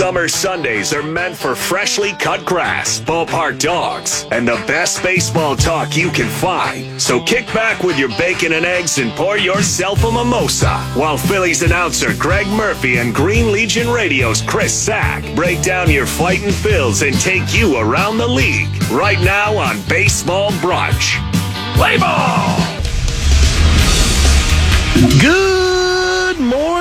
Summer 0.00 0.28
Sundays 0.28 0.94
are 0.94 1.02
meant 1.02 1.36
for 1.36 1.54
freshly 1.54 2.14
cut 2.14 2.46
grass, 2.46 2.98
ballpark 2.98 3.60
dogs, 3.60 4.26
and 4.32 4.48
the 4.48 4.54
best 4.66 5.02
baseball 5.02 5.54
talk 5.54 5.94
you 5.94 6.08
can 6.08 6.26
find. 6.26 6.98
So 6.98 7.22
kick 7.22 7.44
back 7.48 7.82
with 7.82 7.98
your 7.98 8.08
bacon 8.16 8.54
and 8.54 8.64
eggs 8.64 8.96
and 8.96 9.10
pour 9.10 9.36
yourself 9.36 10.02
a 10.02 10.10
mimosa 10.10 10.78
while 10.94 11.18
Phillies 11.18 11.62
announcer 11.62 12.14
Gregg 12.18 12.46
Murphy 12.46 12.96
and 12.96 13.14
Green 13.14 13.52
Legion 13.52 13.90
Radio's 13.90 14.40
Chris 14.40 14.72
Sack 14.72 15.22
break 15.36 15.60
down 15.60 15.90
your 15.90 16.06
fighting 16.06 16.48
Phils 16.48 17.06
and 17.06 17.14
take 17.20 17.54
you 17.54 17.76
around 17.76 18.16
the 18.16 18.26
league. 18.26 18.70
Right 18.90 19.20
now 19.20 19.54
on 19.58 19.82
Baseball 19.86 20.50
Brunch. 20.62 21.20
Play 21.76 21.98
ball! 21.98 22.56
Good 25.20 25.69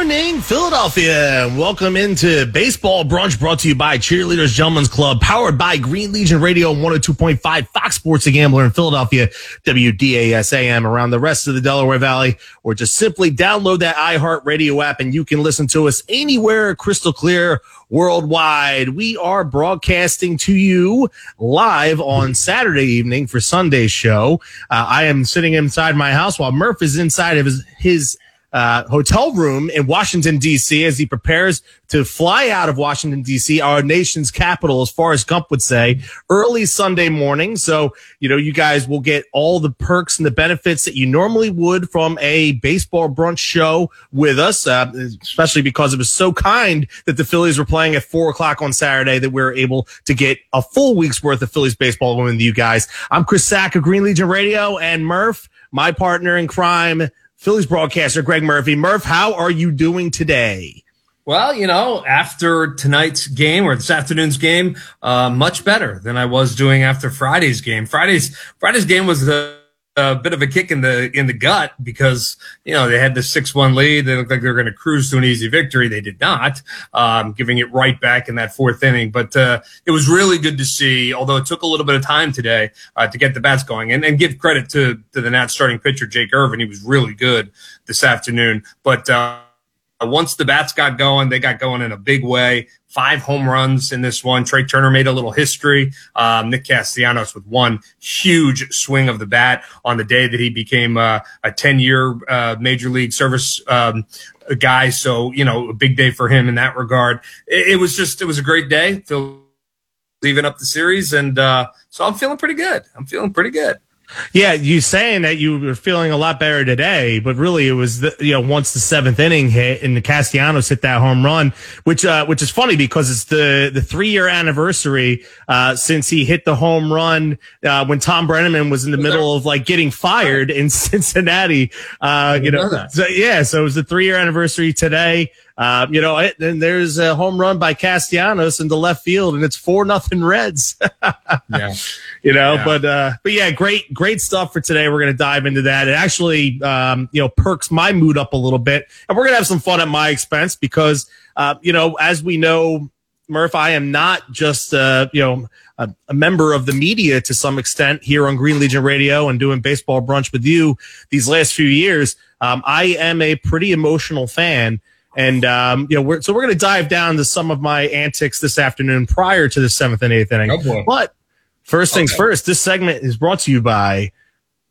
morning, 0.10 0.42
Philadelphia. 0.42 1.54
Welcome 1.56 1.96
into 1.96 2.48
Baseball 2.48 3.06
Brunch 3.06 3.38
brought 3.38 3.60
to 3.60 3.68
you 3.68 3.76
by 3.76 4.00
Cheerleaders 4.00 4.56
Gentlemen's 4.56 4.88
Club, 4.88 5.22
powered 5.22 5.56
by 5.56 5.78
Green 5.78 6.12
Legion 6.12 6.42
Radio 6.42 6.74
102.5 6.74 7.68
Fox 7.68 7.96
Sports 7.96 8.26
a 8.26 8.32
Gambler 8.32 8.66
in 8.66 8.72
Philadelphia, 8.72 9.28
WDASAM 9.66 10.84
around 10.84 11.12
the 11.12 11.20
rest 11.20 11.48
of 11.48 11.54
the 11.54 11.62
Delaware 11.62 12.00
Valley, 12.00 12.38
or 12.64 12.74
just 12.74 12.96
simply 12.96 13.30
download 13.30 13.80
that 13.80 13.98
iHeart 13.98 14.46
Radio 14.46 14.82
app 14.82 15.00
and 15.00 15.14
you 15.14 15.24
can 15.24 15.44
listen 15.44 15.68
to 15.68 15.88
us 15.88 16.02
anywhere 16.10 16.74
crystal 16.74 17.14
clear 17.14 17.62
worldwide. 17.92 18.90
We 18.90 19.16
are 19.18 19.44
broadcasting 19.44 20.38
to 20.40 20.54
you 20.54 21.12
live 21.38 22.02
on 22.02 22.34
Saturday 22.34 22.86
evening 22.86 23.28
for 23.28 23.40
Sunday's 23.40 23.92
show. 23.92 24.42
Uh, 24.72 24.88
I 24.90 25.04
am 25.04 25.24
sitting 25.24 25.54
inside 25.54 25.96
my 25.96 26.14
house 26.14 26.40
while 26.40 26.52
Murph 26.52 26.82
is 26.82 26.98
inside 26.98 27.38
of 27.38 27.46
his, 27.46 27.64
his 27.78 28.18
uh, 28.52 28.88
hotel 28.88 29.34
room 29.34 29.70
in 29.70 29.86
Washington, 29.86 30.38
D.C., 30.38 30.86
as 30.86 30.98
he 30.98 31.06
prepares 31.06 31.62
to 31.90 32.04
fly 32.04 32.50
out 32.50 32.70
of 32.70 32.78
Washington, 32.78 33.22
D.C., 33.22 33.62
our 33.62 33.82
nation's 33.82 34.32
capital, 34.32 34.82
as 34.82 34.90
far 34.90 35.12
as 35.12 35.24
Gump 35.24 35.52
would 35.52 35.62
say, 35.62 36.02
early 36.30 36.66
Sunday 36.66 37.10
morning. 37.10 37.56
So, 37.58 37.94
you 38.20 38.30
know, 38.30 38.38
you 38.38 38.54
guys 38.54 38.88
will 38.88 39.00
get 39.00 39.26
all 39.34 39.60
the 39.60 39.72
perks 39.72 40.18
and 40.18 40.26
the 40.26 40.32
benefits 40.32 40.86
that 40.86 40.96
you 40.96 41.06
normally 41.06 41.50
would 41.50 41.90
from 41.90 42.18
a 42.22 42.54
baseball 42.54 43.10
brunch 43.10 43.40
show 43.40 43.92
with 44.12 44.40
us, 44.40 44.66
uh, 44.68 44.92
especially 45.22 45.62
because 45.62 45.94
it 45.94 45.98
was 45.98 46.10
so 46.10 46.32
kind 46.32 46.88
that 47.06 47.18
the 47.18 47.26
Phillies 47.26 47.58
were 47.58 47.66
playing 47.66 47.96
at 47.96 48.04
four 48.04 48.30
o'clock 48.30 48.62
on 48.62 48.74
Saturday 48.74 49.20
that 49.20 49.32
we 49.32 49.42
were 49.42 49.54
able 49.54 49.88
to 50.06 50.14
get 50.14 50.40
a 50.54 50.62
full 50.62 50.96
week's 50.96 51.24
worth 51.24 51.42
of 51.42 51.52
Phillies 51.52 51.76
baseball 51.76 52.22
with 52.22 52.40
you 52.40 52.54
guys. 52.54 52.88
I'm 53.12 53.26
Chris 53.26 53.46
Sack 53.46 53.76
of 53.76 53.84
Green 53.84 54.04
Legion 54.04 54.28
Radio 54.28 54.78
and 54.78 55.06
Murph, 55.06 55.50
my 55.72 55.92
partner 55.92 56.38
in 56.38 56.48
crime, 56.48 57.10
Phillies 57.40 57.68
broadcaster 57.68 58.22
Gregg 58.22 58.44
Murphy. 58.44 58.76
Murph, 58.76 59.06
how 59.06 59.34
are 59.34 59.50
you 59.50 59.72
doing 59.72 60.12
today? 60.12 60.84
Well, 61.24 61.56
you 61.56 61.68
know, 61.68 62.04
after 62.06 62.74
tonight's 62.74 63.28
game 63.28 63.64
or 63.64 63.78
this 63.78 63.90
afternoon's 63.90 64.36
game, 64.36 64.76
uh, 65.02 65.30
much 65.30 65.64
better 65.64 66.00
than 66.04 66.18
I 66.18 66.26
was 66.26 66.54
doing 66.54 66.84
after 66.84 67.10
Friday's 67.10 67.62
game. 67.62 67.86
Friday's 67.86 68.36
Friday's 68.58 68.84
game 68.84 69.08
was 69.08 69.26
the 69.26 69.58
a 70.00 70.16
bit 70.16 70.34
of 70.34 70.42
a 70.42 70.48
kick 70.48 70.72
in 70.72 70.82
the 70.82 71.12
in 71.18 71.28
the 71.28 71.34
gut 71.34 71.74
because 71.82 72.38
you 72.66 72.74
know 72.74 72.88
they 72.88 73.00
had 73.00 73.16
the 73.16 73.24
six 73.24 73.54
one 73.54 73.76
lead. 73.76 74.06
They 74.06 74.16
looked 74.16 74.32
like 74.32 74.42
they 74.42 74.48
were 74.48 74.54
going 74.54 74.66
to 74.66 74.74
cruise 74.74 75.10
to 75.12 75.18
an 75.18 75.24
easy 75.24 75.48
victory. 75.48 75.88
They 75.88 76.02
did 76.02 76.20
not, 76.20 76.62
um, 76.94 77.34
giving 77.34 77.58
it 77.58 77.72
right 77.72 78.00
back 78.00 78.30
in 78.30 78.36
that 78.36 78.56
fourth 78.56 78.84
inning. 78.84 79.12
But 79.12 79.36
uh, 79.36 79.62
it 79.86 79.92
was 79.92 80.08
really 80.08 80.38
good 80.38 80.58
to 80.58 80.66
see. 80.66 81.14
Although 81.14 81.38
it 81.38 81.46
took 81.46 81.62
a 81.62 81.68
little 81.68 81.86
bit 81.86 81.96
of 81.96 82.02
time 82.02 82.32
today 82.32 82.72
uh, 82.96 83.08
to 83.08 83.18
get 83.18 83.34
the 83.34 83.40
bats 83.40 83.64
going, 83.64 83.92
and, 83.92 84.04
and 84.06 84.18
give 84.18 84.38
credit 84.38 84.70
to 84.70 85.02
to 85.14 85.22
the 85.22 85.30
Nats 85.30 85.54
starting 85.54 85.80
pitcher 85.80 86.08
Jake 86.08 86.34
Irvin. 86.34 86.60
He 86.60 86.66
was 86.66 86.82
really 86.82 87.14
good 87.14 87.52
this 87.86 88.04
afternoon. 88.04 88.64
But 88.84 89.10
uh, 89.10 89.40
once 90.02 90.36
the 90.36 90.46
bats 90.46 90.74
got 90.74 90.98
going, 90.98 91.30
they 91.30 91.40
got 91.40 91.60
going 91.60 91.82
in 91.82 91.92
a 91.92 91.98
big 91.98 92.24
way 92.24 92.68
five 92.90 93.20
home 93.20 93.48
runs 93.48 93.92
in 93.92 94.02
this 94.02 94.24
one. 94.24 94.44
Trea 94.44 94.66
Turner 94.66 94.90
made 94.90 95.08
a 95.08 95.12
little 95.12 95.32
history. 95.32 95.94
Um, 96.16 96.50
Nick 96.50 96.66
Castellanos 96.66 97.34
with 97.34 97.46
one 97.46 97.80
huge 98.00 98.72
swing 98.74 99.08
of 99.08 99.20
the 99.20 99.28
bat 99.28 99.64
on 99.86 99.98
the 99.98 100.04
day 100.04 100.28
that 100.28 100.40
he 100.40 100.50
became 100.50 100.98
uh, 100.98 101.20
a 101.44 101.52
10 101.52 101.80
year 101.80 102.20
uh, 102.28 102.56
major 102.60 102.90
league 102.90 103.14
service 103.14 103.62
um, 103.68 104.06
guy. 104.58 104.90
So, 104.90 105.32
you 105.32 105.46
know, 105.46 105.70
a 105.70 105.74
big 105.74 105.96
day 105.96 106.12
for 106.12 106.28
him 106.28 106.50
in 106.50 106.56
that 106.56 106.76
regard. 106.76 107.22
It, 107.48 107.70
it 107.70 107.76
was 107.78 107.96
just, 107.96 108.22
it 108.22 108.26
was 108.26 108.40
a 108.40 108.44
great 108.44 108.70
day. 108.70 109.04
Leaving 110.22 110.44
up 110.44 110.58
the 110.58 110.66
series. 110.66 111.14
And 111.14 111.38
uh, 111.38 111.70
so 111.90 112.06
I'm 112.06 112.16
feeling 112.16 112.38
pretty 112.38 112.56
good. 112.56 112.84
I'm 112.96 113.06
feeling 113.06 113.32
pretty 113.32 113.52
good. 113.52 113.78
Yeah, 114.34 114.54
you 114.54 114.82
saying 114.82 115.22
that 115.22 115.38
you 115.38 115.60
were 115.60 115.76
feeling 115.76 116.12
a 116.12 116.18
lot 116.18 116.40
better 116.40 116.66
today, 116.66 117.20
but 117.20 117.36
really 117.36 117.68
it 117.68 117.74
was 117.74 118.00
the, 118.00 118.16
you 118.20 118.34
know 118.34 118.42
once 118.42 118.74
the 118.74 118.80
seventh 118.80 119.20
inning 119.20 119.50
hit 119.50 119.84
and 119.84 119.96
the 119.96 120.02
Castellanos 120.02 120.70
hit 120.70 120.82
that 120.82 121.00
home 121.00 121.24
run, 121.24 121.54
which 121.84 122.06
uh, 122.06 122.26
which 122.26 122.42
is 122.42 122.50
funny 122.50 122.76
because 122.76 123.12
it's 123.12 123.26
the 123.26 123.70
the 123.72 123.82
three 123.82 124.10
year 124.10 124.28
anniversary 124.28 125.26
uh, 125.48 125.76
since 125.76 126.10
he 126.10 126.26
hit 126.26 126.44
the 126.46 126.56
home 126.56 126.92
run 126.92 127.38
uh, 127.64 127.86
when 127.86 128.00
Tom 128.00 128.28
Brennaman 128.28 128.72
was 128.72 128.86
in 128.86 128.92
the 128.92 128.98
middle 128.98 129.36
of 129.36 129.46
like 129.46 129.66
getting 129.66 129.92
fired 129.92 130.50
in 130.50 130.70
Cincinnati. 130.70 131.72
Uh, 132.02 132.40
you 132.42 132.50
know, 132.52 132.88
so, 132.90 133.06
yeah, 133.08 133.44
so 133.44 133.60
it 133.60 133.64
was 133.64 133.76
the 133.76 133.84
three 133.84 134.06
year 134.06 134.16
anniversary 134.16 134.74
today. 134.74 135.32
Uh, 135.60 135.86
you 135.90 136.00
know, 136.00 136.18
it, 136.18 136.40
and 136.40 136.62
there's 136.62 136.98
a 136.98 137.14
home 137.14 137.38
run 137.38 137.60
by 137.60 137.74
Castellanos 137.74 138.62
into 138.62 138.78
left 138.78 139.04
field, 139.04 139.36
and 139.36 139.44
it's 139.44 139.58
four 139.58 139.84
nothing 139.84 140.24
Reds. 140.24 140.78
yeah, 141.50 141.74
you 142.24 142.32
know, 142.32 142.54
yeah. 142.54 142.64
but 142.64 142.86
uh, 142.86 143.12
but 143.24 143.34
yeah, 143.34 143.52
great 143.52 143.94
great 143.94 144.22
stuff 144.22 144.54
for 144.54 144.62
today. 144.62 144.88
We're 144.88 145.02
gonna 145.02 145.12
dive 145.12 145.46
into 145.46 145.64
that. 145.64 145.90
It 145.90 145.96
actually, 145.96 146.62
um, 146.62 147.10
you 147.12 147.22
know, 147.22 147.28
perks 147.28 147.72
my 147.72 147.92
mood 147.92 148.18
up 148.18 148.32
a 148.32 148.38
little 148.38 148.58
bit, 148.58 148.88
and 149.10 149.18
we're 149.18 149.26
gonna 149.26 149.36
have 149.36 149.48
some 149.48 149.60
fun 149.60 149.82
at 149.82 149.90
my 149.90 150.08
expense 150.08 150.56
because, 150.56 151.10
uh, 151.36 151.56
you 151.62 151.74
know, 151.74 151.96
as 151.96 152.24
we 152.24 152.38
know, 152.38 152.90
Murph, 153.28 153.54
I 153.54 153.72
am 153.72 153.92
not 153.92 154.32
just 154.32 154.74
uh, 154.74 155.10
you 155.12 155.20
know 155.20 155.50
a, 155.78 155.94
a, 156.08 156.14
member 156.14 156.54
of 156.54 156.68
the 156.68 156.74
media 156.74 157.20
to 157.20 157.34
some 157.34 157.60
extent 157.60 158.02
here 158.02 158.30
on 158.30 158.38
Green 158.38 158.62
Legion 158.62 158.82
Radio 158.82 159.28
and 159.28 159.38
doing 159.38 159.60
baseball 159.60 160.02
brunch 160.02 160.32
with 160.32 160.46
you 160.46 160.78
these 161.10 161.28
last 161.28 161.54
few 161.54 161.68
years. 161.68 162.16
Um, 162.40 162.64
I 162.66 162.96
am 162.98 163.22
a 163.22 163.36
pretty 163.36 163.74
emotional 163.74 164.26
fan 164.26 164.80
and 165.16 165.46
um, 165.46 165.88
you 165.90 165.96
know, 165.96 166.02
we're, 166.02 166.22
so 166.22 166.34
we're 166.34 166.42
going 166.42 166.54
to 166.54 166.60
dive 166.60 166.88
down 166.88 167.18
to 167.18 167.26
some 167.26 167.52
of 167.52 167.62
my 167.62 167.84
antics 167.84 168.40
this 168.40 168.60
afternoon 168.60 169.08
prior 169.08 169.50
to 169.50 169.60
the 169.60 169.70
seventh 169.70 170.02
and 170.02 170.14
eighth 170.14 170.32
inning. 170.32 170.52
Oh 170.52 170.84
but 170.86 171.16
first 171.64 171.94
things 171.94 172.12
okay. 172.12 172.18
first, 172.18 172.46
this 172.46 172.62
segment 172.62 173.04
is 173.04 173.18
brought 173.18 173.40
to 173.40 173.52
you 173.52 173.62
by 173.62 174.12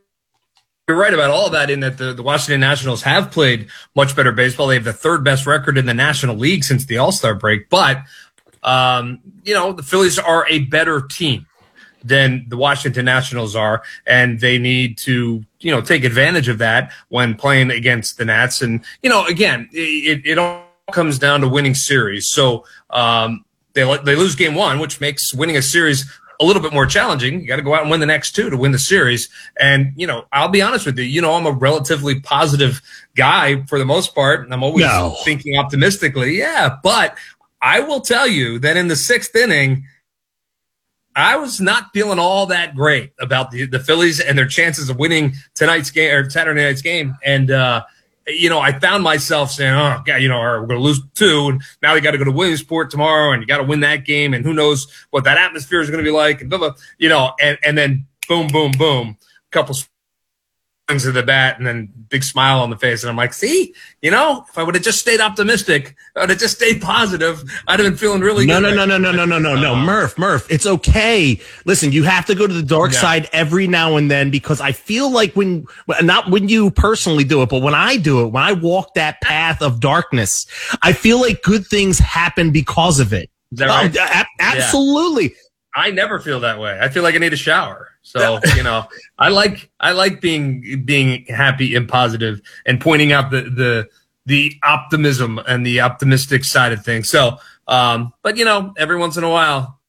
you're 0.92 1.00
right 1.00 1.14
about 1.14 1.30
all 1.30 1.50
that 1.52 1.70
in 1.70 1.80
that 1.80 1.98
the, 1.98 2.14
the 2.14 2.22
Washington 2.22 2.60
Nationals 2.60 3.02
have 3.04 3.32
played 3.32 3.70
much 3.96 4.14
better 4.14 4.34
baseball. 4.34 4.68
They 4.68 4.76
have 4.76 4.84
the 4.84 4.92
third 4.92 5.24
best 5.24 5.48
record 5.48 5.78
in 5.78 5.86
the 5.86 5.94
National 5.94 6.36
League 6.36 6.66
since 6.66 6.86
the 6.86 6.98
All 6.98 7.14
Star 7.14 7.34
break. 7.34 7.70
But, 7.70 8.00
um, 8.62 9.20
you 9.46 9.54
know, 9.54 9.72
the 9.72 9.84
Phillies 9.84 10.20
are 10.20 10.46
a 10.50 10.60
better 10.60 11.00
team 11.00 11.48
than 12.04 12.46
the 12.50 12.58
Washington 12.58 13.06
Nationals 13.06 13.56
are, 13.56 13.84
and 14.06 14.42
they 14.42 14.58
need 14.58 14.98
to, 14.98 15.46
you 15.62 15.72
know, 15.72 15.80
take 15.80 16.04
advantage 16.04 16.50
of 16.50 16.58
that 16.58 16.92
when 17.08 17.36
playing 17.36 17.72
against 17.72 18.18
the 18.18 18.26
Nats. 18.26 18.62
And 18.62 18.84
you 19.02 19.10
know, 19.10 19.26
again, 19.28 19.70
it, 19.72 20.26
it 20.26 20.38
all 20.38 20.66
comes 20.92 21.18
down 21.20 21.40
to 21.40 21.48
winning 21.48 21.76
series. 21.76 22.28
So 22.28 22.66
um, 22.90 23.46
they 23.74 23.98
they 24.04 24.18
lose 24.18 24.36
game 24.36 24.56
one, 24.56 24.80
which 24.80 25.00
makes 25.00 25.34
winning 25.34 25.56
a 25.56 25.62
series 25.62 26.12
a 26.42 26.46
little 26.46 26.62
bit 26.62 26.74
more 26.74 26.88
challenging. 26.88 27.40
You 27.40 27.48
got 27.48 27.58
to 27.58 27.62
go 27.62 27.76
out 27.76 27.84
and 27.84 27.92
win 27.92 28.00
the 28.00 28.06
next 28.06 28.32
two 28.32 28.50
to 28.50 28.58
win 28.58 28.72
the 28.72 28.80
series. 28.80 29.30
And, 29.60 29.94
you 29.96 30.08
know, 30.08 30.26
I'll 30.34 30.50
be 30.50 30.62
honest 30.62 30.86
with 30.88 30.98
you, 30.98 31.06
you 31.06 31.22
know, 31.22 31.34
I'm 31.34 31.46
a 31.46 31.52
relatively 31.52 32.20
positive 32.20 32.82
guy 33.16 33.64
for 33.68 33.78
the 33.78 33.86
most 33.86 34.16
part. 34.16 34.42
And 34.42 34.54
I'm 34.54 34.64
always 34.64 34.86
no. 34.86 35.16
thinking 35.24 35.58
optimistically. 35.58 36.38
Yeah. 36.38 36.78
But 36.84 37.16
I 37.62 37.80
will 37.82 38.02
tell 38.02 38.28
you 38.28 38.58
that 38.60 38.76
in 38.76 38.88
the 38.88 38.96
sixth 38.96 39.36
inning, 39.36 39.86
I 41.16 41.36
was 41.36 41.62
not 41.62 41.92
feeling 41.94 42.18
all 42.18 42.48
that 42.48 42.74
great 42.74 43.12
about 43.20 43.52
the, 43.52 43.68
the 43.68 43.80
Phillies 43.80 44.20
and 44.20 44.38
their 44.38 44.48
chances 44.48 44.90
of 44.90 44.98
winning 44.98 45.34
tonight's 45.54 45.92
game 45.92 46.12
or 46.12 46.30
Saturday 46.30 46.64
night's 46.64 46.82
game. 46.82 47.16
And, 47.24 47.52
uh, 47.52 47.84
you 48.28 48.50
know, 48.50 48.60
I 48.60 48.78
found 48.78 49.04
myself 49.04 49.52
saying, 49.52 49.74
"Oh 49.74 50.02
God, 50.06 50.18
you 50.18 50.30
know, 50.30 50.40
we're 50.40 50.68
going 50.68 50.80
to 50.80 50.84
lose 50.84 51.02
two, 51.16 51.48
and 51.50 51.62
now 51.82 51.94
we 51.94 52.02
got 52.02 52.12
to 52.12 52.18
go 52.18 52.24
to 52.24 52.32
Williamsport 52.32 52.92
tomorrow, 52.92 53.32
and 53.32 53.42
you 53.42 53.48
got 53.48 53.58
to 53.58 53.64
win 53.64 53.80
that 53.82 54.06
game, 54.06 54.34
and 54.34 54.46
who 54.46 54.54
knows 54.54 54.88
what 55.10 55.24
that 55.24 55.38
atmosphere 55.38 55.82
is 55.82 55.90
going 55.90 56.04
to 56.04 56.08
be 56.08 56.16
like, 56.16 56.42
and 56.42 56.50
blah 56.50 56.60
blah." 56.60 56.74
You 56.98 57.10
know, 57.10 57.34
and 57.42 57.58
and 57.64 57.78
then 57.78 58.06
boom, 58.28 58.48
boom, 58.48 58.72
boom, 58.74 59.18
a 59.20 59.52
couple 59.52 59.76
swings 60.92 61.06
of 61.06 61.14
the 61.14 61.24
bat 61.24 61.58
and 61.58 61.66
then 61.66 61.90
big 62.10 62.24
smile 62.24 62.60
on 62.60 62.70
the 62.70 62.78
face. 62.78 63.04
And 63.04 63.10
I'm 63.10 63.16
like, 63.16 63.34
see, 63.34 63.74
you 64.02 64.12
know, 64.12 64.46
if 64.50 64.58
I 64.58 64.64
would 64.64 64.76
have 64.76 64.84
just 64.84 65.00
stayed 65.00 65.22
optimistic, 65.22 65.96
I 66.16 66.22
would 66.22 66.30
have 66.30 66.40
just 66.40 66.56
stayed 66.58 66.82
positive, 66.82 67.44
I'd 67.68 67.80
have 67.80 67.88
been 67.88 67.98
feeling 67.98 68.22
really 68.22 68.46
no, 68.46 68.60
good. 68.60 68.76
No, 68.76 68.86
no, 68.86 68.98
no, 68.98 69.12
no, 69.12 69.12
no, 69.12 69.26
no, 69.26 69.40
no, 69.40 69.56
no, 69.56 69.74
uh, 69.74 69.86
Murph, 69.86 70.18
Murph, 70.18 70.52
it's 70.52 70.66
okay. 70.66 71.40
Listen, 71.66 71.92
you 71.92 72.04
have 72.04 72.26
to 72.26 72.36
go 72.36 72.46
to 72.46 72.54
the 72.54 72.64
dark 72.64 72.92
yeah. 72.92 73.00
side 73.00 73.30
every 73.32 73.68
now 73.68 73.96
and 73.96 74.12
then 74.12 74.30
because 74.30 74.60
I 74.60 74.74
feel 74.74 75.10
like 75.10 75.34
when, 75.34 75.66
not 76.02 76.30
when 76.30 76.50
you 76.50 76.72
personally 76.72 77.24
do 77.24 77.42
it, 77.42 77.50
but 77.50 77.62
when 77.62 77.76
I 77.76 77.98
do 77.98 78.26
it, 78.26 78.28
when 78.28 78.44
I 78.44 78.54
walk 78.54 78.94
that 78.96 79.22
path 79.22 79.62
of 79.62 79.80
darkness, 79.80 80.46
I 80.82 80.94
feel 80.94 81.22
like 81.22 81.42
good 81.42 81.66
things 81.66 82.00
happen 82.00 82.52
because 82.52 83.00
of 83.00 83.14
it. 83.14 83.30
Is 83.54 83.60
that 83.60 83.68
right? 83.68 83.96
Oh, 83.98 84.24
absolutely. 84.40 85.24
Yeah. 85.24 85.38
I 85.74 85.92
never 85.92 86.20
feel 86.20 86.42
that 86.42 86.60
way. 86.60 86.78
I 86.82 86.90
feel 86.90 87.04
like 87.04 87.16
I 87.16 87.18
need 87.20 87.32
a 87.32 87.38
shower. 87.38 87.91
So 88.02 88.40
you 88.56 88.64
know, 88.64 88.86
I 89.18 89.30
like 89.30 89.70
I 89.80 89.92
like 89.92 90.22
being 90.22 90.84
being 90.86 91.26
happy 91.26 91.76
and 91.76 91.88
positive 91.88 92.42
and 92.66 92.80
pointing 92.80 93.12
out 93.12 93.32
the 93.32 93.42
the 93.42 93.90
the 94.26 94.54
optimism 94.64 95.40
and 95.48 95.66
the 95.66 95.82
optimistic 95.82 96.44
side 96.44 96.72
of 96.72 96.84
things. 96.84 97.10
So, 97.10 97.38
um, 97.68 98.14
but 98.22 98.38
you 98.38 98.46
know, 98.46 98.74
every 98.78 98.98
once 98.98 99.18
in 99.18 99.24
a 99.24 99.30
while, 99.30 99.80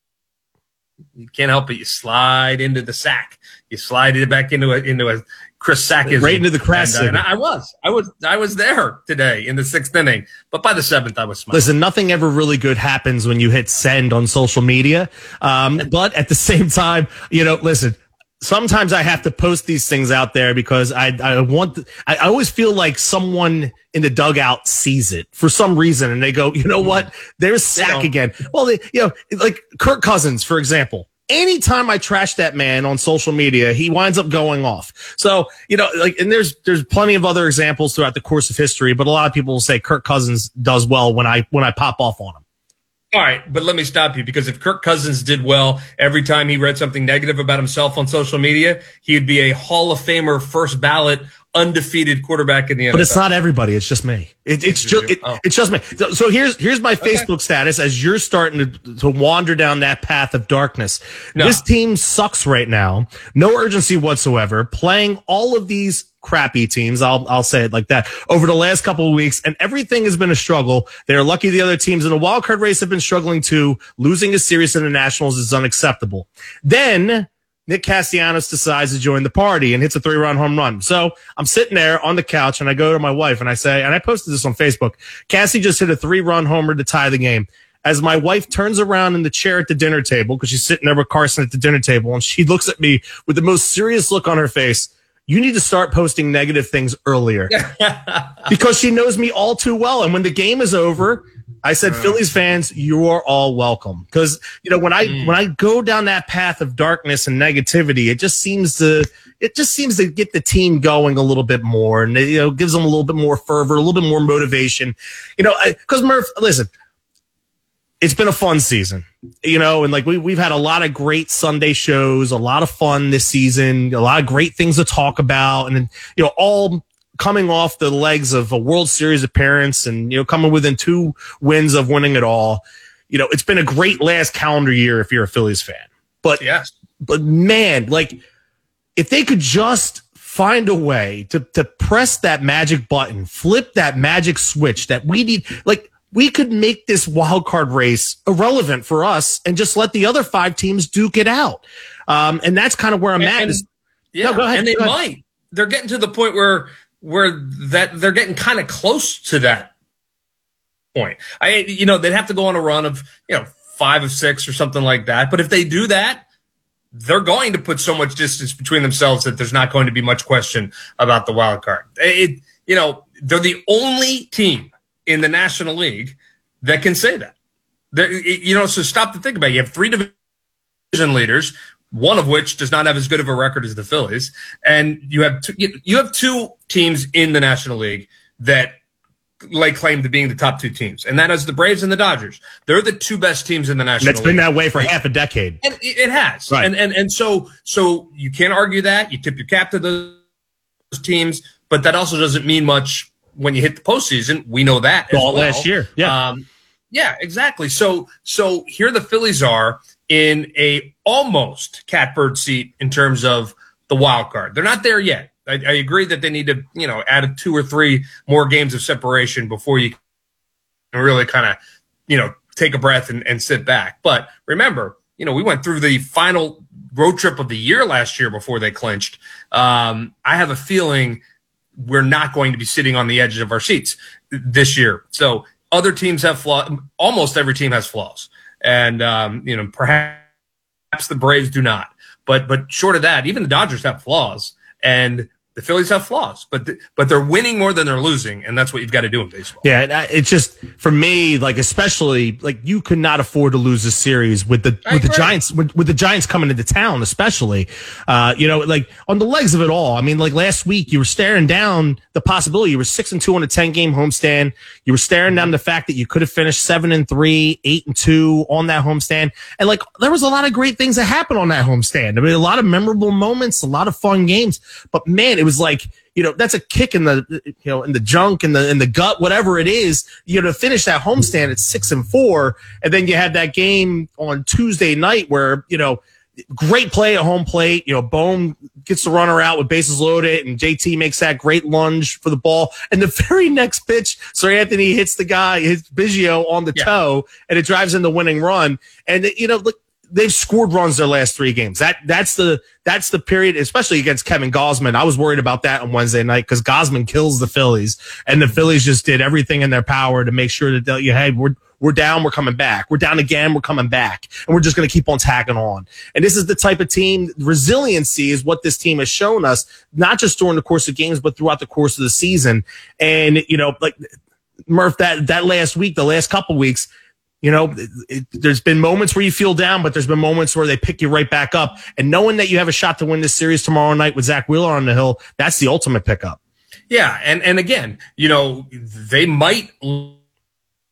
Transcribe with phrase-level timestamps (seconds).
[1.14, 1.78] you can't help it.
[1.78, 3.38] You slide into the sack.
[3.70, 5.22] You slide it back into a into a
[5.62, 6.96] Chris Sack is right into the crash.
[6.96, 10.26] And, uh, and, I was, I was, I was there today in the sixth inning,
[10.50, 11.38] but by the seventh, I was.
[11.38, 11.56] Smiling.
[11.56, 15.08] Listen, nothing ever really good happens when you hit send on social media.
[15.40, 17.94] Um, but at the same time, you know, listen,
[18.42, 22.26] sometimes I have to post these things out there because I, I want, I, I
[22.26, 26.52] always feel like someone in the dugout sees it for some reason and they go,
[26.52, 27.14] you know what?
[27.38, 28.34] There's Sack again.
[28.52, 31.08] Well, they, you know, like Kirk Cousins, for example.
[31.28, 34.92] Anytime I trash that man on social media, he winds up going off.
[35.16, 38.56] So, you know, like, and there's, there's plenty of other examples throughout the course of
[38.56, 41.64] history, but a lot of people will say Kirk Cousins does well when I, when
[41.64, 42.41] I pop off on him.
[43.14, 46.48] All right, but let me stop you because if Kirk Cousins did well every time
[46.48, 50.42] he read something negative about himself on social media, he'd be a Hall of Famer,
[50.42, 51.20] first ballot,
[51.54, 52.92] undefeated quarterback in the NFL.
[52.92, 54.31] But it's not everybody; it's just me.
[54.46, 55.38] It, it's just it, oh.
[55.44, 55.81] it's just me.
[55.96, 57.12] So, so, here's here's my okay.
[57.14, 61.00] Facebook status as you're starting to, to wander down that path of darkness.
[61.34, 61.46] No.
[61.46, 63.08] This team sucks right now.
[63.34, 64.64] No urgency whatsoever.
[64.64, 67.02] Playing all of these crappy teams.
[67.02, 70.17] I'll, I'll say it like that over the last couple of weeks and everything has
[70.17, 70.88] been a struggle.
[71.06, 73.79] They're lucky the other teams in the wild card race have been struggling too.
[73.98, 76.29] Losing a series in the Nationals is unacceptable.
[76.62, 77.29] Then
[77.69, 80.81] Nick Castellanos decides to join the party and hits a three run home run.
[80.81, 83.55] So I'm sitting there on the couch and I go to my wife and I
[83.55, 84.94] say, and I posted this on Facebook,
[85.29, 87.46] Cassie just hit a three run homer to tie the game.
[87.84, 90.86] As my wife turns around in the chair at the dinner table, because she's sitting
[90.86, 93.72] there with Carson at the dinner table, and she looks at me with the most
[93.72, 94.88] serious look on her face
[95.26, 97.48] you need to start posting negative things earlier
[98.48, 100.02] because she knows me all too well.
[100.02, 101.24] And when the game is over,
[101.64, 104.06] I said, Phillies fans, you are all welcome.
[104.10, 105.26] Cause, you know, when I, mm.
[105.26, 109.05] when I go down that path of darkness and negativity, it just seems to,
[109.38, 112.50] it just seems to get the team going a little bit more and, you know,
[112.50, 114.96] gives them a little bit more fervor, a little bit more motivation,
[115.38, 115.55] you know,
[115.86, 116.67] cause Murph, listen,
[118.02, 119.04] it's been a fun season,
[119.44, 122.62] you know, and like we, we've had a lot of great Sunday shows, a lot
[122.62, 125.66] of fun this season, a lot of great things to talk about.
[125.68, 126.84] And, you know, all
[127.18, 131.14] coming off the legs of a World Series appearance and, you know, coming within two
[131.40, 132.62] wins of winning it all.
[133.12, 135.76] you know, it's been a great last calendar year if you're a Phillies fan.
[136.22, 138.18] But yes, but man, like
[138.96, 143.98] if they could just find a way to to press that magic button, flip that
[143.98, 149.04] magic switch that we need, like we could make this wild card race irrelevant for
[149.04, 151.66] us and just let the other five teams duke it out.
[152.06, 153.56] Um, and that's kind of where I'm and, at.
[154.12, 155.24] yeah, no, ahead, and they might.
[155.52, 156.69] They're getting to the point where
[157.00, 157.40] where
[157.70, 159.74] that they're getting kind of close to that
[160.94, 161.19] point.
[161.40, 163.44] I you know they'd have to go on a run of you know
[163.76, 165.31] five of six or something like that.
[165.31, 166.26] But if they do that,
[166.92, 170.02] they're going to put so much distance between themselves that there's not going to be
[170.02, 171.84] much question about the wild card.
[171.96, 174.71] It, you know, they're the only team
[175.06, 176.16] in the National League
[176.62, 177.36] that can say that.
[177.92, 179.54] They're, you know, so stop to think about it.
[179.54, 181.54] You have three division leaders,
[181.90, 184.32] one of which does not have as good of a record as the Phillies,
[184.64, 188.08] and you have two, you have two teams in the National League
[188.40, 188.74] that
[189.50, 191.96] lay claim to being the top two teams, and that is the Braves and the
[191.96, 192.40] Dodgers.
[192.66, 194.08] They're the two best teams in the national.
[194.08, 194.16] League.
[194.16, 195.58] It's been that way for half a decade.
[195.62, 196.64] And it has, right.
[196.64, 199.12] and and and so so you can't argue that.
[199.12, 200.16] You tip your cap to those
[201.02, 204.46] teams, but that also doesn't mean much when you hit the postseason.
[204.46, 205.43] We know that all well.
[205.43, 205.89] last year.
[205.96, 206.46] Yeah, um,
[206.91, 207.69] yeah, exactly.
[207.69, 213.55] So so here the Phillies are in a almost catbird seat in terms of
[213.89, 214.55] the wild card.
[214.55, 215.32] They're not there yet.
[215.46, 218.74] I, I, agree that they need to, you know, add two or three more games
[218.74, 219.98] of separation before you can
[221.03, 221.56] really kind of,
[222.06, 224.01] you know, take a breath and, and sit back.
[224.03, 228.20] But remember, you know, we went through the final road trip of the year last
[228.20, 229.19] year before they clinched.
[229.51, 231.22] Um, I have a feeling
[231.76, 233.96] we're not going to be sitting on the edge of our seats
[234.31, 235.05] this year.
[235.10, 236.70] So other teams have flaws.
[236.98, 238.29] Almost every team has flaws,
[238.60, 241.88] and um, you know, perhaps the Braves do not.
[242.26, 246.46] But but short of that, even the Dodgers have flaws and the Phillies have flaws,
[246.50, 249.10] but th- but they're winning more than they're losing, and that's what you've got to
[249.10, 249.60] do in baseball.
[249.64, 253.94] Yeah, it's just for me, like especially like you could not afford to lose this
[253.94, 255.08] series with the I with agree.
[255.08, 257.68] the Giants with, with, the Giants coming into town, especially.
[258.08, 259.96] Uh, you know, like on the legs of it all.
[259.96, 263.20] I mean, like last week you were staring down the possibility you were six and
[263.20, 264.54] two on a ten game homestand.
[264.86, 267.86] You were staring down the fact that you could have finished seven and three, eight
[267.86, 271.04] and two on that homestand, and like there was a lot of great things that
[271.04, 272.16] happened on that homestand.
[272.16, 274.58] I mean, a lot of memorable moments, a lot of fun games,
[274.90, 277.91] but man it was like you know that's a kick in the you know in
[277.91, 281.01] the junk in the in the gut whatever it is you know to finish that
[281.01, 285.65] homestand at six and four and then you had that game on tuesday night where
[285.69, 286.01] you know
[286.55, 290.46] great play at home plate you know Bohm gets the runner out with bases loaded
[290.46, 294.94] and jt makes that great lunge for the ball and the very next pitch Seranthony
[294.94, 296.84] hits the guy hits biggio on the yeah.
[296.84, 299.81] toe and it drives in the winning run and you know look
[300.12, 301.78] they've scored runs their last three games.
[301.78, 304.94] That that's the that's the period, especially against Kevin Gausman.
[304.94, 308.48] I was worried about that on Wednesday night because Gausman kills the Phillies, and the
[308.48, 311.92] Phillies just did everything in their power to make sure that you hey we're we're
[311.92, 312.88] down, we're coming back.
[312.90, 315.88] We're down again, we're coming back, and we're just going to keep on tagging on.
[316.14, 319.66] And this is the type of team resiliency is what this team has shown us,
[319.92, 322.64] not just during the course of games, but throughout the course of the season.
[323.00, 323.96] And you know, like
[324.69, 326.86] Murph, that that last week, the last couple weeks
[327.43, 330.56] you know, it, it, there's been moments where you feel down, but there's been moments
[330.56, 331.77] where they pick you right back up.
[331.99, 334.49] And knowing that you have a shot to win this series tomorrow night with Zack
[334.49, 336.41] Wheeler on the hill, that's the ultimate pickup.
[336.89, 339.70] Yeah, and and again, you know, they might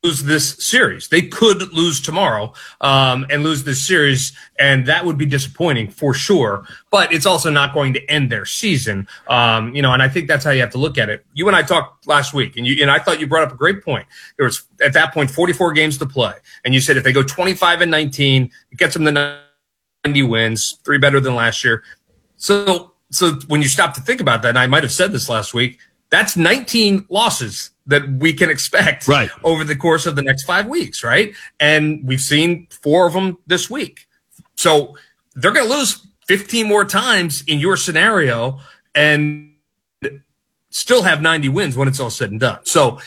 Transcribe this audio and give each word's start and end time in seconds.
lose 0.03 0.23
this 0.23 0.57
series. 0.65 1.09
They 1.09 1.23
could 1.23 1.73
lose 1.73 2.01
tomorrow 2.01 2.55
um, 2.81 3.27
and 3.29 3.43
lose 3.43 3.65
this 3.65 3.87
series, 3.87 4.33
and 4.59 4.87
that 4.87 5.05
would 5.05 5.19
be 5.19 5.27
disappointing 5.27 5.91
for 5.91 6.15
sure. 6.15 6.65
But 6.91 7.13
it's 7.13 7.27
also 7.27 7.51
not 7.51 7.75
going 7.75 7.93
to 7.95 8.11
end 8.11 8.33
their 8.33 8.47
season, 8.47 9.07
um, 9.29 9.75
you 9.75 9.83
know. 9.83 9.93
And 9.93 10.03
I 10.03 10.09
think 10.09 10.27
that's 10.29 10.45
how 10.45 10.53
you 10.53 10.61
have 10.61 10.71
to 10.71 10.79
look 10.79 10.97
at 10.97 11.11
it. 11.11 11.27
You 11.35 11.47
and 11.49 11.57
I 11.57 11.63
talked 11.63 12.07
last 12.07 12.33
week, 12.33 12.57
and 12.57 12.67
you 12.67 12.81
and 12.83 12.91
I 12.91 12.99
thought 12.99 13.21
you 13.21 13.27
brought 13.27 13.45
up 13.45 13.53
a 13.53 13.57
great 13.57 13.85
point. 13.85 14.07
There 14.37 14.47
was 14.47 14.65
at 14.83 14.95
that 14.95 15.13
point 15.13 15.31
44 15.31 15.73
games 15.73 15.99
to 15.99 16.07
play, 16.07 16.35
and 16.65 16.73
you 16.73 16.81
said 16.81 16.97
if 16.97 17.05
they 17.05 17.13
go 17.13 17.23
25 17.23 17.83
and 17.83 17.91
19, 17.91 18.51
it 18.73 18.79
gets 18.79 18.95
them 18.95 19.05
the 19.05 19.39
90 20.05 20.23
wins, 20.25 20.79
three 20.85 20.99
better 20.99 21.21
than 21.21 21.35
last 21.35 21.63
year. 21.63 21.83
So, 22.37 22.93
so 23.11 23.33
when 23.49 23.61
you 23.61 23.69
stop 23.69 23.93
to 23.95 24.01
think 24.01 24.23
about 24.23 24.41
that, 24.43 24.51
and 24.51 24.59
I 24.59 24.67
might 24.67 24.83
have 24.83 24.93
said 24.93 25.13
this 25.13 25.29
last 25.29 25.53
week, 25.53 25.79
that's 26.09 26.37
19 26.37 27.07
losses 27.11 27.71
that 27.91 28.09
we 28.09 28.33
can 28.33 28.49
expect 28.49 29.09
right. 29.09 29.31
over 29.43 29.65
the 29.65 29.75
course 29.75 30.07
of 30.07 30.15
the 30.15 30.23
next 30.23 30.45
five 30.45 30.67
weeks, 30.67 31.03
right? 31.03 31.35
And 31.59 32.01
we've 32.05 32.21
seen 32.21 32.69
four 32.71 33.07
of 33.07 33.13
them 33.13 33.37
this 33.49 33.69
week. 33.69 34.07
So 34.55 34.97
they're 35.35 35.51
going 35.51 35.69
to 35.69 35.75
lose 35.75 36.07
15 36.27 36.69
more 36.69 36.85
times 36.85 37.43
in 37.49 37.59
your 37.59 37.77
scenario 37.77 38.61
and 38.95 39.55
still 40.71 41.03
have 41.03 41.21
90 41.21 41.49
wins 41.49 41.77
when 41.77 41.89
it's 41.89 41.99
all 41.99 42.11
said 42.11 42.31
and 42.31 42.39
done. 42.39 42.61
So, 42.63 43.01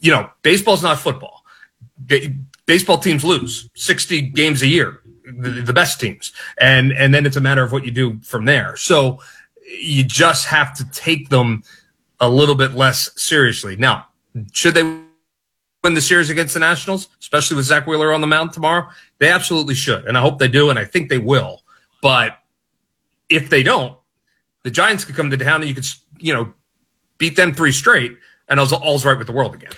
you 0.00 0.12
know, 0.12 0.30
baseball's 0.42 0.84
not 0.84 1.00
football. 1.00 1.44
Baseball 2.66 2.98
teams 2.98 3.24
lose 3.24 3.68
60 3.74 4.22
games 4.22 4.62
a 4.62 4.68
year, 4.68 5.00
the, 5.24 5.50
the 5.50 5.72
best 5.72 6.00
teams. 6.00 6.32
And, 6.58 6.92
and 6.92 7.12
then 7.12 7.26
it's 7.26 7.36
a 7.36 7.40
matter 7.40 7.64
of 7.64 7.72
what 7.72 7.84
you 7.84 7.90
do 7.90 8.20
from 8.20 8.44
there. 8.44 8.76
So 8.76 9.18
you 9.66 10.04
just 10.04 10.46
have 10.46 10.76
to 10.76 10.88
take 10.92 11.28
them– 11.28 11.64
a 12.20 12.28
little 12.28 12.54
bit 12.54 12.74
less 12.74 13.10
seriously. 13.20 13.76
Now, 13.76 14.06
should 14.52 14.74
they 14.74 14.82
win 14.82 15.94
the 15.94 16.00
series 16.00 16.30
against 16.30 16.54
the 16.54 16.60
Nationals, 16.60 17.08
especially 17.20 17.56
with 17.56 17.66
Zack 17.66 17.86
Wheeler 17.86 18.12
on 18.12 18.20
the 18.20 18.26
mound 18.26 18.52
tomorrow? 18.52 18.88
They 19.18 19.30
absolutely 19.30 19.74
should. 19.74 20.06
And 20.06 20.16
I 20.16 20.20
hope 20.20 20.38
they 20.38 20.48
do. 20.48 20.70
And 20.70 20.78
I 20.78 20.84
think 20.84 21.08
they 21.08 21.18
will. 21.18 21.62
But 22.02 22.38
if 23.28 23.50
they 23.50 23.62
don't, 23.62 23.98
the 24.62 24.70
Giants 24.70 25.04
could 25.04 25.14
come 25.14 25.30
to 25.30 25.36
town 25.36 25.60
and 25.60 25.68
you 25.68 25.74
could, 25.74 25.86
you 26.18 26.32
know, 26.32 26.52
beat 27.18 27.36
them 27.36 27.54
three 27.54 27.72
straight. 27.72 28.16
And 28.48 28.60
all's, 28.60 28.72
all's 28.72 29.04
right 29.04 29.16
with 29.16 29.26
the 29.26 29.32
world 29.32 29.54
again. 29.54 29.72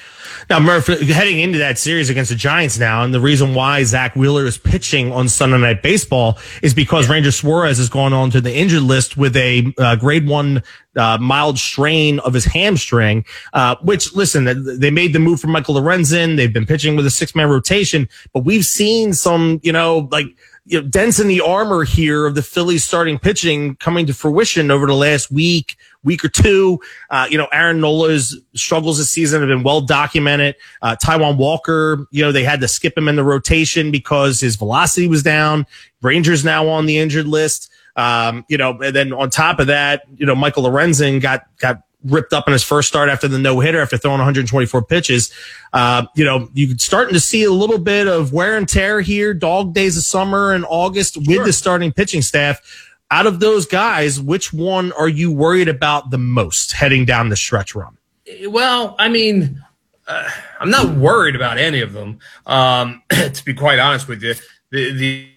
Now, 0.49 0.61
Murph, 0.61 0.87
heading 0.87 1.41
into 1.41 1.59
that 1.59 1.77
series 1.77 2.09
against 2.09 2.31
the 2.31 2.37
Giants 2.37 2.79
now, 2.79 3.03
and 3.03 3.13
the 3.13 3.21
reason 3.21 3.55
why 3.55 3.83
Zack 3.83 4.15
Wheeler 4.15 4.45
is 4.45 4.57
pitching 4.57 5.11
on 5.11 5.29
Sunday 5.29 5.59
Night 5.59 5.83
Baseball 5.83 6.39
is 6.63 6.73
because 6.73 7.09
yeah. 7.09 7.15
Ranger 7.15 7.33
Suarez 7.33 7.79
has 7.79 7.89
gone 7.89 8.13
on 8.13 8.31
to 8.31 8.41
the 8.41 8.55
injured 8.55 8.83
list 8.83 9.17
with 9.17 9.37
a 9.37 9.73
uh, 9.79 9.97
grade 9.97 10.29
one 10.29 10.63
uh, 10.95 11.19
mild 11.19 11.59
strain 11.59 12.21
of 12.21 12.33
his 12.33 12.45
hamstring, 12.45 13.25
uh, 13.55 13.75
which, 13.83 14.15
listen, 14.15 14.79
they 14.79 14.91
made 14.91 15.13
the 15.13 15.19
move 15.19 15.41
for 15.41 15.49
Michael 15.49 15.75
Lorenzen. 15.75 16.37
They've 16.37 16.53
been 16.53 16.67
pitching 16.67 16.95
with 16.95 17.07
a 17.07 17.11
six 17.11 17.35
man 17.35 17.49
rotation, 17.49 18.09
but 18.33 18.45
we've 18.45 18.65
seen 18.65 19.15
some, 19.15 19.59
you 19.65 19.73
know, 19.73 20.09
like, 20.13 20.27
you 20.65 20.81
know, 20.81 20.89
dents 20.89 21.21
in 21.21 21.29
the 21.29 21.41
armor 21.41 21.85
here 21.85 22.27
of 22.27 22.35
the 22.35 22.43
Phillies 22.43 22.85
starting 22.85 23.19
pitching 23.19 23.77
coming 23.77 24.07
to 24.07 24.15
fruition 24.15 24.71
over 24.71 24.87
the 24.87 24.95
last 24.95 25.31
week, 25.31 25.77
week 26.07 26.25
or 26.25 26.29
two. 26.29 26.81
Uh, 27.11 27.27
you 27.29 27.37
know, 27.37 27.47
Aaron 27.53 27.81
Nola's 27.81 28.41
struggles 28.55 28.97
this 28.97 29.11
season 29.11 29.43
have 29.43 29.49
been 29.49 29.63
well 29.63 29.83
documented. 29.83 30.57
Uh, 30.81 30.97
Taijuan 30.97 31.37
Walker, 31.37 32.07
you 32.11 32.25
know, 32.25 32.33
they 32.33 32.45
had 32.45 32.61
to 32.61 32.69
skip 32.69 32.97
him 32.97 33.09
in 33.09 33.17
the 33.17 33.25
rotation 33.25 33.91
because 33.91 34.41
his 34.41 34.57
velocity 34.57 35.09
was 35.09 35.23
down. 35.23 35.67
Rangers 36.01 36.45
now 36.45 36.67
on 36.69 36.87
the 36.87 36.97
injured 36.97 37.27
list. 37.27 37.71
Um, 37.97 38.45
you 38.49 38.57
know, 38.57 38.79
and 38.81 38.95
then 38.95 39.13
on 39.13 39.31
top 39.31 39.59
of 39.59 39.67
that, 39.67 40.03
you 40.17 40.27
know, 40.27 40.35
Michael 40.35 40.65
Lorenzen 40.65 41.21
got, 41.21 41.45
got 41.59 41.83
ripped 42.05 42.33
up 42.33 42.47
in 42.47 42.53
his 42.53 42.63
first 42.63 42.89
start 42.89 43.09
after 43.09 43.29
the 43.29 43.39
no 43.39 43.61
hitter 43.61 43.81
after 43.81 43.97
throwing 43.97 44.19
124 44.19 44.83
pitches. 44.85 45.33
Uh, 45.73 46.07
you 46.15 46.25
know, 46.25 46.49
you're 46.55 46.77
starting 46.79 47.15
to 47.15 47.21
see 47.21 47.45
a 47.45 47.51
little 47.51 47.79
bit 47.79 48.07
of 48.07 48.33
wear 48.33 48.57
and 48.57 48.69
tear 48.69 49.01
here, 49.01 49.35
dog 49.35 49.75
days 49.75 49.97
of 49.97 50.03
summer 50.03 50.53
and 50.53 50.65
August 50.69 51.17
with 51.17 51.27
sure. 51.27 51.45
the 51.45 51.53
starting 51.53 51.93
pitching 51.93 52.23
staff. 52.23 52.61
Out 53.11 53.27
of 53.27 53.41
those 53.41 53.67
guys, 53.67 54.21
which 54.21 54.53
one 54.53 54.93
are 54.93 55.09
you 55.09 55.31
worried 55.31 55.69
about 55.69 56.11
the 56.11 56.19
most 56.19 56.73
heading 56.73 57.05
down 57.05 57.29
the 57.29 57.37
stretch 57.37 57.75
run? 57.75 57.97
Well, 58.49 58.97
I 58.99 59.09
mean, 59.09 59.63
uh, 60.09 60.29
I'm 60.59 60.71
not 60.71 60.97
worried 60.97 61.37
about 61.37 61.59
any 61.59 61.81
of 61.81 61.93
them. 61.93 62.19
Um, 62.47 63.03
to 63.11 63.45
be 63.45 63.55
quite 63.55 63.79
honest 63.79 64.09
with 64.09 64.23
you, 64.23 64.35
the, 64.71 64.93
the 64.93 65.29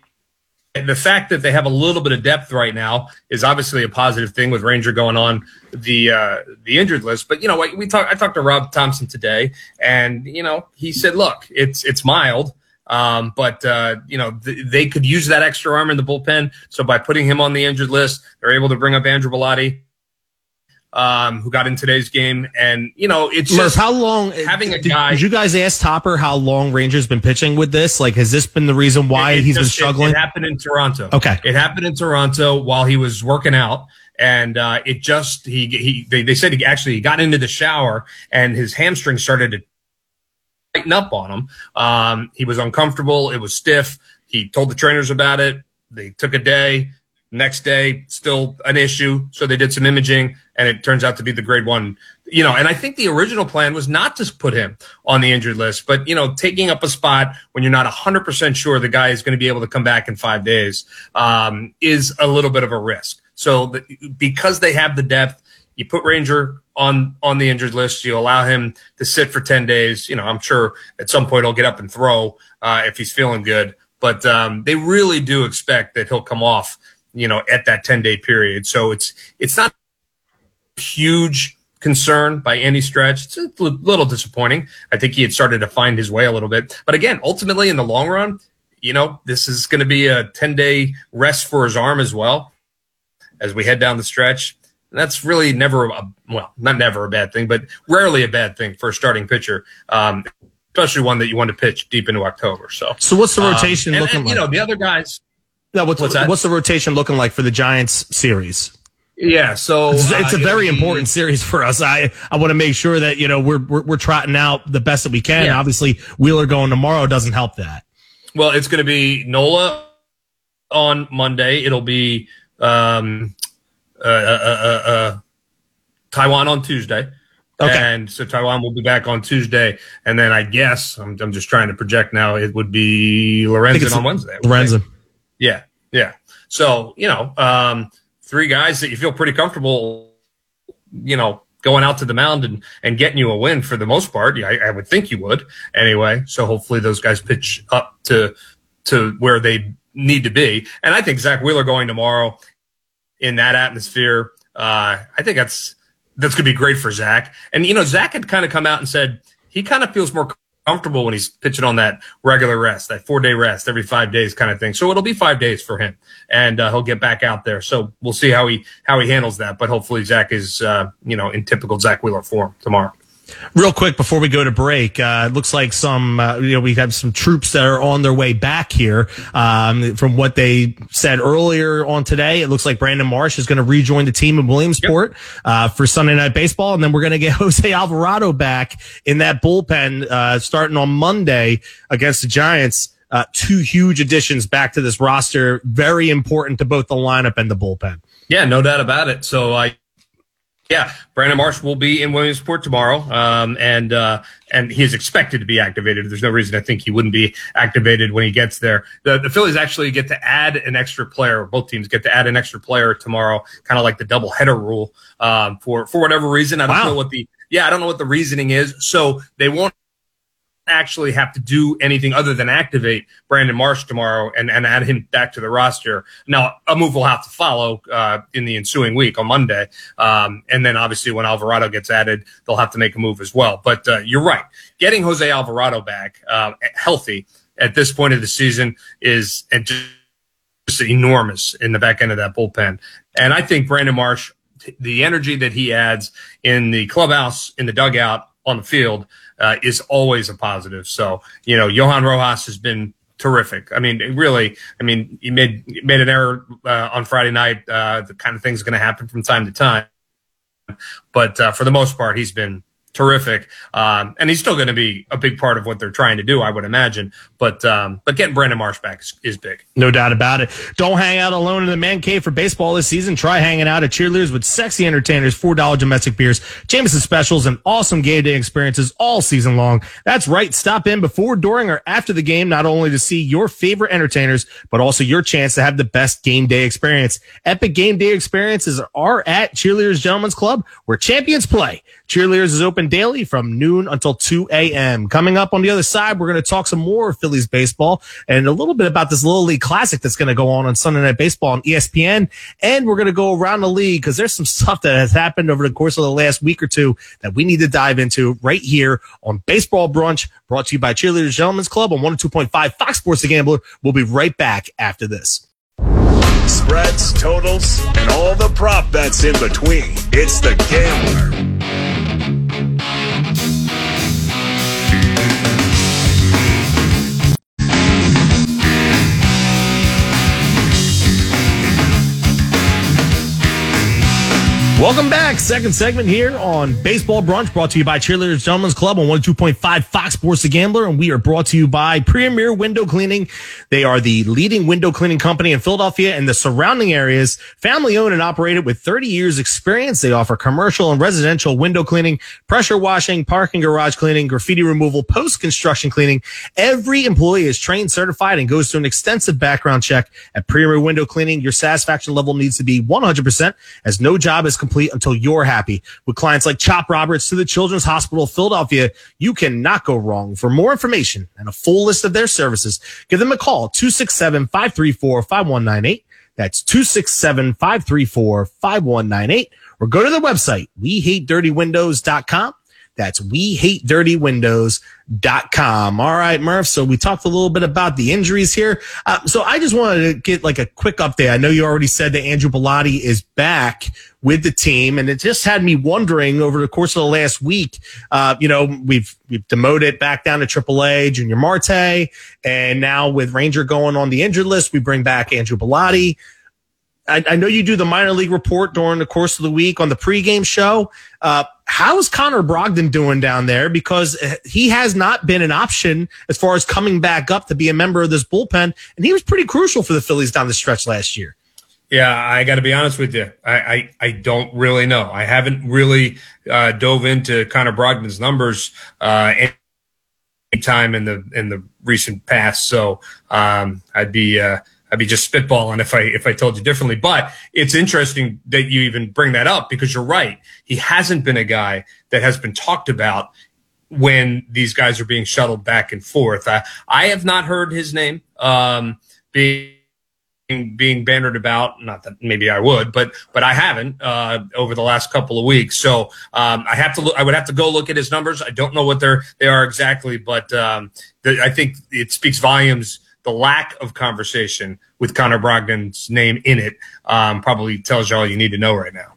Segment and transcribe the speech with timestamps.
[0.76, 3.90] the fact that they have a little bit of depth right now is obviously a
[3.90, 7.28] positive thing with Ranger going on the uh, the injured list.
[7.28, 8.12] But you know, we talked.
[8.12, 12.54] I talked to Rob Thomson today, and you know, he said, "Look, it's it's mild."
[12.90, 16.52] Um, but uh, you know th- they could use that extra arm in the bullpen.
[16.70, 19.82] So by putting him on the injured list, they're able to bring up Andrew Bellatti,
[20.94, 22.48] um, who got in today's game.
[22.58, 25.12] And, you know, it's just how long having a did, guy.
[25.12, 28.00] Did you guys ask Topper how long Rangers been pitching with this?
[28.00, 30.10] Like, has this been the reason why it, it he's just, been struggling?
[30.10, 31.10] It, it, happened in Toronto.
[31.14, 31.40] Okay.
[31.44, 33.86] It happened in Toronto while he was working out.
[34.18, 38.06] And, uh, it just, he, he, they, they said he actually got into the shower
[38.32, 39.62] and his hamstring started to
[40.74, 41.50] tighten up on him.
[41.76, 43.32] Um, he was uncomfortable.
[43.32, 43.98] It was stiff.
[44.26, 45.62] He told the trainers about it.
[45.92, 46.92] They took a day
[47.32, 49.28] Next day, still an issue.
[49.32, 51.96] So they did some imaging and it turns out to be the grade one.
[52.26, 55.32] You know, and I think the original plan was not to put him on the
[55.32, 58.90] injured list, but, you know, taking up a spot when you're not 100% sure the
[58.90, 62.26] guy is going to be able to come back in five days um, is a
[62.26, 63.22] little bit of a risk.
[63.36, 63.86] So the,
[64.18, 65.44] because they have the depth,
[65.80, 68.06] you put Ranger on on the injured list.
[68.06, 70.10] You allow him to sit for ten days.
[70.10, 73.14] You know, I'm sure at some point he'll get up and throw uh, if he's
[73.14, 73.76] feeling good.
[74.00, 76.78] But um, they really do expect that he'll come off
[77.14, 78.68] you know, at that 10 day period.
[78.68, 79.74] So it's, it's not
[80.78, 83.26] huge concern by any stretch.
[83.26, 84.68] It's a little disappointing.
[84.92, 86.82] I think he had started to find his way a little bit.
[86.86, 88.40] But again, ultimately in the long run,
[88.82, 92.14] you know, this is going to be a 10 day rest for his arm as
[92.14, 92.54] well
[93.42, 94.58] as we head down the stretch.
[94.92, 98.76] That's really never, a, well, not never a bad thing, but rarely a bad thing
[98.76, 99.66] for a starting pitcher.
[99.90, 100.24] Um,
[100.76, 102.70] especially one that you want to pitch deep into October.
[102.70, 104.36] So, so what's the rotation um, looking and, like?
[104.36, 105.20] You know, the other guys,
[105.74, 108.76] no, what's, what's, what's the rotation looking like for the Giants series?
[109.22, 111.82] Yeah, so it's, it's uh, a very important series for us.
[111.82, 114.80] I I want to make sure that you know we're, we're we're trotting out the
[114.80, 115.48] best that we can.
[115.48, 115.60] Yeah.
[115.60, 117.84] Obviously, Wheeler going tomorrow doesn't help that.
[118.34, 119.88] Well, it's going to be Nola
[120.72, 121.66] on Monday.
[121.66, 123.36] It'll be um,
[124.04, 125.20] uh, uh, uh,
[126.16, 127.10] uh on Tuesday.
[127.62, 127.78] Okay.
[127.78, 131.50] And so Taijuan will be back on Tuesday, and then I guess I'm, I'm just
[131.50, 132.36] trying to project now.
[132.36, 134.38] It would be Lorenzen on Wednesday.
[134.44, 134.84] Lorenzen.
[135.40, 136.14] Yeah, yeah.
[136.48, 137.90] So you know, um,
[138.22, 140.14] three guys that you feel pretty comfortable,
[141.04, 143.86] you know, going out to the mound and, and getting you a win for the
[143.86, 144.38] most part.
[144.38, 145.44] Yeah, I, I would think you would
[145.76, 146.24] anyway.
[146.28, 148.36] So hopefully those guys pitch up to
[148.86, 150.66] to where they need to be.
[150.84, 152.38] And I think Zack Wheeler going tomorrow
[153.20, 155.76] in that atmosphere, uh, I think that's
[156.18, 157.34] that's gonna be great for Zack.
[157.54, 160.14] And you know, Zack had kind of come out and said he kind of feels
[160.14, 160.30] more
[160.66, 164.34] comfortable when he's pitching on that regular rest, that four day rest every five days
[164.34, 164.74] kind of thing.
[164.74, 165.98] So it'll be five days for him,
[166.30, 167.62] and uh, he'll get back out there.
[167.62, 169.58] So we'll see how he how he handles that.
[169.58, 172.94] But hopefully Zack is uh, you know in typical Zack Wheeler form tomorrow.
[173.56, 176.60] Real quick before we go to break, uh, it looks like some, uh, you know,
[176.60, 179.10] we have some troops that are on their way back here.
[179.34, 183.58] Um, from what they said earlier on today, it looks like Brandon Marsh is going
[183.58, 185.42] to rejoin the team in Williamsport, yep.
[185.46, 186.74] uh, for Sunday night baseball.
[186.74, 190.90] And then we're going to get Jose Alvarado back in that bullpen, uh, starting on
[190.90, 192.96] Monday against the Giants.
[193.12, 195.62] Uh, two huge additions back to this roster.
[195.64, 198.02] Very important to both the lineup and the bullpen.
[198.28, 199.26] Yeah, no doubt about it.
[199.26, 199.76] So I,
[200.70, 205.40] yeah, Brandon Marsh will be in Williamsport tomorrow, um, and uh, and he is expected
[205.40, 206.08] to be activated.
[206.08, 208.84] There's no reason I think he wouldn't be activated when he gets there.
[209.04, 211.46] The, the Phillies actually get to add an extra player.
[211.46, 214.56] Both teams get to add an extra player tomorrow, kind of like the double header
[214.56, 214.94] rule.
[215.20, 216.84] Um, for for whatever reason, I don't wow.
[216.86, 218.76] know what the yeah, I don't know what the reasoning is.
[218.80, 219.74] So they won't
[220.70, 225.08] actually have to do anything other than activate Brandon Marsh tomorrow and, and add him
[225.12, 226.06] back to the roster.
[226.28, 229.68] Now, a move will have to follow uh, in the ensuing week on Monday.
[229.98, 233.34] Um, and then obviously when Alvarado gets added, they'll have to make a move as
[233.36, 233.62] well.
[233.64, 234.46] But uh, you're right.
[234.80, 237.26] Getting Jose Alvarado back uh, healthy
[237.58, 239.44] at this point of the season is
[240.70, 242.80] just enormous in the back end of that bullpen.
[243.18, 244.32] And I think Brandon Marsh,
[244.80, 246.12] the energy that he adds
[246.44, 249.06] in the clubhouse, in the dugout, on the field
[249.40, 250.88] uh, is always a positive.
[250.88, 253.72] So, you know, Johan Rojas has been terrific.
[253.76, 257.68] I mean, really, I mean, he made made an error uh, on Friday night.
[257.68, 259.86] Uh, the kind of things going to happen from time to time,
[261.12, 263.48] but uh, for the most part, he's been terrific.
[263.74, 266.24] Um, and he's still going to be a big part of what they're trying to
[266.24, 267.14] do, I would imagine.
[267.38, 269.64] But um, but getting Brandon Marsh back is, is, big.
[269.76, 270.50] No doubt about it.
[270.76, 273.16] Don't hang out alone in the man cave for baseball this season.
[273.16, 278.02] Try hanging out at Cheerleaders with sexy entertainers, $4 domestic beers, Jameson specials, and awesome
[278.02, 279.82] game day experiences all season long.
[280.04, 280.54] That's right.
[280.54, 284.46] Stop in before, during, or after the game, not only to see your favorite entertainers,
[284.70, 287.20] but also your chance to have the best game day experience.
[287.46, 291.84] Epic game day experiences are at Cheerleaders Gentlemen's Club where champions play.
[292.10, 295.08] Cheerleaders is open daily from noon until 2 a.m.
[295.08, 298.48] Coming up on the other side, we're going to talk some more Phillies baseball and
[298.48, 301.04] a little bit about this Little League Classic that's going to go on on Sunday
[301.04, 302.28] Night Baseball on ESPN.
[302.64, 305.52] And we're going to go around the league because there's some stuff that has happened
[305.52, 308.40] over the course of the last week or two that we need to dive into
[308.42, 312.98] right here on Baseball Brunch, brought to you by Cheerleaders Gentlemen's Club on 102.5 Fox
[312.98, 313.60] Sports The Gambler.
[313.84, 315.46] We'll be right back after this
[316.48, 319.94] spreads, totals, and all the prop bets in between.
[320.12, 321.59] It's the Gambler.
[334.80, 335.40] Welcome back.
[335.40, 339.84] Second segment here on Baseball Brunch brought to you by Cheerleaders Gentlemen's Club on 102.5
[339.84, 340.88] Fox Sports The Gambler.
[340.88, 343.28] And we are brought to you by Premier Window Cleaning.
[343.72, 347.36] They are the leading window cleaning company in Philadelphia and the surrounding areas.
[347.58, 350.00] Family owned and operated with 30 years experience.
[350.00, 355.42] They offer commercial and residential window cleaning, pressure washing, parking garage cleaning, graffiti removal, post
[355.42, 356.22] construction cleaning.
[356.56, 361.06] Every employee is trained, certified, and goes through an extensive background check at Premier Window
[361.06, 361.42] Cleaning.
[361.42, 365.44] Your satisfaction level needs to be 100% as no job is complete complete until you're
[365.44, 365.82] happy.
[366.06, 370.36] With clients like Chop Roberts to the Children's Hospital of Philadelphia, you cannot go wrong.
[370.36, 376.04] For more information and a full list of their services, give them a call 267-534-5198.
[376.36, 379.48] That's 267-534-5198
[379.80, 382.54] or go to the website, wehatedirtywindows.com.
[383.00, 386.02] That's wehatedirtywindows.com.
[386.02, 386.68] All right, Murph.
[386.68, 388.82] So we talked a little bit about the injuries here.
[389.06, 391.32] Uh, so I just wanted to get like a quick update.
[391.32, 393.86] I know you already said that Andrew Bellatti is back
[394.22, 397.42] with the team, and it just had me wondering over the course of the last
[397.42, 397.80] week.
[398.12, 402.10] Uh, you know, we've we've demoted back down to AAA Yunior Marte,
[402.44, 406.18] and now with Ranger going on the injured list, we bring back Andrew Bellatti.
[407.10, 409.80] I, I, know you do the minor league report during the course of the week
[409.80, 410.92] on the pregame show.
[411.22, 413.70] Uh, how's Connor Brogdon doing down there?
[413.70, 417.56] Because uh, he has not been an option as far as coming back up to
[417.56, 420.48] be a member of this bullpen, and he was pretty crucial for the Phillies down
[420.48, 421.36] the stretch last year.
[421.90, 423.32] Yeah, I got to be honest with you.
[423.44, 425.10] I, I, I, don't really know.
[425.12, 426.20] I haven't really
[426.50, 432.68] uh, dove into Connor Brogdon's numbers uh, any time in the in the recent past.
[432.68, 433.00] So
[433.32, 434.60] um, I'd be uh,
[434.92, 436.96] I'd be just spitballing if I if I told you differently.
[436.96, 440.40] But it's interesting that you even bring that up because you're right.
[440.66, 443.30] He hasn't been a guy that has been talked about
[443.90, 446.48] when these guys are being shuttled back and forth.
[446.48, 449.00] I, I have not heard his name um,
[449.32, 449.76] being
[450.76, 451.84] being bannered about.
[451.84, 455.46] Not that maybe I would, but but I haven't uh, over the last couple of
[455.46, 455.78] weeks.
[455.78, 457.16] So um, I have to look.
[457.18, 458.42] I would have to go look at his numbers.
[458.42, 462.40] I don't know what they're they are exactly, but um, the, I think it speaks
[462.40, 468.16] volumes the lack of conversation with Connor Brogdon's name in it um, probably tells you
[468.16, 469.14] all you need to know right now.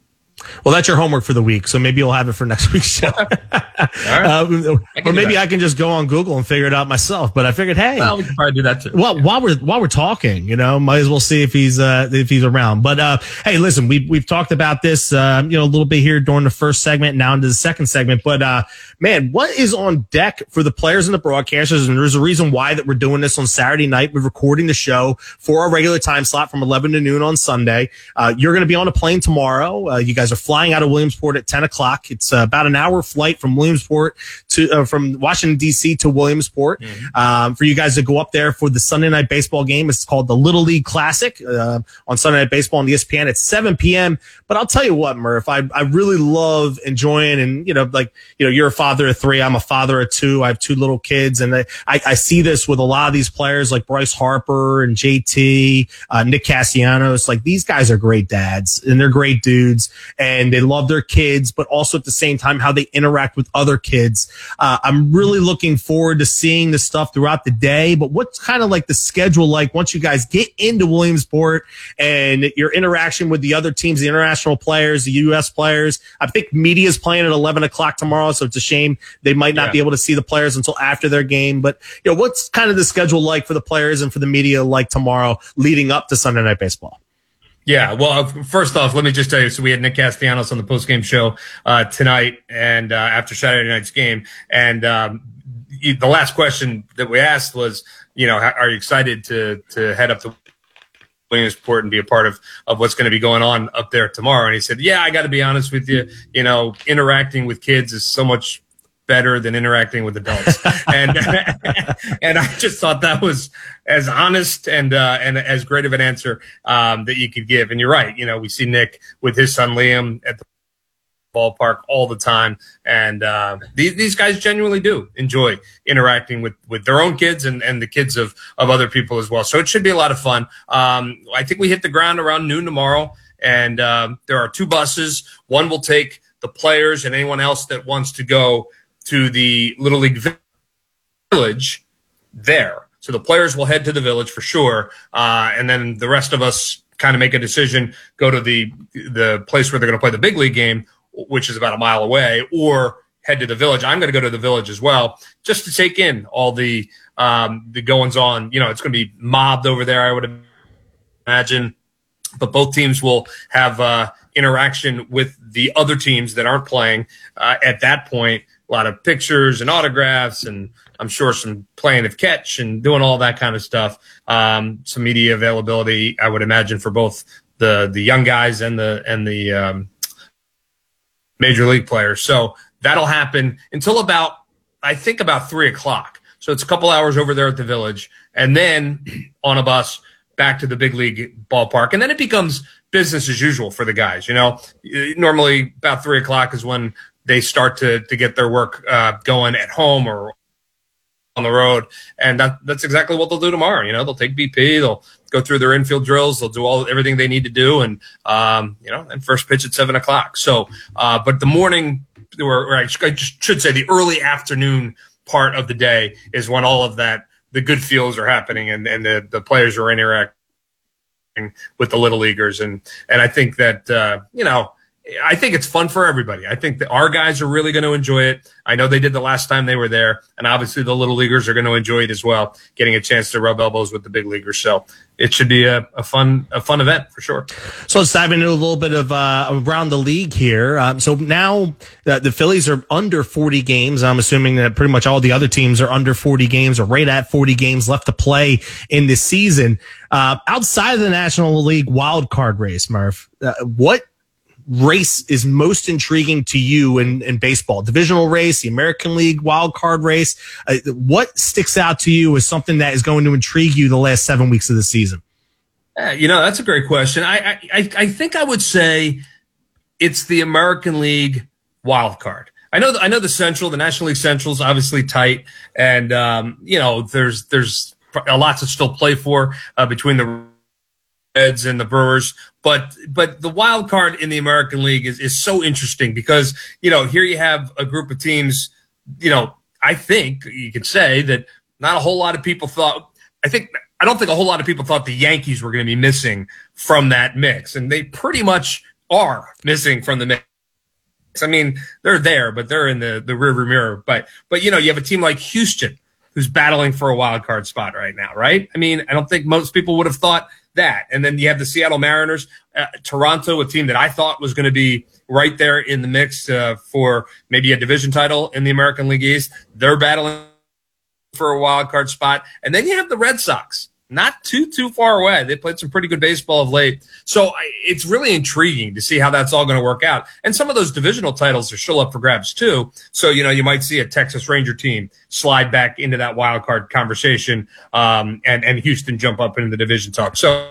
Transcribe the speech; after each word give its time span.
Well, 0.64 0.74
that's 0.74 0.88
your 0.88 0.96
homework 0.96 1.24
for 1.24 1.32
the 1.32 1.42
week, 1.42 1.68
so 1.68 1.78
maybe 1.78 1.98
you'll 1.98 2.12
have 2.12 2.28
it 2.28 2.32
for 2.34 2.46
next 2.46 2.72
week's 2.72 2.86
show. 2.86 3.08
uh, 3.78 4.46
or 5.04 5.12
maybe 5.12 5.36
I 5.36 5.46
can 5.46 5.60
just 5.60 5.76
go 5.76 5.90
on 5.90 6.06
Google 6.06 6.36
and 6.36 6.46
figure 6.46 6.66
it 6.66 6.74
out 6.74 6.88
myself. 6.88 7.34
But 7.34 7.46
I 7.46 7.52
figured, 7.52 7.76
hey, 7.76 7.98
well, 7.98 8.18
we 8.18 8.24
can 8.24 8.34
probably 8.34 8.52
do 8.52 8.62
that 8.62 8.82
too. 8.82 8.90
Well, 8.94 9.20
while 9.20 9.40
we're 9.40 9.56
while 9.56 9.80
we're 9.80 9.88
talking, 9.88 10.44
you 10.44 10.56
know, 10.56 10.78
might 10.80 10.98
as 10.98 11.08
well 11.08 11.20
see 11.20 11.42
if 11.42 11.52
he's 11.52 11.78
uh, 11.78 12.08
if 12.12 12.28
he's 12.28 12.44
around. 12.44 12.82
But 12.82 13.00
uh, 13.00 13.18
hey, 13.44 13.58
listen, 13.58 13.88
we 13.88 14.06
we've 14.08 14.26
talked 14.26 14.52
about 14.52 14.82
this, 14.82 15.12
uh, 15.12 15.42
you 15.44 15.56
know, 15.58 15.64
a 15.64 15.66
little 15.66 15.84
bit 15.84 16.00
here 16.00 16.20
during 16.20 16.44
the 16.44 16.50
first 16.50 16.82
segment, 16.82 17.16
now 17.16 17.34
into 17.34 17.48
the 17.48 17.54
second 17.54 17.86
segment. 17.86 18.22
But 18.24 18.42
uh, 18.42 18.64
man, 19.00 19.32
what 19.32 19.50
is 19.50 19.74
on 19.74 20.02
deck 20.10 20.42
for 20.48 20.62
the 20.62 20.72
players 20.72 21.08
and 21.08 21.14
the 21.14 21.20
broadcasters? 21.20 21.88
And 21.88 21.96
there's 21.96 22.14
a 22.14 22.20
reason 22.20 22.50
why 22.50 22.74
that 22.74 22.86
we're 22.86 22.94
doing 22.94 23.20
this 23.20 23.38
on 23.38 23.46
Saturday 23.46 23.86
night. 23.86 24.12
We're 24.12 24.22
recording 24.22 24.66
the 24.66 24.74
show 24.74 25.16
for 25.38 25.60
our 25.60 25.70
regular 25.70 25.98
time 25.98 26.24
slot 26.24 26.50
from 26.50 26.62
11 26.62 26.92
to 26.92 27.00
noon 27.00 27.22
on 27.22 27.36
Sunday. 27.36 27.90
Uh, 28.16 28.34
you're 28.36 28.52
going 28.52 28.62
to 28.62 28.66
be 28.66 28.74
on 28.74 28.88
a 28.88 28.92
plane 28.92 29.20
tomorrow. 29.20 29.90
Uh, 29.90 29.96
you 29.98 30.14
guys 30.14 30.31
are 30.32 30.36
flying 30.36 30.72
out 30.72 30.82
of 30.82 30.90
Williamsport 30.90 31.36
at 31.36 31.46
10 31.46 31.64
o'clock. 31.64 32.10
It's 32.10 32.32
uh, 32.32 32.38
about 32.38 32.66
an 32.66 32.76
hour 32.76 33.02
flight 33.02 33.38
from 33.38 33.56
Williamsport 33.56 34.16
to 34.48 34.70
uh, 34.70 34.84
from 34.84 35.18
Washington 35.20 35.58
D.C. 35.58 35.96
to 35.96 36.10
Williamsport. 36.10 36.80
Mm-hmm. 36.80 37.16
Um, 37.16 37.54
for 37.54 37.64
you 37.64 37.74
guys 37.74 37.94
to 37.96 38.02
go 38.02 38.18
up 38.18 38.32
there 38.32 38.52
for 38.52 38.70
the 38.70 38.80
Sunday 38.80 39.08
night 39.08 39.28
baseball 39.28 39.64
game, 39.64 39.88
it's 39.88 40.04
called 40.04 40.28
the 40.28 40.36
Little 40.36 40.62
League 40.62 40.84
Classic 40.84 41.40
uh, 41.46 41.80
on 42.06 42.16
Sunday 42.16 42.40
Night 42.40 42.50
Baseball 42.50 42.80
on 42.80 42.86
ESPN 42.86 43.28
at 43.28 43.38
7 43.38 43.76
p.m. 43.76 44.18
But 44.48 44.56
I'll 44.56 44.66
tell 44.66 44.84
you 44.84 44.94
what, 44.94 45.16
Murph, 45.16 45.48
I 45.48 45.62
I 45.74 45.82
really 45.82 46.18
love 46.18 46.78
enjoying 46.84 47.40
and 47.40 47.66
you 47.66 47.74
know 47.74 47.88
like 47.92 48.12
you 48.38 48.46
know 48.46 48.50
you're 48.50 48.68
a 48.68 48.72
father 48.72 49.08
of 49.08 49.18
three, 49.18 49.40
I'm 49.40 49.54
a 49.54 49.60
father 49.60 50.00
of 50.00 50.10
two. 50.10 50.42
I 50.42 50.48
have 50.48 50.58
two 50.58 50.74
little 50.74 50.98
kids, 50.98 51.40
and 51.40 51.54
I 51.54 51.64
I, 51.86 52.14
see 52.14 52.42
this 52.42 52.68
with 52.68 52.78
a 52.78 52.84
lot 52.84 53.08
of 53.08 53.14
these 53.14 53.30
players 53.30 53.72
like 53.72 53.86
Bryce 53.86 54.12
Harper 54.12 54.82
and 54.82 54.96
JT, 54.96 55.88
uh, 56.10 56.24
Nick 56.24 56.44
Castellanos. 56.44 57.28
Like 57.28 57.42
these 57.42 57.64
guys 57.64 57.90
are 57.90 57.96
great 57.96 58.28
dads 58.28 58.82
and 58.82 59.00
they're 59.00 59.08
great 59.08 59.42
dudes 59.42 59.92
and 60.22 60.52
they 60.52 60.60
love 60.60 60.86
their 60.86 61.02
kids, 61.02 61.50
but 61.50 61.66
also 61.66 61.98
at 61.98 62.04
the 62.04 62.12
same 62.12 62.38
time 62.38 62.60
how 62.60 62.70
they 62.70 62.86
interact 62.92 63.36
with 63.36 63.50
other 63.54 63.76
kids. 63.76 64.30
Uh, 64.60 64.78
I'm 64.84 65.12
really 65.12 65.40
looking 65.40 65.76
forward 65.76 66.20
to 66.20 66.26
seeing 66.26 66.70
the 66.70 66.78
stuff 66.78 67.12
throughout 67.12 67.42
the 67.42 67.50
day. 67.50 67.96
But 67.96 68.12
what's 68.12 68.38
kind 68.38 68.62
of 68.62 68.70
like 68.70 68.86
the 68.86 68.94
schedule 68.94 69.48
like 69.48 69.74
once 69.74 69.92
you 69.92 70.00
guys 70.00 70.24
get 70.24 70.48
into 70.58 70.86
Williamsport 70.86 71.66
and 71.98 72.52
your 72.56 72.72
interaction 72.72 73.30
with 73.30 73.40
the 73.40 73.52
other 73.52 73.72
teams, 73.72 73.98
the 73.98 74.06
international 74.06 74.56
players, 74.56 75.06
the 75.06 75.10
U.S. 75.12 75.50
players? 75.50 75.98
I 76.20 76.28
think 76.28 76.52
media 76.52 76.88
is 76.88 76.98
playing 76.98 77.26
at 77.26 77.32
11 77.32 77.64
o'clock 77.64 77.96
tomorrow, 77.96 78.30
so 78.30 78.44
it's 78.44 78.56
a 78.56 78.60
shame 78.60 78.98
they 79.22 79.34
might 79.34 79.56
not 79.56 79.66
yeah. 79.66 79.72
be 79.72 79.78
able 79.80 79.90
to 79.90 79.98
see 79.98 80.14
the 80.14 80.22
players 80.22 80.56
until 80.56 80.78
after 80.78 81.08
their 81.08 81.24
game. 81.24 81.60
But 81.60 81.80
you 82.04 82.12
know, 82.12 82.20
what's 82.20 82.48
kind 82.48 82.70
of 82.70 82.76
the 82.76 82.84
schedule 82.84 83.20
like 83.20 83.44
for 83.44 83.54
the 83.54 83.60
players 83.60 84.02
and 84.02 84.12
for 84.12 84.20
the 84.20 84.26
media 84.26 84.62
like 84.62 84.88
tomorrow 84.88 85.40
leading 85.56 85.90
up 85.90 86.06
to 86.08 86.16
Sunday 86.16 86.44
Night 86.44 86.60
Baseball? 86.60 87.01
Yeah, 87.64 87.92
well, 87.92 88.10
uh, 88.10 88.42
first 88.42 88.76
off, 88.76 88.94
let 88.94 89.04
me 89.04 89.12
just 89.12 89.30
tell 89.30 89.40
you. 89.40 89.48
So 89.48 89.62
we 89.62 89.70
had 89.70 89.80
Nick 89.80 89.94
Castellanos 89.94 90.50
on 90.50 90.58
the 90.58 90.64
post 90.64 90.88
game 90.88 91.02
show 91.02 91.36
uh, 91.64 91.84
tonight, 91.84 92.38
and 92.48 92.92
uh, 92.92 92.96
after 92.96 93.34
Saturday 93.34 93.68
night's 93.68 93.90
game, 93.90 94.24
and 94.50 94.84
um, 94.84 95.22
the 95.80 96.08
last 96.08 96.34
question 96.34 96.84
that 96.96 97.08
we 97.08 97.20
asked 97.20 97.54
was, 97.54 97.84
you 98.14 98.26
know, 98.26 98.36
are 98.36 98.68
you 98.68 98.76
excited 98.76 99.24
to 99.24 99.62
to 99.70 99.94
head 99.94 100.10
up 100.10 100.20
to 100.20 100.34
Williamsport 101.30 101.84
and 101.84 101.90
be 101.90 101.98
a 101.98 102.04
part 102.04 102.26
of 102.26 102.40
of 102.66 102.80
what's 102.80 102.94
going 102.94 103.04
to 103.04 103.10
be 103.10 103.20
going 103.20 103.42
on 103.42 103.70
up 103.74 103.90
there 103.92 104.08
tomorrow? 104.08 104.46
And 104.46 104.54
he 104.54 104.60
said, 104.60 104.80
Yeah, 104.80 105.00
I 105.00 105.10
got 105.10 105.22
to 105.22 105.28
be 105.28 105.42
honest 105.42 105.72
with 105.72 105.88
you. 105.88 106.08
You 106.34 106.42
know, 106.42 106.74
interacting 106.86 107.46
with 107.46 107.60
kids 107.60 107.92
is 107.92 108.04
so 108.04 108.24
much 108.24 108.62
better 109.12 109.38
than 109.38 109.54
interacting 109.54 110.04
with 110.04 110.16
adults. 110.16 110.58
and 110.86 111.10
and 112.22 112.38
I 112.38 112.46
just 112.56 112.80
thought 112.80 113.02
that 113.02 113.20
was 113.20 113.50
as 113.84 114.08
honest 114.08 114.68
and 114.68 114.94
uh, 114.94 115.18
and 115.20 115.36
as 115.36 115.66
great 115.66 115.84
of 115.84 115.92
an 115.92 116.00
answer 116.00 116.40
um, 116.64 117.04
that 117.04 117.18
you 117.18 117.30
could 117.30 117.46
give. 117.46 117.70
And 117.70 117.78
you're 117.78 117.90
right. 117.90 118.16
You 118.16 118.24
know, 118.24 118.38
we 118.38 118.48
see 118.48 118.64
Nick 118.64 119.02
with 119.20 119.36
his 119.36 119.54
son 119.54 119.72
Liam 119.72 120.22
at 120.26 120.38
the 120.38 120.46
ballpark 121.34 121.80
all 121.88 122.06
the 122.06 122.16
time, 122.16 122.56
and 122.86 123.22
uh, 123.22 123.58
these 123.74 123.96
these 123.96 124.14
guys 124.14 124.40
genuinely 124.40 124.80
do 124.80 125.10
enjoy 125.16 125.58
interacting 125.84 126.40
with 126.40 126.54
with 126.66 126.86
their 126.86 127.02
own 127.02 127.18
kids 127.18 127.44
and 127.44 127.62
and 127.62 127.82
the 127.82 127.86
kids 127.86 128.16
of 128.16 128.34
of 128.56 128.70
other 128.70 128.88
people 128.88 129.18
as 129.18 129.28
well. 129.28 129.44
So 129.44 129.58
it 129.58 129.68
should 129.68 129.82
be 129.82 129.90
a 129.90 129.96
lot 129.96 130.10
of 130.10 130.18
fun. 130.18 130.46
Um, 130.70 131.22
I 131.34 131.44
think 131.44 131.60
we 131.60 131.68
hit 131.68 131.82
the 131.82 131.90
ground 131.90 132.18
around 132.18 132.48
noon 132.48 132.64
tomorrow, 132.64 133.12
and 133.40 133.78
um, 133.78 134.20
there 134.26 134.38
are 134.38 134.48
two 134.48 134.66
buses. 134.66 135.22
One 135.48 135.68
will 135.68 135.80
take 135.80 136.22
the 136.40 136.48
players 136.48 137.04
and 137.04 137.14
anyone 137.14 137.40
else 137.40 137.66
that 137.66 137.86
wants 137.86 138.12
to 138.12 138.24
go 138.24 138.68
to 139.04 139.30
the 139.30 139.74
Little 139.78 139.98
League 139.98 140.22
Village 141.30 141.86
there. 142.32 142.86
So 143.00 143.10
the 143.10 143.20
players 143.20 143.56
will 143.56 143.64
head 143.64 143.84
to 143.86 143.92
the 143.92 144.00
village 144.00 144.30
for 144.30 144.40
sure, 144.40 144.90
uh, 145.12 145.52
and 145.56 145.68
then 145.68 145.98
the 145.98 146.08
rest 146.08 146.32
of 146.32 146.40
us 146.40 146.82
kind 146.98 147.16
of 147.16 147.20
make 147.20 147.34
a 147.34 147.38
decision, 147.38 147.94
go 148.16 148.30
to 148.30 148.40
the 148.40 148.72
the 148.94 149.44
place 149.48 149.72
where 149.72 149.78
they're 149.78 149.88
going 149.88 149.98
to 149.98 150.00
play 150.00 150.10
the 150.10 150.18
big 150.18 150.36
league 150.36 150.54
game, 150.54 150.86
which 151.12 151.50
is 151.50 151.56
about 151.56 151.74
a 151.74 151.78
mile 151.78 152.04
away, 152.04 152.46
or 152.52 152.98
head 153.22 153.40
to 153.40 153.46
the 153.46 153.56
village. 153.56 153.82
I'm 153.82 153.98
going 153.98 154.08
to 154.08 154.12
go 154.12 154.20
to 154.20 154.30
the 154.30 154.38
village 154.38 154.70
as 154.70 154.80
well, 154.80 155.18
just 155.42 155.64
to 155.64 155.72
take 155.72 155.98
in 155.98 156.26
all 156.26 156.52
the 156.52 156.88
um, 157.18 157.66
the 157.72 157.82
goings 157.82 158.16
on. 158.16 158.52
You 158.52 158.60
know, 158.60 158.70
it's 158.70 158.80
going 158.80 158.92
to 158.92 159.04
be 159.04 159.12
mobbed 159.18 159.66
over 159.66 159.84
there. 159.84 160.02
I 160.02 160.12
would 160.12 160.40
imagine, 161.26 161.74
but 162.38 162.52
both 162.52 162.72
teams 162.72 163.02
will 163.02 163.26
have 163.50 163.80
uh, 163.80 164.12
interaction 164.36 165.08
with 165.10 165.36
the 165.52 165.72
other 165.76 165.96
teams 165.96 166.34
that 166.34 166.46
aren't 166.46 166.66
playing 166.66 167.06
uh, 167.36 167.56
at 167.64 167.80
that 167.80 168.06
point 168.08 168.44
lot 168.74 168.86
of 168.86 169.02
pictures 169.04 169.60
and 169.60 169.68
autographs, 169.68 170.44
and 170.44 170.70
I'm 170.98 171.08
sure 171.08 171.32
some 171.32 171.66
playing 171.76 172.06
of 172.06 172.16
catch 172.16 172.58
and 172.58 172.82
doing 172.82 173.02
all 173.02 173.18
that 173.18 173.38
kind 173.38 173.54
of 173.54 173.62
stuff. 173.62 173.98
Um, 174.26 174.80
some 174.84 175.04
media 175.04 175.34
availability, 175.34 176.18
I 176.18 176.28
would 176.28 176.42
imagine, 176.42 176.78
for 176.78 176.90
both 176.90 177.24
the 177.58 177.88
the 177.92 178.02
young 178.02 178.24
guys 178.24 178.60
and 178.60 178.78
the 178.78 179.02
and 179.06 179.26
the 179.26 179.52
um, 179.52 179.90
major 181.38 181.66
league 181.66 181.86
players. 181.86 182.22
So 182.22 182.56
that'll 182.80 183.06
happen 183.06 183.58
until 183.72 184.00
about 184.00 184.38
I 184.82 184.94
think 184.94 185.20
about 185.20 185.50
three 185.50 185.68
o'clock. 185.68 186.20
So 186.38 186.50
it's 186.50 186.62
a 186.62 186.66
couple 186.66 186.90
hours 186.90 187.16
over 187.16 187.34
there 187.34 187.48
at 187.48 187.56
the 187.56 187.64
village, 187.64 188.10
and 188.34 188.56
then 188.56 189.04
on 189.44 189.58
a 189.58 189.62
bus 189.62 190.00
back 190.36 190.58
to 190.60 190.66
the 190.66 190.76
big 190.76 190.94
league 190.94 191.48
ballpark, 191.48 191.92
and 191.92 192.00
then 192.00 192.10
it 192.10 192.18
becomes 192.18 192.62
business 192.90 193.28
as 193.28 193.40
usual 193.40 193.70
for 193.70 193.84
the 193.84 193.92
guys. 193.92 194.28
You 194.28 194.34
know, 194.34 194.60
normally 195.16 195.74
about 195.78 196.02
three 196.02 196.18
o'clock 196.18 196.54
is 196.54 196.64
when 196.64 196.94
they 197.24 197.40
start 197.40 197.76
to 197.78 198.00
to 198.00 198.16
get 198.16 198.36
their 198.36 198.48
work 198.48 198.84
uh, 198.88 199.12
going 199.24 199.54
at 199.54 199.70
home 199.70 200.06
or 200.06 200.34
on 201.34 201.44
the 201.44 201.50
road, 201.50 201.84
and 202.18 202.38
that, 202.38 202.58
that's 202.64 202.84
exactly 202.84 203.16
what 203.16 203.30
they'll 203.30 203.40
do 203.40 203.50
tomorrow. 203.50 203.86
You 203.86 203.92
know, 203.92 204.04
they'll 204.04 204.14
take 204.14 204.36
BP, 204.36 204.54
they'll 204.54 205.02
go 205.30 205.40
through 205.40 205.60
their 205.60 205.72
infield 205.72 206.04
drills, 206.04 206.38
they'll 206.38 206.50
do 206.50 206.66
all 206.66 206.86
everything 206.88 207.16
they 207.16 207.28
need 207.28 207.44
to 207.44 207.50
do, 207.50 207.80
and 207.80 208.00
um, 208.26 208.76
you 208.82 208.90
know, 208.90 209.06
and 209.08 209.24
first 209.24 209.48
pitch 209.48 209.64
at 209.64 209.72
seven 209.72 209.96
o'clock. 209.96 210.36
So, 210.36 210.68
uh, 210.96 211.18
but 211.24 211.40
the 211.40 211.46
morning, 211.46 212.04
or, 212.38 212.66
or 212.66 212.76
I 212.76 212.86
should 212.86 213.62
say, 213.62 213.72
the 213.72 213.88
early 213.88 214.20
afternoon 214.20 214.94
part 215.24 215.54
of 215.54 215.68
the 215.68 215.74
day 215.74 216.16
is 216.32 216.50
when 216.50 216.64
all 216.64 216.84
of 216.84 216.96
that 216.96 217.26
the 217.52 217.60
good 217.60 217.82
feels 217.82 218.18
are 218.18 218.26
happening 218.26 218.70
and, 218.70 218.86
and 218.86 219.04
the, 219.04 219.26
the 219.30 219.40
players 219.40 219.78
are 219.78 219.90
interacting 219.90 220.34
with 221.78 221.90
the 221.90 221.98
little 221.98 222.18
leaguers 222.18 222.60
and 222.60 222.82
and 223.08 223.22
I 223.22 223.28
think 223.28 223.56
that 223.56 223.88
uh, 223.88 224.20
you 224.32 224.44
know 224.44 224.72
I 225.24 225.34
think 225.34 225.54
it's 225.54 225.66
fun 225.66 225.88
for 225.88 226.06
everybody. 226.06 226.46
I 226.46 226.54
think 226.54 226.78
that 226.78 226.88
our 226.88 227.08
guys 227.08 227.42
are 227.42 227.46
really 227.48 227.72
going 227.72 227.82
to 227.82 227.92
enjoy 227.92 228.22
it. 228.22 228.52
I 228.64 228.76
know 228.76 228.86
they 228.86 229.00
did 229.00 229.12
the 229.12 229.20
last 229.20 229.48
time 229.48 229.66
they 229.66 229.74
were 229.74 229.88
there, 229.88 230.22
and 230.38 230.46
obviously 230.46 230.84
the 230.84 230.94
little 230.94 231.16
leaguers 231.16 231.48
are 231.48 231.54
going 231.54 231.66
to 231.66 231.74
enjoy 231.74 232.04
it 232.04 232.10
as 232.10 232.22
well, 232.22 232.56
getting 232.76 232.94
a 232.94 233.00
chance 233.00 233.32
to 233.32 233.40
rub 233.40 233.60
elbows 233.60 233.92
with 233.92 234.04
the 234.04 234.10
big 234.10 234.26
leaguers. 234.26 234.58
So 234.58 234.84
it 235.18 235.34
should 235.34 235.48
be 235.48 235.64
a, 235.64 235.88
a 235.94 236.04
fun 236.04 236.46
a 236.52 236.60
fun 236.60 236.80
event 236.80 237.10
for 237.10 237.20
sure. 237.20 237.46
So 237.88 237.98
let's 237.98 238.12
dive 238.12 238.30
into 238.30 238.48
a 238.48 238.50
little 238.50 238.76
bit 238.76 238.92
of 238.92 239.10
uh, 239.10 239.48
around 239.50 239.88
the 239.88 239.98
league 239.98 240.34
here. 240.34 240.78
Um, 240.78 241.00
so 241.00 241.16
now 241.16 241.74
uh, 242.06 242.20
the 242.20 242.30
Phillies 242.30 242.68
are 242.68 242.84
under 242.88 243.24
40 243.24 243.60
games. 243.62 244.04
I'm 244.04 244.20
assuming 244.20 244.56
that 244.56 244.76
pretty 244.76 244.92
much 244.92 245.06
all 245.06 245.20
the 245.20 245.32
other 245.32 245.48
teams 245.48 245.80
are 245.80 245.90
under 245.90 246.14
40 246.14 246.46
games 246.46 246.78
or 246.78 246.84
right 246.84 247.08
at 247.08 247.28
40 247.28 247.56
games 247.56 247.88
left 247.88 248.06
to 248.06 248.12
play 248.12 248.60
in 248.88 249.08
this 249.08 249.20
season. 249.20 249.80
Uh, 250.12 250.36
outside 250.46 250.94
of 250.94 251.00
the 251.00 251.10
National 251.10 251.62
League 251.62 251.90
wild 251.90 252.30
card 252.30 252.60
race, 252.60 252.88
Murph, 252.88 253.28
uh, 253.42 253.54
what 253.64 254.02
race 254.68 255.24
is 255.28 255.44
most 255.44 255.88
intriguing 255.88 256.44
to 256.44 256.58
you 256.58 256.98
in, 256.98 257.22
in 257.22 257.38
baseball? 257.38 257.82
Divisional 257.82 258.28
race, 258.28 258.62
the 258.62 258.68
American 258.68 259.16
League 259.16 259.40
wild 259.40 259.74
card 259.74 260.02
race. 260.02 260.36
Uh, 260.66 260.76
what 260.92 261.36
sticks 261.38 261.76
out 261.76 261.98
to 262.00 262.10
you 262.10 262.36
as 262.36 262.46
something 262.46 262.78
that 262.78 262.94
is 262.94 263.02
going 263.02 263.24
to 263.24 263.34
intrigue 263.34 263.74
you 263.74 263.88
the 263.88 263.96
last 263.96 264.24
seven 264.24 264.50
weeks 264.50 264.70
of 264.70 264.76
the 264.76 264.82
season? 264.82 265.22
Uh, 266.00 266.10
you 266.10 266.26
know, 266.26 266.40
that's 266.40 266.58
a 266.58 266.62
great 266.62 266.86
question. 266.86 267.22
I, 267.22 267.60
I, 267.72 267.90
I 267.96 268.06
think 268.08 268.34
I 268.34 268.44
would 268.44 268.62
say 268.62 269.20
it's 270.00 270.24
the 270.24 270.40
American 270.40 271.00
League 271.00 271.46
wild 271.84 272.18
card. 272.18 272.50
I 272.72 272.78
know, 272.78 272.94
I 272.98 273.08
know 273.08 273.20
the 273.20 273.28
Central, 273.28 273.68
the 273.68 273.76
National 273.76 274.08
League 274.08 274.16
Central 274.16 274.52
is 274.52 274.60
obviously 274.62 275.02
tight, 275.02 275.44
and 275.76 276.10
um, 276.10 276.58
you 276.62 276.78
know, 276.78 277.02
there's 277.02 277.44
there's 277.46 277.94
a 278.26 278.38
lot 278.38 278.56
to 278.58 278.66
still 278.66 278.94
play 278.94 279.14
for 279.14 279.54
uh, 279.76 279.84
between 279.84 280.16
the 280.16 280.42
Reds 281.36 281.64
and 281.64 281.80
the 281.80 281.84
Brewers. 281.84 282.34
But 282.62 282.94
but 283.08 283.40
the 283.40 283.48
wild 283.48 283.88
card 283.88 284.16
in 284.16 284.28
the 284.28 284.38
American 284.38 284.82
League 284.82 285.06
is, 285.06 285.18
is 285.20 285.42
so 285.42 285.62
interesting 285.62 286.14
because, 286.14 286.54
you 286.80 286.90
know, 286.90 287.06
here 287.06 287.22
you 287.22 287.38
have 287.38 287.72
a 287.76 287.84
group 287.84 288.10
of 288.10 288.18
teams, 288.18 288.70
you 289.18 289.30
know, 289.30 289.56
I 289.82 289.94
think 289.94 290.44
you 290.44 290.70
could 290.72 290.86
say 290.86 291.22
that 291.22 291.46
not 291.80 291.96
a 291.96 292.00
whole 292.00 292.18
lot 292.18 292.34
of 292.34 292.42
people 292.42 292.68
thought 292.68 293.10
I 293.44 293.48
think 293.48 293.70
I 294.00 294.04
don't 294.04 294.18
think 294.18 294.30
a 294.30 294.34
whole 294.34 294.46
lot 294.46 294.60
of 294.60 294.66
people 294.66 294.84
thought 294.84 295.06
the 295.06 295.14
Yankees 295.14 295.62
were 295.62 295.70
going 295.70 295.84
to 295.84 295.90
be 295.90 295.96
missing 295.96 296.48
from 296.74 297.08
that 297.10 297.36
mix. 297.36 297.76
And 297.76 297.90
they 297.90 298.04
pretty 298.04 298.42
much 298.42 298.82
are 299.10 299.48
missing 299.64 300.02
from 300.02 300.18
the 300.18 300.26
mix. 300.26 300.44
I 301.40 301.46
mean, 301.46 301.78
they're 302.02 302.18
there, 302.18 302.52
but 302.52 302.68
they're 302.68 302.88
in 302.88 302.98
the, 302.98 303.22
the 303.24 303.32
rearview 303.32 303.66
mirror. 303.66 304.02
But 304.06 304.28
but 304.48 304.62
you 304.62 304.70
know, 304.70 304.78
you 304.78 304.88
have 304.88 304.98
a 304.98 305.06
team 305.06 305.20
like 305.20 305.38
Houston 305.38 305.98
who's 306.34 306.48
battling 306.48 306.92
for 306.92 307.10
a 307.10 307.16
wild 307.16 307.44
card 307.44 307.66
spot 307.66 307.94
right 307.94 308.14
now, 308.14 308.32
right? 308.34 308.68
I 308.74 308.78
mean, 308.78 309.04
I 309.08 309.12
don't 309.12 309.28
think 309.28 309.44
most 309.44 309.74
people 309.74 309.96
would 309.98 310.06
have 310.06 310.16
thought 310.16 310.48
that. 310.74 311.06
And 311.10 311.24
then 311.24 311.38
you 311.38 311.48
have 311.48 311.58
the 311.58 311.66
Seattle 311.66 311.98
Mariners, 311.98 312.46
uh, 312.74 312.86
Toronto, 313.02 313.60
a 313.60 313.66
team 313.66 313.86
that 313.86 313.96
I 313.96 314.08
thought 314.08 314.40
was 314.40 314.54
going 314.54 314.64
to 314.64 314.72
be 314.72 315.06
right 315.28 315.56
there 315.58 315.80
in 315.80 316.02
the 316.02 316.08
mix 316.08 316.48
uh, 316.48 316.76
for 316.76 317.26
maybe 317.50 317.72
a 317.72 317.76
division 317.76 318.10
title 318.10 318.50
in 318.50 318.64
the 318.64 318.70
American 318.70 319.08
League 319.08 319.22
East. 319.22 319.52
They're 319.74 319.98
battling 319.98 320.44
for 321.34 321.50
a 321.50 321.60
wild 321.60 321.88
card 321.88 322.10
spot. 322.10 322.44
And 322.62 322.74
then 322.74 322.86
you 322.86 322.96
have 322.96 323.08
the 323.08 323.16
Red 323.16 323.40
Sox 323.40 323.88
not 324.12 324.42
too 324.44 324.70
too 324.70 324.90
far 324.90 325.20
away. 325.20 325.44
They 325.44 325.56
played 325.56 325.78
some 325.78 325.90
pretty 325.90 326.08
good 326.08 326.20
baseball 326.20 326.62
of 326.62 326.68
late, 326.68 327.06
so 327.24 327.52
it's 327.84 328.04
really 328.04 328.34
intriguing 328.34 328.94
to 328.94 329.00
see 329.00 329.18
how 329.18 329.30
that's 329.30 329.52
all 329.52 329.64
going 329.64 329.78
to 329.78 329.84
work 329.84 330.02
out. 330.02 330.26
And 330.44 330.54
some 330.54 330.68
of 330.68 330.76
those 330.76 330.92
divisional 330.92 331.32
titles 331.32 331.72
are 331.72 331.76
still 331.76 332.00
up 332.00 332.12
for 332.12 332.18
grabs 332.18 332.54
too. 332.54 332.92
So 333.10 333.30
you 333.30 333.42
know 333.42 333.50
you 333.50 333.64
might 333.64 333.82
see 333.82 334.00
a 334.00 334.06
Texas 334.06 334.48
Ranger 334.48 334.74
team 334.74 335.10
slide 335.28 335.72
back 335.72 335.98
into 335.98 336.16
that 336.18 336.36
wild 336.36 336.64
card 336.64 336.90
conversation, 336.90 337.66
um, 337.92 338.40
and 338.44 338.64
and 338.64 338.78
Houston 338.80 339.18
jump 339.18 339.40
up 339.40 339.58
into 339.58 339.70
the 339.70 339.76
division 339.76 340.12
talk. 340.12 340.36
So. 340.36 340.70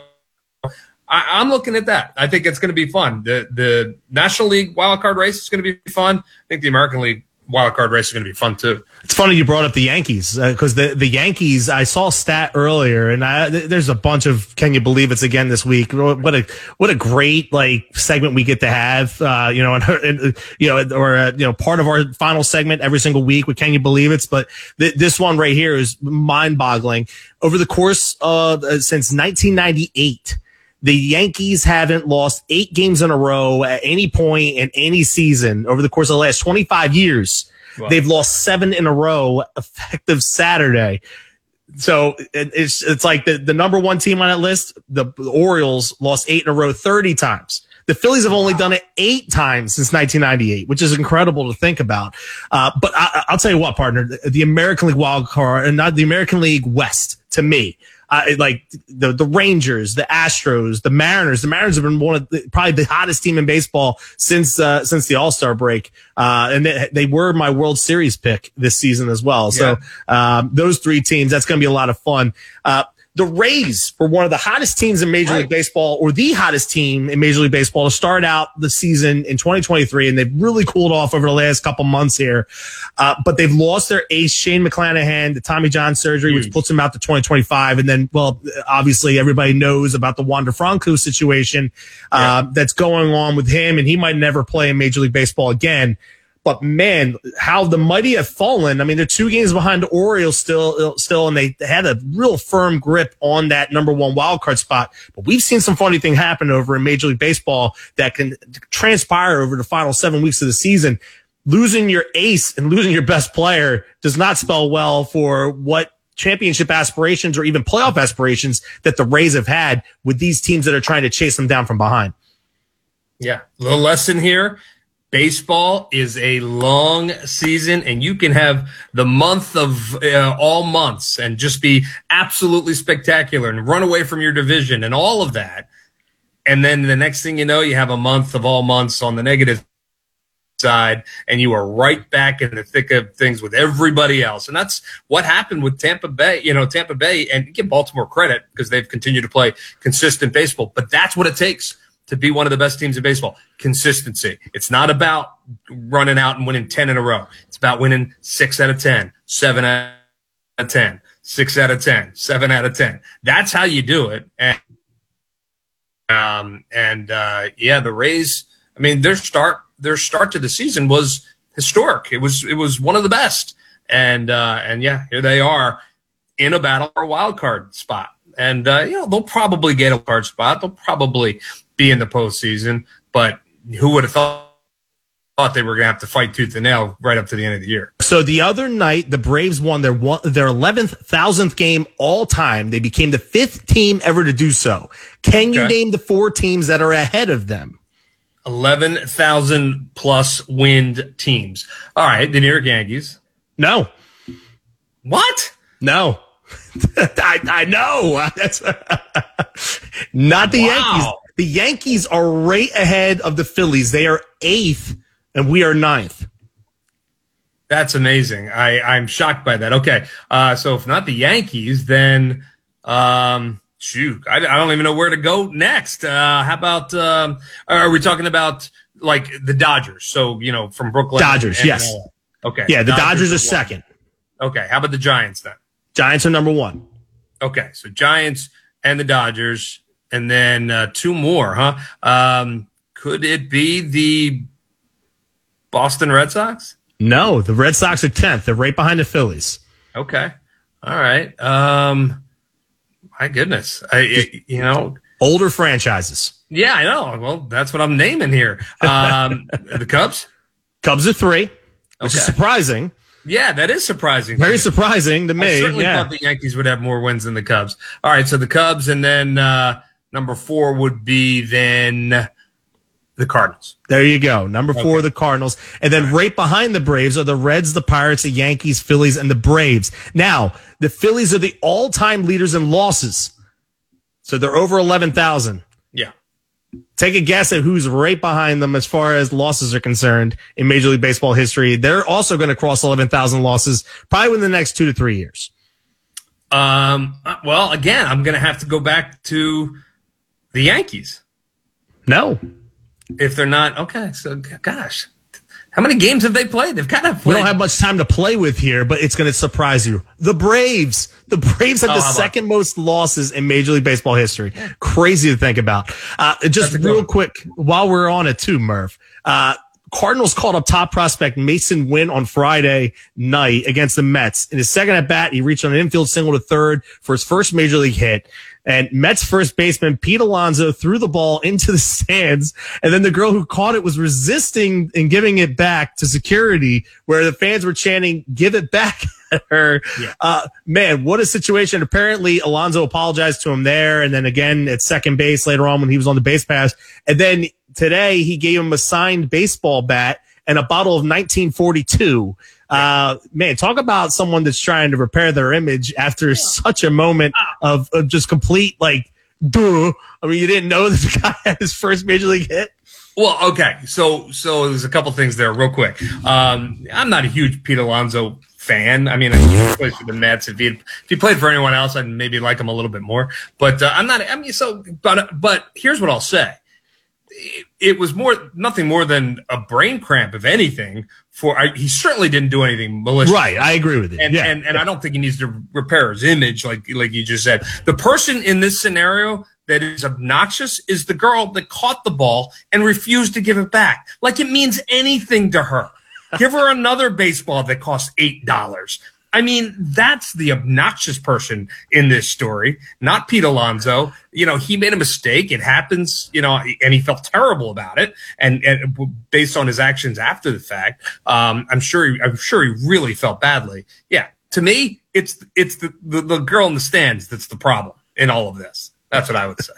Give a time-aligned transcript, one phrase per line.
[1.14, 2.14] I, am looking at that.
[2.16, 3.24] I think it's going to be fun.
[3.24, 6.20] The the National League wild card race is going to be fun.
[6.20, 8.84] I think the American League wild card race is going to be fun too.
[9.04, 11.70] It's funny you brought up the Yankees because uh, the the Yankees.
[11.70, 15.50] I saw stat earlier, and I, there's a bunch of can you believe it's again
[15.50, 15.94] this week?
[15.94, 19.22] What a what a great like segment we get to have.
[19.22, 22.44] Uh, you know, and, and you know, or uh, you know, part of our final
[22.44, 24.26] segment every single week with Can you believe it's?
[24.26, 24.48] But
[24.80, 27.08] th- this one right here is mind boggling.
[27.42, 30.38] Over the course of uh, since 1998
[30.82, 35.66] the Yankees haven't lost eight games in a row at any point in any season
[35.68, 37.52] over the course of the last 25 years.
[37.78, 37.90] Wow.
[37.90, 41.02] They've lost seven in a row effective Saturday.
[41.78, 45.96] So it's it's like the, the number one team on that list, the, the Orioles
[46.02, 47.66] lost eight in a row 30 times.
[47.86, 51.80] The Phillies have only done it eight times since 1998, which is incredible to think
[51.80, 52.16] about.
[52.52, 55.96] Uh, but I, will tell you what, partner, the American League wild card and not
[55.96, 57.78] the American League West to me
[58.12, 61.42] uh, like the the Rangers, the Astros, the Mariners.
[61.42, 64.84] The Mariners have been one of the, probably the hottest team in baseball since uh,
[64.84, 68.76] since the All Star break, uh, and they, they, were my World Series pick this
[68.76, 69.46] season as well.
[69.54, 69.76] Yeah.
[70.08, 72.34] So um, those three teams, that's going to be a lot of fun.
[73.16, 75.34] The Rays were one of the hottest teams in Major.
[75.34, 79.26] League Baseball, or the hottest team in Major League Baseball to start out the season
[79.26, 82.48] in 2023, and they've really cooled off over the last couple months here.
[82.98, 86.80] Uh, but they've lost their ace, Shane McClanahan, the Tommy John surgery, which puts him
[86.80, 87.80] out to 2025.
[87.80, 91.70] And then, well, obviously everybody knows about the Wander Franco situation
[92.14, 92.52] uh, yeah.
[92.54, 95.98] that's going on with him, and he might never play in Major League Baseball again.
[96.44, 98.82] But man, how the mighty have fallen.
[98.82, 102.38] I mean, they're two games behind the Orioles still, still, and they had a real
[102.38, 104.92] firm grip on that number one wild card spot.
[105.14, 108.36] But we've seen some funny thing happen over in Major League Baseball that can
[108.72, 111.00] transpire over the final seven weeks of the season.
[111.46, 116.72] Losing your ace and losing your best player does not spell well for what championship
[116.72, 120.82] aspirations or even playoff aspirations that the Rays have had with these teams that are
[120.82, 122.14] trying to chase them down from behind.
[123.20, 123.42] Yeah.
[123.60, 124.60] Little lesson here
[125.12, 131.20] baseball is a long season and you can have the month of uh, all months
[131.20, 135.68] and just be absolutely spectacular and run away from your division and all of that.
[136.46, 139.16] And then the next thing you know you have a month of all months on
[139.16, 139.66] the negative
[140.60, 144.48] side and you are right back in the thick of things with everybody else.
[144.48, 148.44] And that's what happened with Tampa Bay you know Tampa Bay and give Baltimore credit
[148.52, 151.76] because they've continued to play consistent baseball but that's what it takes
[152.08, 153.38] to be one of the best teams in baseball.
[153.58, 154.38] Consistency.
[154.54, 155.34] It's not about
[155.70, 157.26] running out and winning 10 in a row.
[157.48, 159.94] It's about winning six out of 10, seven out
[160.58, 163.00] of 10, six out of 10, seven out of 10.
[163.24, 164.30] That's how you do it.
[164.38, 164.60] And,
[166.10, 170.88] um, and, uh, yeah, the Rays, I mean, their start, their start to the season
[170.88, 172.12] was historic.
[172.12, 173.56] It was, it was one of the best.
[173.90, 175.80] And, uh, and yeah, here they are
[176.38, 178.10] in a battle for a wild card spot.
[178.38, 180.62] And, uh, you know, they'll probably get a card spot.
[180.62, 181.42] They'll probably
[181.82, 182.86] be in the postseason.
[183.12, 183.40] But
[183.80, 184.48] who would have thought?
[185.38, 187.44] thought they were going to have to fight tooth and nail right up to the
[187.44, 187.94] end of the year.
[188.02, 192.70] So the other night, the Braves won their one, their eleventh thousandth game all time.
[192.70, 194.92] They became the fifth team ever to do so.
[195.24, 195.62] Can okay.
[195.62, 197.80] you name the four teams that are ahead of them?
[198.46, 201.68] Eleven thousand plus wind teams.
[201.96, 203.20] All right, the New York Yankees.
[203.58, 203.88] No.
[205.04, 205.56] What?
[205.80, 206.20] No.
[206.98, 208.30] I, I know.
[208.36, 208.62] That's
[210.14, 210.68] not the wow.
[210.68, 211.21] Yankees.
[211.38, 213.92] The Yankees are right ahead of the Phillies.
[213.92, 214.96] They are eighth,
[215.34, 216.28] and we are ninth.
[217.70, 218.50] That's amazing.
[218.50, 219.72] I, I'm shocked by that.
[219.72, 220.06] Okay.
[220.30, 222.46] Uh, so if not the Yankees, then
[222.84, 226.04] um, shoot, I, I don't even know where to go next.
[226.04, 230.06] Uh, how about um, are we talking about like the Dodgers?
[230.06, 231.22] So you know, from Brooklyn.
[231.22, 231.94] Dodgers, and, yes.
[232.44, 232.66] okay.
[232.68, 233.84] Yeah, the Dodgers, Dodgers are second.
[234.42, 234.68] Okay.
[234.70, 235.54] How about the Giants then?
[235.94, 236.88] Giants are number one.
[237.42, 238.50] Okay, so Giants
[238.84, 239.81] and the Dodgers
[240.12, 241.78] and then uh, two more, huh?
[242.04, 244.44] Um, could it be the
[245.72, 246.78] Boston Red Sox?
[247.00, 248.46] No, the Red Sox are 10th.
[248.46, 249.60] They're right behind the Phillies.
[249.96, 250.32] Okay.
[250.84, 251.40] All right.
[251.42, 252.24] Um,
[253.20, 253.84] my goodness.
[253.92, 256.34] I, you know, older franchises.
[256.50, 257.18] Yeah, I know.
[257.20, 258.64] Well, that's what I'm naming here.
[258.82, 259.48] Um,
[259.78, 260.28] the Cubs?
[260.84, 261.52] Cubs are three, which
[262.00, 262.18] okay.
[262.18, 262.92] is surprising.
[263.26, 264.38] Yeah, that is surprising.
[264.38, 265.58] Very surprising to me.
[265.58, 266.02] I certainly yeah.
[266.02, 267.78] thought the Yankees would have more wins than the Cubs.
[268.04, 272.30] All right, so the Cubs, and then uh, Number four would be then
[273.16, 273.78] The Cardinals.
[273.88, 274.48] There you go.
[274.48, 275.02] Number four, okay.
[275.04, 275.58] the Cardinals.
[275.82, 279.32] And then right behind the Braves are the Reds, the Pirates, the Yankees, Phillies, and
[279.32, 279.92] the Braves.
[280.14, 283.32] Now, the Phillies are the all time leaders in losses.
[284.22, 285.64] So they're over 11,000.
[285.94, 286.12] Yeah.
[286.96, 290.68] Take a guess at who's right behind them as far as losses are concerned in
[290.68, 291.76] Major League Baseball history.
[291.76, 295.52] They're also going to cross 11,000 losses probably within the next two to three years.
[296.52, 299.78] Um, well, again, I'm going to have to go back to
[300.54, 301.22] the Yankees.
[302.08, 302.40] No.
[303.20, 304.12] If they're not, okay.
[304.14, 305.08] So, gosh,
[305.72, 306.76] how many games have they played?
[306.76, 309.30] They've kind of We don't have much time to play with here, but it's going
[309.30, 310.04] to surprise you.
[310.20, 311.08] The Braves.
[311.30, 314.52] The Braves have oh, the second most losses in Major League Baseball history.
[314.82, 315.90] Crazy to think about.
[316.20, 319.56] Uh, just real quick, while we're on it too, Murph, uh,
[319.94, 324.48] Cardinals called up top prospect Masyn Winn on Friday night against the Mets.
[324.48, 327.24] In his second at bat, he reached on an infield single to third for his
[327.24, 328.28] first major league hit.
[328.66, 332.54] And Mets first baseman Pete Alonso threw the ball into the stands.
[332.84, 336.86] And then the girl who caught it was resisting and giving it back to security
[337.06, 339.82] where the fans were chanting, give it back at her.
[340.00, 340.14] Yeah.
[340.20, 341.82] Uh, man, what a situation.
[341.82, 344.04] Apparently Alonso apologized to him there.
[344.04, 346.76] And then again at second base later on when he was on the base pass.
[347.08, 352.36] And then today he gave him a signed baseball bat and a bottle of 1942.
[352.72, 356.36] Uh, man, talk about someone that's trying to repair their image after yeah.
[356.36, 359.12] such a moment of, of, just complete like,
[359.48, 359.92] duh.
[360.24, 362.72] I mean, you didn't know this guy had his first major league hit.
[363.18, 363.78] Well, okay.
[363.86, 366.02] So, so there's a couple things there real quick.
[366.26, 369.10] Um, I'm not a huge Pete Alonso fan.
[369.10, 370.48] I mean, he plays for the Mets.
[370.48, 373.02] If he if he played for anyone else, I'd maybe like him a little bit
[373.02, 373.30] more.
[373.58, 374.22] But uh, I'm not.
[374.30, 376.56] I mean, so but but here's what I'll say
[377.80, 381.08] it, was more nothing more than a brain cramp, if anything.
[381.30, 383.34] For I, he certainly didn't do anything malicious.
[383.34, 384.20] Right, I agree with you.
[384.20, 384.46] And, yeah.
[384.46, 387.44] and and I don't think he needs to repair his image, like like you just
[387.44, 387.64] said.
[387.86, 392.52] The person in this scenario that is obnoxious is the girl that caught the ball
[392.72, 395.90] and refused to give it back, like it means anything to her.
[396.38, 399.00] Give her another baseball that costs eight dollars.
[399.34, 404.12] I mean, that's the obnoxious person in this story, not Pete Alonso.
[404.32, 405.52] You know, he made a mistake.
[405.52, 408.14] It happens, you know, and he felt terrible about it.
[408.40, 408.98] And, and
[409.30, 413.14] based on his actions after the fact, um, I'm sure, he, I'm sure he really
[413.14, 413.86] felt badly.
[414.10, 414.28] Yeah.
[414.52, 418.30] To me, it's, it's the, the, the girl in the stands that's the problem in
[418.30, 418.92] all of this.
[419.12, 419.74] That's what I would say.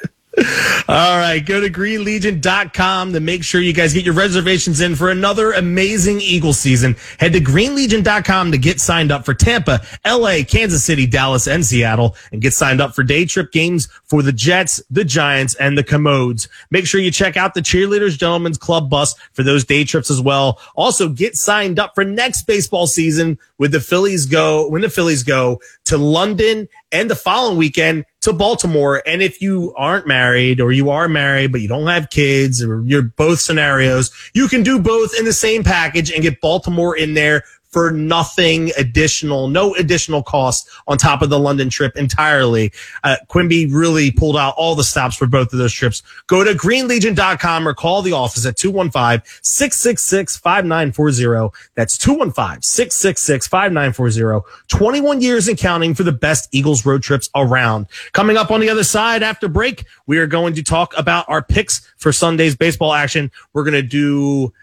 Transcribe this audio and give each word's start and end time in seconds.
All 0.87 1.17
right. 1.17 1.39
Go 1.45 1.61
to 1.61 1.69
greenlegion.com 1.69 3.13
to 3.13 3.19
make 3.19 3.43
sure 3.43 3.61
you 3.61 3.73
guys 3.73 3.93
get 3.93 4.03
your 4.03 4.15
reservations 4.15 4.81
in 4.81 4.95
for 4.95 5.11
another 5.11 5.51
amazing 5.51 6.21
Eagle 6.21 6.53
season. 6.53 6.95
Head 7.19 7.33
to 7.33 7.39
greenlegion.com 7.39 8.51
to 8.51 8.57
get 8.57 8.81
signed 8.81 9.11
up 9.11 9.25
for 9.25 9.35
Tampa, 9.35 9.81
LA, 10.05 10.39
Kansas 10.47 10.83
City, 10.83 11.05
Dallas, 11.05 11.47
and 11.47 11.63
Seattle, 11.63 12.15
and 12.31 12.41
get 12.41 12.53
signed 12.53 12.81
up 12.81 12.95
for 12.95 13.03
day 13.03 13.25
trip 13.25 13.51
games 13.51 13.87
for 14.05 14.23
the 14.23 14.33
Jets, 14.33 14.81
the 14.89 15.05
Giants, 15.05 15.53
and 15.55 15.77
the 15.77 15.83
Commodes. 15.83 16.49
Make 16.71 16.87
sure 16.87 16.99
you 16.99 17.11
check 17.11 17.37
out 17.37 17.53
the 17.53 17.61
Cheerleaders 17.61 18.17
Gentlemen's 18.17 18.57
Club 18.57 18.89
bus 18.89 19.13
for 19.33 19.43
those 19.43 19.63
day 19.63 19.83
trips 19.83 20.09
as 20.09 20.19
well. 20.19 20.59
Also, 20.75 21.09
get 21.09 21.35
signed 21.35 21.77
up 21.77 21.93
for 21.93 22.03
next 22.03 22.47
baseball 22.47 22.87
season 22.87 23.37
with 23.59 23.71
the 23.71 23.79
Phillies 23.79 24.25
go, 24.25 24.67
when 24.67 24.81
the 24.81 24.89
Phillies 24.89 25.21
go 25.21 25.61
to 25.85 25.97
London 25.97 26.67
and 26.93 27.09
the 27.09 27.15
following 27.15 27.57
weekend 27.57 28.05
to 28.21 28.31
Baltimore. 28.31 29.01
And 29.05 29.21
if 29.21 29.41
you 29.41 29.73
aren't 29.75 30.07
married 30.07 30.61
or 30.61 30.71
you 30.71 30.91
are 30.91 31.09
married, 31.09 31.51
but 31.51 31.59
you 31.59 31.67
don't 31.67 31.87
have 31.87 32.09
kids 32.09 32.63
or 32.63 32.81
you're 32.85 33.01
both 33.01 33.39
scenarios, 33.39 34.11
you 34.33 34.47
can 34.47 34.63
do 34.63 34.79
both 34.79 35.13
in 35.17 35.25
the 35.25 35.33
same 35.33 35.63
package 35.63 36.11
and 36.11 36.21
get 36.21 36.39
Baltimore 36.39 36.95
in 36.95 37.15
there 37.15 37.43
for 37.73 37.91
nothing 37.91 38.71
additional, 38.77 39.47
no 39.47 39.73
additional 39.75 40.21
cost 40.21 40.69
on 40.87 40.99
top 40.99 41.23
of 41.23 41.31
the 41.31 41.39
London 41.39 41.69
trip 41.69 41.97
entirely. 41.97 42.71
Uh, 43.03 43.15
Quimby 43.27 43.65
really 43.65 44.11
pulled 44.11 44.37
out 44.37 44.53
all 44.55 44.75
the 44.75 44.83
stops 44.83 45.15
for 45.15 45.25
both 45.25 45.51
of 45.51 45.57
those 45.57 45.73
trips. 45.73 46.03
Go 46.27 46.43
to 46.43 46.51
greenlegion.com 46.51 47.67
or 47.67 47.73
call 47.73 48.03
the 48.03 48.11
office 48.11 48.45
at 48.45 48.57
215-666-5940. 48.57 51.51
That's 51.73 51.97
215-666-5940. 51.97 54.43
21 54.67 55.21
years 55.21 55.47
and 55.47 55.57
counting 55.57 55.95
for 55.95 56.03
the 56.03 56.11
best 56.11 56.49
Eagles 56.51 56.85
road 56.85 57.01
trips 57.01 57.31
around. 57.35 57.87
Coming 58.11 58.37
up 58.37 58.51
on 58.51 58.59
the 58.59 58.69
other 58.69 58.83
side 58.83 59.23
after 59.23 59.47
break, 59.47 59.85
we 60.05 60.19
are 60.19 60.27
going 60.27 60.53
to 60.53 60.61
talk 60.61 60.93
about 60.95 61.25
our 61.27 61.41
picks 61.41 61.91
for 61.97 62.11
Sunday's 62.11 62.55
baseball 62.55 62.93
action. 62.93 63.31
We're 63.53 63.63
going 63.63 63.73
to 63.73 63.81
do 63.81 64.53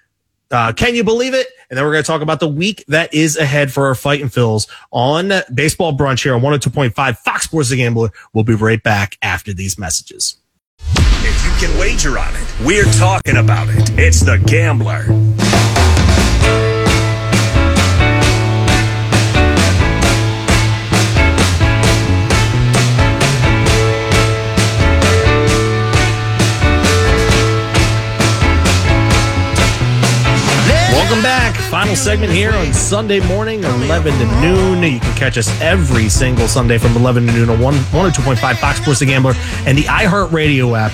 uh, 0.51 0.73
can 0.73 0.95
you 0.95 1.05
believe 1.05 1.35
it? 1.35 1.47
And 1.69 1.77
then 1.77 1.85
we're 1.85 1.93
going 1.93 2.03
to 2.03 2.07
talk 2.07 2.23
about 2.23 2.41
the 2.41 2.49
week 2.49 2.85
that 2.89 3.15
is 3.15 3.37
ahead 3.37 3.73
for 3.73 3.87
our 3.87 3.95
fight 3.95 4.21
and 4.21 4.31
Phils 4.31 4.69
on 4.91 5.33
baseball 5.55 5.97
brunch 5.97 6.23
here 6.23 6.35
on 6.35 6.41
102.5 6.41 7.19
Fox 7.19 7.45
Sports 7.45 7.71
The 7.71 7.77
Gambler. 7.77 8.11
We'll 8.33 8.45
be 8.45 8.55
right 8.55 8.83
back 8.83 9.17
after 9.23 9.53
these 9.53 9.79
messages. 9.79 10.37
If 11.23 11.45
you 11.45 11.69
can 11.69 11.79
wager 11.79 12.19
on 12.19 12.35
it, 12.35 12.61
we're 12.65 12.91
talking 12.95 13.37
about 13.37 13.69
it. 13.69 13.91
It's 13.99 14.21
the 14.21 14.39
Gambler. 14.39 15.05
Final 31.71 31.95
segment 31.95 32.33
here 32.33 32.51
on 32.51 32.75
Sunday 32.75 33.21
morning, 33.29 33.63
11 33.63 34.13
to 34.19 34.41
noon. 34.41 34.83
You 34.83 34.99
can 34.99 35.17
catch 35.17 35.39
us 35.39 35.49
every 35.61 36.09
single 36.09 36.49
Sunday 36.49 36.79
from 36.79 36.97
11 36.97 37.29
to 37.29 37.33
noon 37.33 37.49
on 37.49 37.59
102.5 37.59 38.57
Fox 38.57 38.81
Sports 38.83 38.99
The 38.99 39.07
Gambler 39.07 39.35
and 39.67 39.79
the 39.79 39.85
iHeartRadio 39.85 40.77
app. 40.77 40.91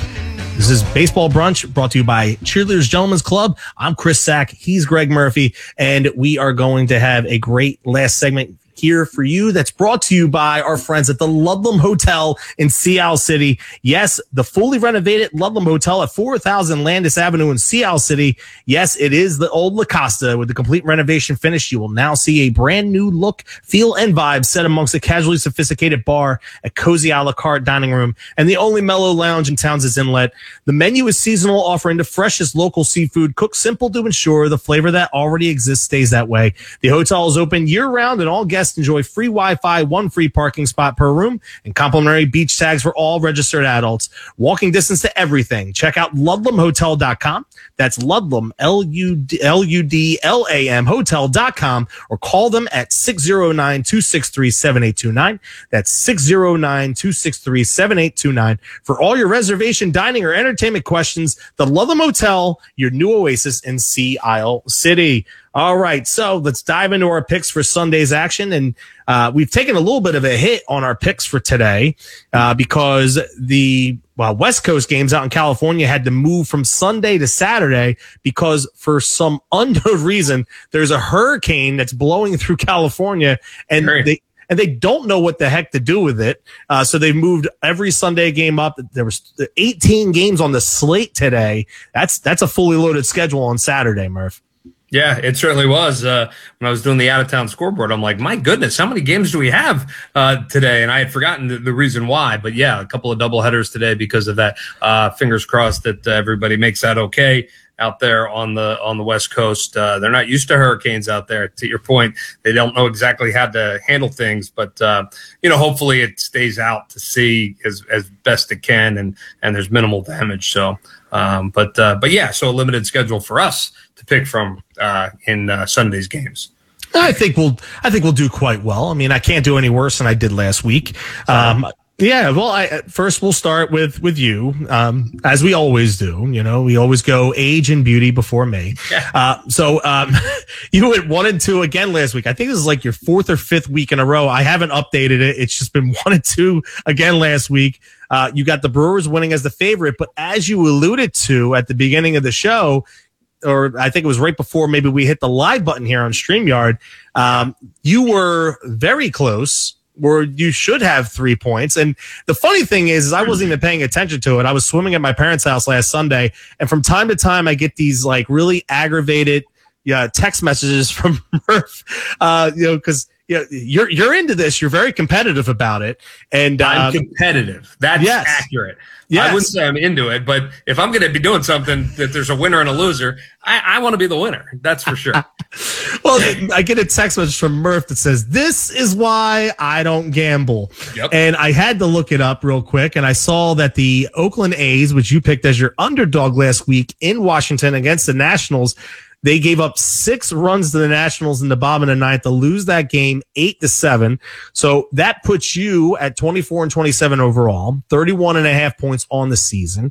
This 0.54 0.68
is 0.68 0.82
Baseball 0.92 1.30
Brunch 1.30 1.72
brought 1.72 1.92
to 1.92 1.98
you 1.98 2.04
by 2.04 2.34
Cheerleaders 2.44 2.90
Gentlemen's 2.90 3.22
Club. 3.22 3.56
I'm 3.78 3.94
Chris 3.94 4.20
Sack. 4.20 4.50
He's 4.50 4.84
Gregg 4.84 5.10
Murphy. 5.10 5.54
And 5.78 6.10
we 6.14 6.36
are 6.36 6.52
going 6.52 6.88
to 6.88 7.00
have 7.00 7.24
a 7.24 7.38
great 7.38 7.80
last 7.86 8.18
segment 8.18 8.58
here 8.78 9.06
for 9.06 9.22
you 9.22 9.52
that's 9.52 9.70
brought 9.70 10.02
to 10.02 10.14
you 10.14 10.28
by 10.28 10.60
our 10.60 10.76
friends 10.76 11.10
at 11.10 11.18
the 11.18 11.26
Ludlam 11.26 11.78
Hotel 11.78 12.38
in 12.58 12.70
Sea 12.70 13.00
Isle 13.00 13.16
City. 13.16 13.58
Yes, 13.82 14.20
the 14.32 14.44
fully 14.44 14.78
renovated 14.78 15.30
Ludlam 15.32 15.64
Hotel 15.64 16.02
at 16.02 16.10
4000 16.10 16.84
Landis 16.84 17.18
Avenue 17.18 17.50
in 17.50 17.58
Sea 17.58 17.84
Isle 17.84 17.98
City. 17.98 18.36
Yes, 18.66 18.96
it 18.96 19.12
is 19.12 19.38
the 19.38 19.50
old 19.50 19.74
La 19.74 19.84
Costa 19.84 20.36
with 20.36 20.48
the 20.48 20.54
complete 20.54 20.84
renovation 20.84 21.36
finish. 21.36 21.72
You 21.72 21.80
will 21.80 21.88
now 21.88 22.14
see 22.14 22.42
a 22.42 22.50
brand 22.50 22.92
new 22.92 23.10
look, 23.10 23.42
feel, 23.62 23.94
and 23.94 24.14
vibe 24.14 24.44
set 24.44 24.66
amongst 24.66 24.94
a 24.94 25.00
casually 25.00 25.38
sophisticated 25.38 26.04
bar, 26.04 26.40
a 26.64 26.70
cozy 26.70 27.10
a 27.10 27.22
la 27.22 27.32
carte 27.32 27.64
dining 27.64 27.92
room, 27.92 28.14
and 28.36 28.48
the 28.48 28.56
only 28.56 28.80
mellow 28.80 29.12
lounge 29.12 29.48
in 29.48 29.56
Townsend's 29.56 29.98
Inlet. 29.98 30.32
The 30.64 30.72
menu 30.72 31.06
is 31.06 31.18
seasonal, 31.18 31.62
offering 31.62 31.96
the 31.96 32.04
freshest 32.04 32.54
local 32.54 32.84
seafood 32.84 33.36
cooked 33.36 33.56
simple 33.56 33.90
to 33.90 34.04
ensure 34.04 34.48
the 34.48 34.58
flavor 34.58 34.90
that 34.90 35.12
already 35.12 35.48
exists 35.48 35.84
stays 35.84 36.10
that 36.10 36.28
way. 36.28 36.54
The 36.80 36.88
hotel 36.88 37.26
is 37.28 37.36
open 37.36 37.66
year 37.66 37.86
round 37.86 38.20
and 38.20 38.28
all 38.28 38.44
guests 38.44 38.65
guests 38.66 38.78
enjoy 38.78 39.02
free 39.02 39.26
Wi-Fi, 39.26 39.82
one 39.84 40.10
free 40.10 40.28
parking 40.28 40.66
spot 40.66 40.96
per 40.96 41.12
room, 41.12 41.40
and 41.64 41.72
complimentary 41.74 42.24
beach 42.24 42.56
tags 42.58 42.82
for 42.82 42.96
all 42.96 43.20
registered 43.20 43.64
adults. 43.64 44.08
Walking 44.36 44.72
distance 44.72 45.02
to 45.02 45.18
everything. 45.18 45.72
Check 45.72 45.96
out 45.96 46.14
ludlamhotel.com. 46.14 47.46
That's 47.76 48.02
Ludlam, 48.02 48.52
L-U-D-L-A-M 48.58 50.86
hotel.com 50.86 51.88
or 52.10 52.18
call 52.18 52.50
them 52.50 52.68
at 52.72 52.90
609-263-7829. 52.90 55.38
That's 55.70 56.06
609-263-7829 56.06 58.58
for 58.82 59.00
all 59.00 59.16
your 59.16 59.28
reservation, 59.28 59.92
dining, 59.92 60.24
or 60.24 60.34
entertainment 60.34 60.84
questions. 60.84 61.38
The 61.56 61.66
Ludlam 61.66 61.98
Hotel, 61.98 62.60
your 62.76 62.90
new 62.90 63.12
oasis 63.12 63.60
in 63.60 63.78
Sea 63.78 64.18
Isle 64.18 64.64
City. 64.66 65.26
All 65.56 65.78
right, 65.78 66.06
so 66.06 66.36
let's 66.36 66.62
dive 66.62 66.92
into 66.92 67.06
our 67.06 67.24
picks 67.24 67.48
for 67.48 67.62
Sunday's 67.62 68.12
action, 68.12 68.52
and 68.52 68.74
uh, 69.08 69.32
we've 69.34 69.50
taken 69.50 69.74
a 69.74 69.80
little 69.80 70.02
bit 70.02 70.14
of 70.14 70.22
a 70.22 70.36
hit 70.36 70.62
on 70.68 70.84
our 70.84 70.94
picks 70.94 71.24
for 71.24 71.40
today 71.40 71.96
uh, 72.34 72.52
because 72.52 73.18
the 73.40 73.96
well 74.18 74.36
West 74.36 74.64
Coast 74.64 74.86
games 74.90 75.14
out 75.14 75.24
in 75.24 75.30
California 75.30 75.86
had 75.86 76.04
to 76.04 76.10
move 76.10 76.46
from 76.46 76.62
Sunday 76.62 77.16
to 77.16 77.26
Saturday 77.26 77.96
because 78.22 78.68
for 78.74 79.00
some 79.00 79.40
unknown 79.52 80.04
reason 80.04 80.46
there's 80.72 80.90
a 80.90 81.00
hurricane 81.00 81.78
that's 81.78 81.94
blowing 81.94 82.36
through 82.36 82.58
California, 82.58 83.38
and 83.70 83.86
Great. 83.86 84.04
they 84.04 84.22
and 84.50 84.58
they 84.58 84.66
don't 84.66 85.06
know 85.06 85.20
what 85.20 85.38
the 85.38 85.48
heck 85.48 85.70
to 85.70 85.80
do 85.80 86.00
with 86.00 86.20
it. 86.20 86.42
Uh, 86.68 86.84
so 86.84 86.98
they 86.98 87.14
moved 87.14 87.48
every 87.62 87.90
Sunday 87.90 88.30
game 88.30 88.58
up. 88.58 88.78
There 88.92 89.06
was 89.06 89.32
18 89.56 90.12
games 90.12 90.42
on 90.42 90.52
the 90.52 90.60
slate 90.60 91.14
today. 91.14 91.64
That's 91.94 92.18
that's 92.18 92.42
a 92.42 92.46
fully 92.46 92.76
loaded 92.76 93.06
schedule 93.06 93.44
on 93.44 93.56
Saturday, 93.56 94.08
Murph. 94.08 94.42
Yeah, 94.90 95.18
it 95.18 95.36
certainly 95.36 95.66
was. 95.66 96.04
Uh, 96.04 96.30
when 96.58 96.68
I 96.68 96.70
was 96.70 96.82
doing 96.82 96.96
the 96.96 97.10
out 97.10 97.20
of 97.20 97.28
town 97.28 97.48
scoreboard, 97.48 97.90
I'm 97.90 98.02
like, 98.02 98.20
my 98.20 98.36
goodness, 98.36 98.78
how 98.78 98.86
many 98.86 99.00
games 99.00 99.32
do 99.32 99.38
we 99.38 99.50
have 99.50 99.92
uh, 100.14 100.44
today? 100.44 100.84
And 100.84 100.92
I 100.92 101.00
had 101.00 101.12
forgotten 101.12 101.48
the, 101.48 101.58
the 101.58 101.72
reason 101.72 102.06
why. 102.06 102.36
But 102.36 102.54
yeah, 102.54 102.80
a 102.80 102.86
couple 102.86 103.10
of 103.10 103.18
double 103.18 103.42
headers 103.42 103.70
today 103.70 103.94
because 103.94 104.28
of 104.28 104.36
that. 104.36 104.56
Uh, 104.80 105.10
fingers 105.10 105.44
crossed 105.44 105.82
that 105.82 106.06
uh, 106.06 106.12
everybody 106.12 106.56
makes 106.56 106.82
that 106.82 106.98
okay 106.98 107.48
out 107.78 107.98
there 107.98 108.28
on 108.28 108.54
the 108.54 108.78
on 108.80 108.96
the 108.96 109.02
west 109.02 109.34
coast. 109.34 109.76
Uh, 109.76 109.98
they're 109.98 110.10
not 110.10 110.28
used 110.28 110.46
to 110.48 110.56
hurricanes 110.56 111.08
out 111.08 111.26
there. 111.26 111.48
To 111.48 111.66
your 111.66 111.80
point, 111.80 112.14
they 112.42 112.52
don't 112.52 112.74
know 112.74 112.86
exactly 112.86 113.32
how 113.32 113.48
to 113.48 113.80
handle 113.84 114.08
things. 114.08 114.50
But 114.50 114.80
uh, 114.80 115.06
you 115.42 115.50
know, 115.50 115.58
hopefully 115.58 116.00
it 116.00 116.20
stays 116.20 116.60
out 116.60 116.90
to 116.90 117.00
sea 117.00 117.56
as 117.64 117.82
as 117.90 118.08
best 118.22 118.52
it 118.52 118.62
can, 118.62 118.98
and 118.98 119.16
and 119.42 119.54
there's 119.56 119.70
minimal 119.70 120.00
damage. 120.00 120.52
So, 120.52 120.78
um, 121.10 121.50
but 121.50 121.74
but 121.74 122.12
yeah, 122.12 122.30
so 122.30 122.48
a 122.48 122.52
limited 122.52 122.86
schedule 122.86 123.18
for 123.18 123.40
us 123.40 123.72
to 123.96 124.06
pick 124.06 124.26
from 124.26 124.62
uh, 124.80 125.10
in 125.26 125.50
uh, 125.50 125.66
Sunday's 125.66 126.08
games. 126.08 126.50
I 126.94 127.12
think 127.12 127.36
we'll 127.36 127.58
I 127.82 127.90
think 127.90 128.04
we'll 128.04 128.12
do 128.12 128.28
quite 128.28 128.62
well. 128.62 128.86
I 128.86 128.94
mean, 128.94 129.12
I 129.12 129.18
can't 129.18 129.44
do 129.44 129.58
any 129.58 129.68
worse 129.68 129.98
than 129.98 130.06
I 130.06 130.14
did 130.14 130.32
last 130.32 130.64
week. 130.64 130.96
Um, 131.28 131.66
yeah, 131.98 132.28
well, 132.28 132.48
I, 132.48 132.82
first 132.88 133.22
we'll 133.22 133.32
start 133.32 133.70
with 133.70 134.02
with 134.02 134.18
you, 134.18 134.54
um, 134.68 135.18
as 135.24 135.42
we 135.42 135.54
always 135.54 135.96
do. 135.96 136.28
You 136.30 136.42
know, 136.42 136.62
we 136.62 136.76
always 136.76 137.00
go 137.00 137.32
age 137.34 137.70
and 137.70 137.86
beauty 137.86 138.10
before 138.10 138.44
me. 138.44 138.74
Uh, 139.14 139.40
so 139.48 139.82
um, 139.82 140.12
you 140.72 140.90
went 140.90 141.08
one 141.08 141.24
and 141.24 141.40
two 141.40 141.62
again 141.62 141.94
last 141.94 142.12
week. 142.12 142.26
I 142.26 142.34
think 142.34 142.50
this 142.50 142.58
is 142.58 142.66
like 142.66 142.84
your 142.84 142.92
fourth 142.92 143.30
or 143.30 143.38
fifth 143.38 143.70
week 143.70 143.92
in 143.92 143.98
a 143.98 144.04
row. 144.04 144.28
I 144.28 144.42
haven't 144.42 144.70
updated 144.70 145.20
it. 145.20 145.38
It's 145.38 145.58
just 145.58 145.72
been 145.72 145.94
one 146.04 146.12
and 146.12 146.22
two 146.24 146.62
again 146.84 147.18
last 147.18 147.48
week. 147.48 147.80
Uh, 148.10 148.30
you 148.34 148.44
got 148.44 148.60
the 148.60 148.68
Brewers 148.68 149.08
winning 149.08 149.32
as 149.32 149.42
the 149.42 149.50
favorite, 149.50 149.96
but 149.98 150.10
as 150.18 150.50
you 150.50 150.60
alluded 150.60 151.14
to 151.14 151.54
at 151.54 151.66
the 151.66 151.74
beginning 151.74 152.16
of 152.16 152.22
the 152.22 152.30
show, 152.30 152.84
or 153.46 153.72
I 153.78 153.90
think 153.90 154.04
it 154.04 154.08
was 154.08 154.18
right 154.18 154.36
before 154.36 154.68
maybe 154.68 154.88
we 154.88 155.06
hit 155.06 155.20
the 155.20 155.28
live 155.28 155.64
button 155.64 155.86
here 155.86 156.02
on 156.02 156.12
StreamYard, 156.12 156.78
um, 157.14 157.54
you 157.82 158.02
were 158.10 158.58
very 158.64 159.10
close 159.10 159.74
where 159.94 160.24
you 160.24 160.50
should 160.50 160.82
have 160.82 161.10
three 161.10 161.34
points. 161.34 161.76
And 161.76 161.96
the 162.26 162.34
funny 162.34 162.64
thing 162.64 162.88
is, 162.88 163.06
is 163.06 163.12
I 163.14 163.22
wasn't 163.22 163.48
even 163.48 163.60
paying 163.60 163.82
attention 163.82 164.20
to 164.22 164.40
it. 164.40 164.46
I 164.46 164.52
was 164.52 164.66
swimming 164.66 164.94
at 164.94 165.00
my 165.00 165.12
parents' 165.12 165.44
house 165.44 165.66
last 165.66 165.88
Sunday, 165.88 166.32
and 166.60 166.68
from 166.68 166.82
time 166.82 167.08
to 167.08 167.16
time 167.16 167.48
I 167.48 167.54
get 167.54 167.76
these 167.76 168.04
like 168.04 168.28
really 168.28 168.64
aggravated 168.68 169.44
yeah, 169.86 170.08
text 170.08 170.42
messages 170.42 170.90
from 170.90 171.24
Murph, 171.48 172.16
uh, 172.20 172.50
you 172.54 172.64
know, 172.64 172.76
because 172.76 173.08
you 173.28 173.38
know, 173.38 173.44
you're 173.50 173.90
you're 173.90 174.14
into 174.14 174.34
this. 174.34 174.60
You're 174.60 174.70
very 174.70 174.92
competitive 174.92 175.48
about 175.48 175.82
it, 175.82 176.00
and 176.32 176.60
I'm 176.62 176.88
um, 176.88 176.92
competitive. 176.92 177.76
That's 177.80 178.02
yes. 178.02 178.24
accurate. 178.28 178.78
Yes. 179.08 179.30
I 179.30 179.32
wouldn't 179.32 179.46
say 179.48 179.66
I'm 179.66 179.76
into 179.76 180.08
it, 180.08 180.24
but 180.24 180.50
if 180.66 180.78
I'm 180.78 180.90
going 180.90 181.02
to 181.02 181.08
be 181.10 181.20
doing 181.20 181.42
something 181.44 181.88
that 181.96 182.12
there's 182.12 182.30
a 182.30 182.34
winner 182.34 182.60
and 182.60 182.68
a 182.68 182.72
loser, 182.72 183.18
I, 183.44 183.62
I 183.64 183.78
want 183.78 183.94
to 183.94 183.98
be 183.98 184.08
the 184.08 184.18
winner. 184.18 184.44
That's 184.62 184.82
for 184.82 184.96
sure. 184.96 185.14
well, 186.04 186.20
I 186.52 186.62
get 186.62 186.78
a 186.78 186.84
text 186.84 187.16
message 187.16 187.38
from 187.38 187.52
Murph 187.52 187.86
that 187.86 187.96
says, 187.96 188.26
This 188.28 188.70
is 188.70 188.96
why 188.96 189.52
I 189.58 189.82
don't 189.82 190.10
gamble. 190.10 190.72
Yep. 190.96 191.10
And 191.12 191.36
I 191.36 191.52
had 191.52 191.78
to 191.78 191.86
look 191.86 192.10
it 192.10 192.20
up 192.20 192.42
real 192.42 192.62
quick. 192.62 192.96
And 192.96 193.06
I 193.06 193.12
saw 193.12 193.54
that 193.54 193.76
the 193.76 194.08
Oakland 194.14 194.54
A's, 194.54 194.92
which 194.92 195.12
you 195.12 195.20
picked 195.20 195.44
as 195.44 195.58
your 195.60 195.74
underdog 195.78 196.36
last 196.36 196.66
week 196.66 196.94
in 197.00 197.22
Washington 197.22 197.74
against 197.74 198.06
the 198.06 198.14
Nationals, 198.14 198.74
they 199.26 199.40
gave 199.40 199.58
up 199.58 199.76
six 199.76 200.32
runs 200.32 200.70
to 200.70 200.78
the 200.78 200.86
Nationals 200.86 201.42
in 201.42 201.48
the 201.48 201.56
bottom 201.56 201.82
of 201.82 201.88
the 201.88 201.96
ninth 201.96 202.22
to 202.22 202.30
lose 202.30 202.66
that 202.66 202.88
game 202.88 203.24
eight 203.34 203.58
to 203.58 203.66
seven. 203.66 204.20
So 204.52 204.88
that 204.92 205.20
puts 205.24 205.56
you 205.56 205.96
at 205.96 206.16
24 206.16 206.62
and 206.62 206.70
27 206.70 207.18
overall, 207.18 207.82
31 207.90 208.36
and 208.36 208.46
a 208.46 208.52
half 208.52 208.78
points 208.78 209.04
on 209.10 209.28
the 209.28 209.36
season. 209.36 209.90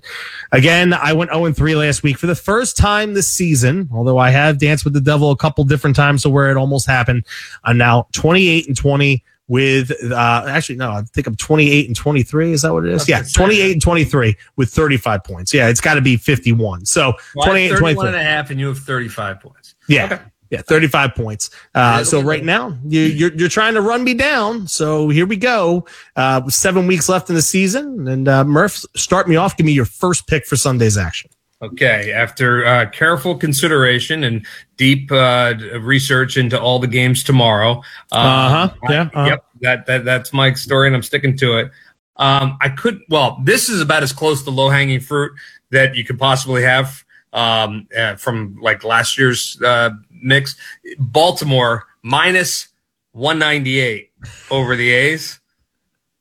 Again, 0.54 0.94
I 0.94 1.12
went 1.12 1.32
0 1.32 1.48
and 1.48 1.56
3 1.56 1.76
last 1.76 2.02
week 2.02 2.18
for 2.18 2.28
the 2.28 2.36
first 2.36 2.78
time 2.78 3.14
this 3.14 3.28
season, 3.28 3.90
although 3.92 4.18
I 4.18 4.30
have 4.30 4.58
danced 4.58 4.86
with 4.86 4.94
the 4.94 5.02
devil 5.02 5.32
a 5.32 5.36
couple 5.36 5.66
different 5.66 5.98
times 5.98 6.22
to 6.22 6.30
where 6.30 6.50
it 6.50 6.56
almost 6.56 6.88
happened. 6.88 7.26
I'm 7.66 7.78
now 7.78 8.08
28 8.14 8.68
and 8.68 8.78
20 8.78 9.22
with 9.48 9.92
uh 10.12 10.44
actually 10.48 10.76
no 10.76 10.92
i 10.92 11.02
think 11.14 11.28
i'm 11.28 11.36
28 11.36 11.88
and 11.88 11.96
23 11.96 12.52
is 12.52 12.64
that 12.64 12.74
what 12.74 12.86
it 12.86 12.92
is? 12.92 13.08
Yeah 13.08 13.22
28 13.34 13.74
and 13.74 13.82
23 13.82 14.36
with 14.56 14.70
35 14.70 15.24
points. 15.24 15.54
Yeah 15.54 15.70
it's 15.70 15.82
got 15.82 15.94
to 15.96 16.02
be 16.02 16.18
51 16.18 16.86
so 16.86 17.14
Well, 17.36 17.46
28 17.48 17.70
and 17.72 17.78
23 17.80 18.08
and 18.08 18.16
a 18.16 18.24
half, 18.24 18.50
and 18.50 18.60
you 18.60 18.68
have 18.68 18.80
35 18.80 19.40
points. 19.40 19.76
yeah. 19.88 20.06
Okay. 20.06 20.20
yeah 20.50 20.62
35 20.62 21.14
points. 21.16 21.50
Uh 21.76 22.04
so 22.04 22.22
right 22.22 22.44
now 22.44 22.76
you 22.88 23.02
you're, 23.02 23.34
you're 23.34 23.50
trying 23.50 23.76
to 23.76 23.82
run 23.82 24.04
me 24.04 24.14
down. 24.16 24.68
So 24.68 25.10
here 25.10 25.28
we 25.28 25.38
go. 25.38 25.86
Uh 26.16 26.48
seven 26.50 26.88
weeks 26.88 27.08
left 27.08 27.30
in 27.30 27.36
the 27.36 27.42
season 27.44 28.08
and 28.08 28.28
uh 28.28 28.44
murph 28.46 28.84
start 28.96 29.30
me 29.30 29.36
off. 29.36 29.56
Give 29.58 29.66
me 29.66 29.74
your 29.74 29.86
first 29.86 30.26
pick 30.28 30.46
for 30.48 30.56
sunday's 30.56 30.98
action 30.98 31.30
Okay, 31.66 32.12
after 32.12 32.66
uh, 32.66 32.90
careful 32.90 33.36
consideration 33.36 34.24
and 34.24 34.46
deep 34.78 35.12
uh, 35.12 35.54
research 35.80 36.38
into 36.38 36.60
all 36.60 36.80
the 36.80 36.88
games 36.88 37.24
tomorrow, 37.24 37.82
uh, 38.12 38.16
Uh-huh, 38.16 38.74
yeah, 38.90 39.02
uh-huh. 39.14 39.26
yep, 39.26 39.46
that, 39.62 39.86
that 39.86 40.06
that's 40.06 40.34
Mike's 40.34 40.62
story, 40.62 40.88
and 40.88 40.96
I'm 40.96 41.04
sticking 41.04 41.38
to 41.38 41.58
it. 41.58 41.72
Um, 42.18 42.58
I 42.62 42.70
could, 42.70 43.02
well, 43.10 43.40
this 43.44 43.68
is 43.70 43.82
about 43.82 44.04
as 44.04 44.14
close 44.14 44.44
to 44.44 44.52
low 44.52 44.70
hanging 44.70 45.00
fruit 45.00 45.34
that 45.72 45.96
you 45.96 46.04
could 46.04 46.18
possibly 46.18 46.64
have 46.64 47.04
um, 47.34 47.88
uh, 47.96 48.16
from 48.16 48.58
like 48.62 48.84
last 48.84 49.18
year's 49.18 49.62
uh, 49.62 49.92
mix. 50.10 50.56
Baltimore 50.98 51.86
minus 52.04 52.70
198 53.12 54.12
over 54.50 54.76
the 54.76 54.92
A's. 54.92 55.40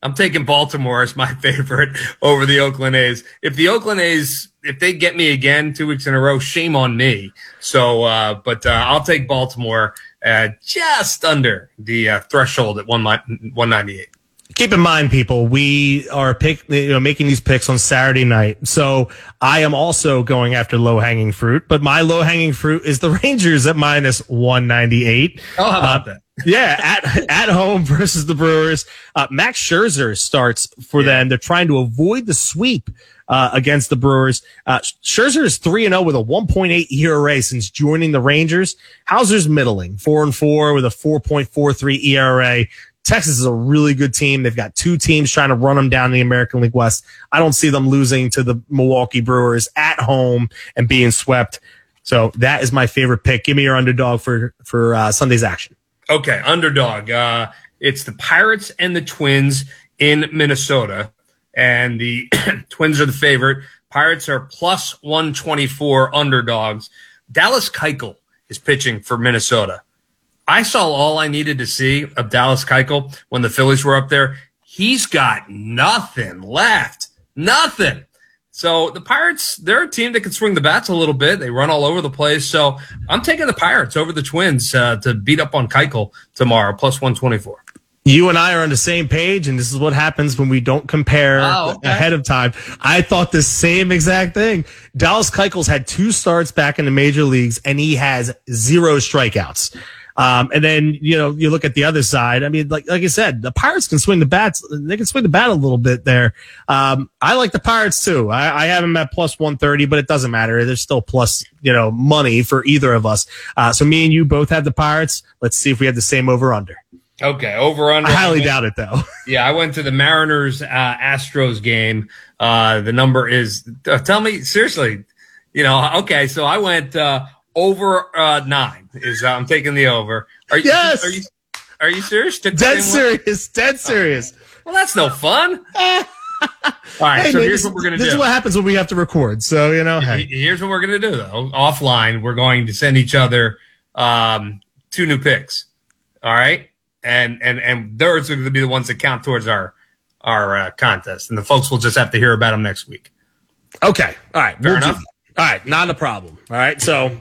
I'm 0.05 0.15
taking 0.15 0.45
Baltimore 0.45 1.03
as 1.03 1.17
my 1.17 1.35
favorite 1.41 1.97
over 2.23 2.47
the 2.47 2.61
Oakland 2.61 2.95
A's. 2.95 3.25
If 3.43 3.57
the 3.57 3.69
Oakland 3.69 4.01
A's, 4.01 4.49
if 4.63 4.79
they 4.79 4.93
get 4.93 5.17
me 5.17 5.33
again 5.33 5.73
two 5.73 5.87
weeks 5.87 6.07
in 6.07 6.15
a 6.15 6.21
row, 6.21 6.39
shame 6.39 6.77
on 6.77 6.97
me. 6.97 7.33
So, 7.59 8.05
uh, 8.05 8.35
but 8.35 8.65
uh, 8.67 8.71
I'll 8.87 9.03
take 9.03 9.27
Baltimore 9.27 9.95
uh, 10.25 10.49
just 10.63 11.25
under 11.25 11.71
the 11.79 12.09
uh, 12.11 12.21
threshold 12.21 12.79
at 12.79 12.87
one 12.87 13.03
198. 13.03 14.09
keep 14.55 14.73
in 14.73 14.81
mind, 14.81 15.11
people, 15.11 15.47
we 15.47 16.09
are 16.11 16.35
pick, 16.35 16.63
you 16.69 16.89
know, 16.91 17.01
making 17.01 17.27
these 17.27 17.41
picks 17.41 17.69
on 17.69 17.79
Saturday 17.79 18.25
night. 18.25 18.67
So 18.67 19.09
I 19.41 19.61
am 19.61 19.75
also 19.75 20.23
going 20.23 20.55
after 20.55 20.77
low 20.79 21.01
hanging 21.01 21.33
fruit, 21.33 21.65
but 21.69 21.83
my 21.83 22.03
low 22.03 22.23
hanging 22.23 22.53
fruit 22.53 22.85
is 22.85 22.99
the 23.01 23.11
Rangers 23.23 23.67
at 23.67 23.77
minus 23.77 24.21
198. 24.29 25.41
Oh, 25.59 25.71
how 25.71 25.79
about 25.79 26.01
Uh, 26.03 26.05
that? 26.13 26.21
Yeah, 26.45 26.81
at 26.83 27.31
at 27.31 27.49
home 27.49 27.85
versus 27.85 28.27
the 28.27 28.35
Brewers. 28.35 28.87
Uh, 29.15 29.29
Max 29.31 29.61
Scherzer 29.61 30.19
starts 30.19 30.69
for 30.85 31.01
Yeah. 31.01 31.07
them. 31.19 31.29
They're 31.29 31.39
trying 31.39 31.69
to 31.69 31.79
avoid 31.79 32.27
the 32.27 32.35
sweep 32.35 32.91
uh, 33.29 33.51
against 33.53 33.89
the 33.89 33.97
Brewers. 33.97 34.43
Uh, 34.67 34.81
Scherzer 34.81 35.45
is 35.45 35.59
three 35.59 35.85
and 35.87 35.93
zero 35.93 36.03
with 36.03 36.17
a 36.17 36.23
1.8 36.23 36.91
ERA 36.91 37.41
since 37.41 37.71
joining 37.71 38.11
the 38.11 38.21
Rangers. 38.21 38.75
Houser's 39.09 39.49
middling, 39.49 39.97
four 39.97 40.25
and 40.25 40.35
four 40.35 40.75
with 40.75 40.85
a 40.85 40.89
4.43 40.91 42.03
ERA. 42.05 42.65
Texas 43.05 43.39
is 43.39 43.45
a 43.45 43.53
really 43.53 43.95
good 43.95 44.13
team. 44.15 44.43
They've 44.43 44.57
got 44.57 44.75
two 44.75 44.97
teams 44.97 45.31
trying 45.31 45.51
to 45.51 45.55
run 45.55 45.77
them 45.77 45.89
down 45.89 46.07
in 46.07 46.13
the 46.13 46.21
American 46.21 46.63
League 46.63 46.75
West. 46.75 47.05
I 47.33 47.39
don't 47.39 47.53
see 47.53 47.69
them 47.69 47.89
losing 47.89 48.29
to 48.31 48.43
the 48.43 48.61
Milwaukee 48.69 49.21
Brewers 49.21 49.69
at 49.77 50.01
home 50.01 50.49
and 50.75 50.89
being 50.89 51.11
swept. 51.13 51.61
So 52.03 52.33
that 52.37 52.63
is 52.63 52.73
my 52.73 52.87
favorite 52.87 53.19
pick. 53.19 53.45
Give 53.45 53.57
me 53.57 53.63
your 53.63 53.77
underdog 53.77 54.21
for 54.21 54.53
for 54.65 54.95
uh, 54.95 55.13
Sunday's 55.13 55.43
action. 55.45 55.77
Okay, 56.11 56.41
underdog. 56.45 57.11
Uh, 57.11 57.51
it's 57.81 58.05
the 58.05 58.13
Pirates 58.13 58.71
and 58.79 58.95
the 58.95 59.01
Twins 59.01 59.65
in 59.99 60.29
Minnesota, 60.33 61.13
and 61.55 62.01
the 62.01 62.29
Twins 62.69 63.01
are 63.01 63.07
the 63.07 63.13
favorite. 63.13 63.65
Pirates 63.91 64.29
are 64.29 64.41
plus 64.41 65.01
124 65.03 66.15
underdogs. 66.15 66.91
Dallas 67.31 67.71
Keuchel 67.71 68.17
is 68.49 68.59
pitching 68.59 69.01
for 69.01 69.17
Minnesota. 69.17 69.83
I 70.47 70.63
saw 70.63 70.89
all 70.89 71.19
I 71.19 71.29
needed 71.29 71.59
to 71.59 71.67
see 71.67 72.07
of 72.17 72.29
Dallas 72.29 72.65
Keuchel 72.65 73.17
when 73.31 73.43
the 73.43 73.51
Phillies 73.51 73.85
were 73.85 73.97
up 73.97 74.09
there. 74.09 74.37
He's 74.63 75.07
got 75.07 75.49
nothing 75.49 76.43
left. 76.43 77.09
Nothing. 77.37 78.05
So 78.57 78.91
the 78.91 79.01
Pirates, 79.01 79.57
they're 79.57 79.83
a 79.83 79.91
team 79.91 80.13
that 80.13 80.21
can 80.21 80.31
swing 80.31 80.55
the 80.55 80.61
bats 80.61 80.89
a 80.89 80.95
little 80.95 81.13
bit. 81.13 81.41
They 81.41 81.51
run 81.51 81.71
all 81.71 81.85
over 81.85 82.01
the 82.01 82.09
place. 82.09 82.47
So 82.47 82.79
I'm 83.09 83.21
taking 83.21 83.49
the 83.49 83.53
Pirates 83.53 83.97
over 83.97 84.13
the 84.13 84.23
Twins 84.23 84.73
uh, 84.77 84.95
to 84.99 85.13
beat 85.13 85.41
up 85.41 85.57
on 85.57 85.67
Keuchel 85.67 86.13
tomorrow, 86.37 86.73
plus 86.73 87.01
124. 87.01 87.65
You 88.05 88.29
and 88.29 88.39
I 88.39 88.55
are 88.55 88.63
on 88.63 88.69
the 88.69 88.77
same 88.77 89.09
page, 89.09 89.49
and 89.49 89.59
this 89.59 89.73
is 89.73 89.79
what 89.81 89.93
happens 89.93 90.39
when 90.39 90.49
we 90.49 90.61
don't 90.61 90.87
compare 90.87 91.41
oh, 91.41 91.75
okay. 91.79 91.89
ahead 91.89 92.13
of 92.13 92.23
time. 92.23 92.53
I 92.81 93.03
thought 93.03 93.33
the 93.33 93.43
same 93.43 93.91
exact 93.91 94.35
thing. 94.35 94.65
Dallas 94.97 95.31
Keuchel's 95.31 95.67
had 95.67 95.89
two 95.89 96.13
starts 96.13 96.53
back 96.53 96.79
in 96.79 96.85
the 96.85 96.93
major 96.93 97.25
leagues, 97.25 97.61
and 97.65 97.81
he 97.81 97.97
has 97.97 98.33
zero 98.49 98.99
strikeouts. 98.99 99.77
Um, 100.17 100.51
and 100.55 100.63
then, 100.63 100.97
you 101.01 101.17
know, 101.19 101.31
you 101.31 101.51
look 101.51 101.65
at 101.65 101.75
the 101.75 101.85
other 101.85 102.03
side. 102.03 102.45
I 102.45 102.49
mean, 102.49 102.69
like, 102.69 102.89
like 102.89 103.03
I 103.03 103.09
said, 103.09 103.43
the 103.43 103.51
Pirates 103.51 103.89
can 103.89 103.99
swing 103.99 104.21
the 104.21 104.27
bats. 104.27 104.63
They 104.71 104.97
can 104.97 105.07
swing 105.07 105.25
the 105.25 105.29
bat 105.29 105.51
a 105.51 105.55
little 105.55 105.79
bit 105.79 106.05
there. 106.05 106.35
Um, 106.69 107.11
I 107.21 107.35
like 107.35 107.53
the 107.53 107.59
Pirates 107.59 108.05
too. 108.05 108.31
I, 108.31 108.65
I 108.65 108.67
have 108.67 108.83
them 108.83 108.97
at 108.97 109.13
plus 109.13 109.39
130, 109.39 109.87
but 109.87 109.99
it 109.99 110.07
doesn't 110.07 110.31
matter. 110.31 110.65
There's 110.65 110.81
still 110.81 111.03
plus, 111.03 111.45
you 111.63 111.73
know, 111.73 111.91
money 111.91 112.43
for 112.43 112.65
either 112.65 112.93
of 112.95 113.07
us. 113.07 113.27
Uh, 113.57 113.73
so 113.73 113.85
me 113.85 114.05
and 114.05 114.13
you 114.13 114.25
both 114.25 114.51
have 114.51 114.65
the 114.65 114.73
Pirates. 114.73 115.23
Let's 115.41 115.57
see 115.57 115.71
if 115.71 115.81
we 115.81 115.87
have 115.87 115.97
the 115.97 116.03
same 116.03 116.29
over 116.29 116.55
under. 116.55 116.77
Okay, 117.23 117.55
over 117.55 117.93
under. 117.93 118.09
I 118.09 118.13
highly 118.13 118.41
doubt 118.41 118.65
it 118.65 118.75
though. 118.77 119.03
Yeah, 119.27 119.47
I 119.47 119.53
went 119.53 119.73
to 119.75 119.83
the 119.83 119.91
Mariners 119.91 120.61
uh, 120.61 120.67
Astros 120.67 121.63
game. 121.63 122.11
Uh, 122.39 122.83
the 122.83 122.93
number 122.93 123.27
is. 123.27 123.67
Uh, 123.87 123.97
tell 123.97 124.21
me 124.21 124.43
seriously. 124.43 125.05
You 125.55 125.63
know, 125.63 125.93
okay, 126.01 126.27
so 126.27 126.45
I 126.45 126.59
went 126.59 126.95
uh, 126.95 127.25
over 127.55 128.17
uh, 128.17 128.45
nine. 128.47 128.89
Is 128.95 129.23
uh, 129.23 129.29
I'm 129.29 129.47
taking 129.47 129.75
the 129.75 129.87
over. 129.87 130.27
Are 130.51 130.59
you? 130.59 130.65
Yes. 130.65 131.05
Are 131.05 131.11
you? 131.11 131.23
Are 131.81 131.91
you 131.91 132.03
serious? 132.03 132.39
Dead 132.39 132.83
serious. 132.83 133.49
Dead 133.49 133.79
serious. 133.79 134.33
Well, 134.65 134.75
that's 134.75 134.97
no 134.97 135.11
fun. 135.11 135.65
All 135.75 136.03
right, 137.01 137.23
hey, 137.23 137.33
so 137.33 137.41
here's 137.41 137.63
this, 137.63 137.65
what 137.65 137.75
we're 137.75 137.83
gonna 137.83 137.97
this 137.97 138.01
do. 138.01 138.05
This 138.05 138.15
is 138.15 138.19
what 138.19 138.29
happens 138.29 138.55
when 138.55 138.65
we 138.65 138.75
have 138.75 138.87
to 138.89 138.95
record. 138.95 139.43
So 139.43 139.73
you 139.73 139.83
know, 139.83 140.01
hey. 140.01 140.27
here's 140.27 140.61
what 140.61 140.69
we're 140.69 140.81
gonna 140.81 140.99
do 140.99 141.13
though. 141.13 141.51
Offline, 141.55 142.23
we're 142.23 142.35
going 142.35 142.67
to 142.67 142.75
send 142.75 142.97
each 142.99 143.15
other 143.15 143.59
um, 143.95 144.61
two 144.91 145.07
new 145.07 145.19
picks. 145.19 145.67
All 146.23 146.35
right 146.35 146.69
and 147.05 147.41
and 147.43 147.61
and 147.61 147.99
those 147.99 148.31
are 148.31 148.35
going 148.35 148.47
to 148.47 148.51
be 148.51 148.61
the 148.61 148.69
ones 148.69 148.89
that 148.89 148.99
count 148.99 149.23
towards 149.23 149.47
our 149.47 149.75
our 150.23 150.57
uh, 150.57 150.71
contest, 150.73 151.29
and 151.29 151.39
the 151.39 151.45
folks 151.45 151.71
will 151.71 151.79
just 151.79 151.97
have 151.99 152.11
to 152.11 152.19
hear 152.19 152.33
about 152.33 152.53
them 152.53 152.63
next 152.63 152.89
week. 152.89 153.13
Okay, 153.83 154.15
all 154.35 154.43
right, 154.43 154.57
fair 154.57 154.73
we'll 154.73 154.77
enough. 154.79 155.05
All 155.37 155.45
right, 155.45 155.65
not 155.67 155.91
a 155.91 155.95
problem. 155.95 156.39
All 156.51 156.57
right, 156.57 156.81
so 156.81 157.17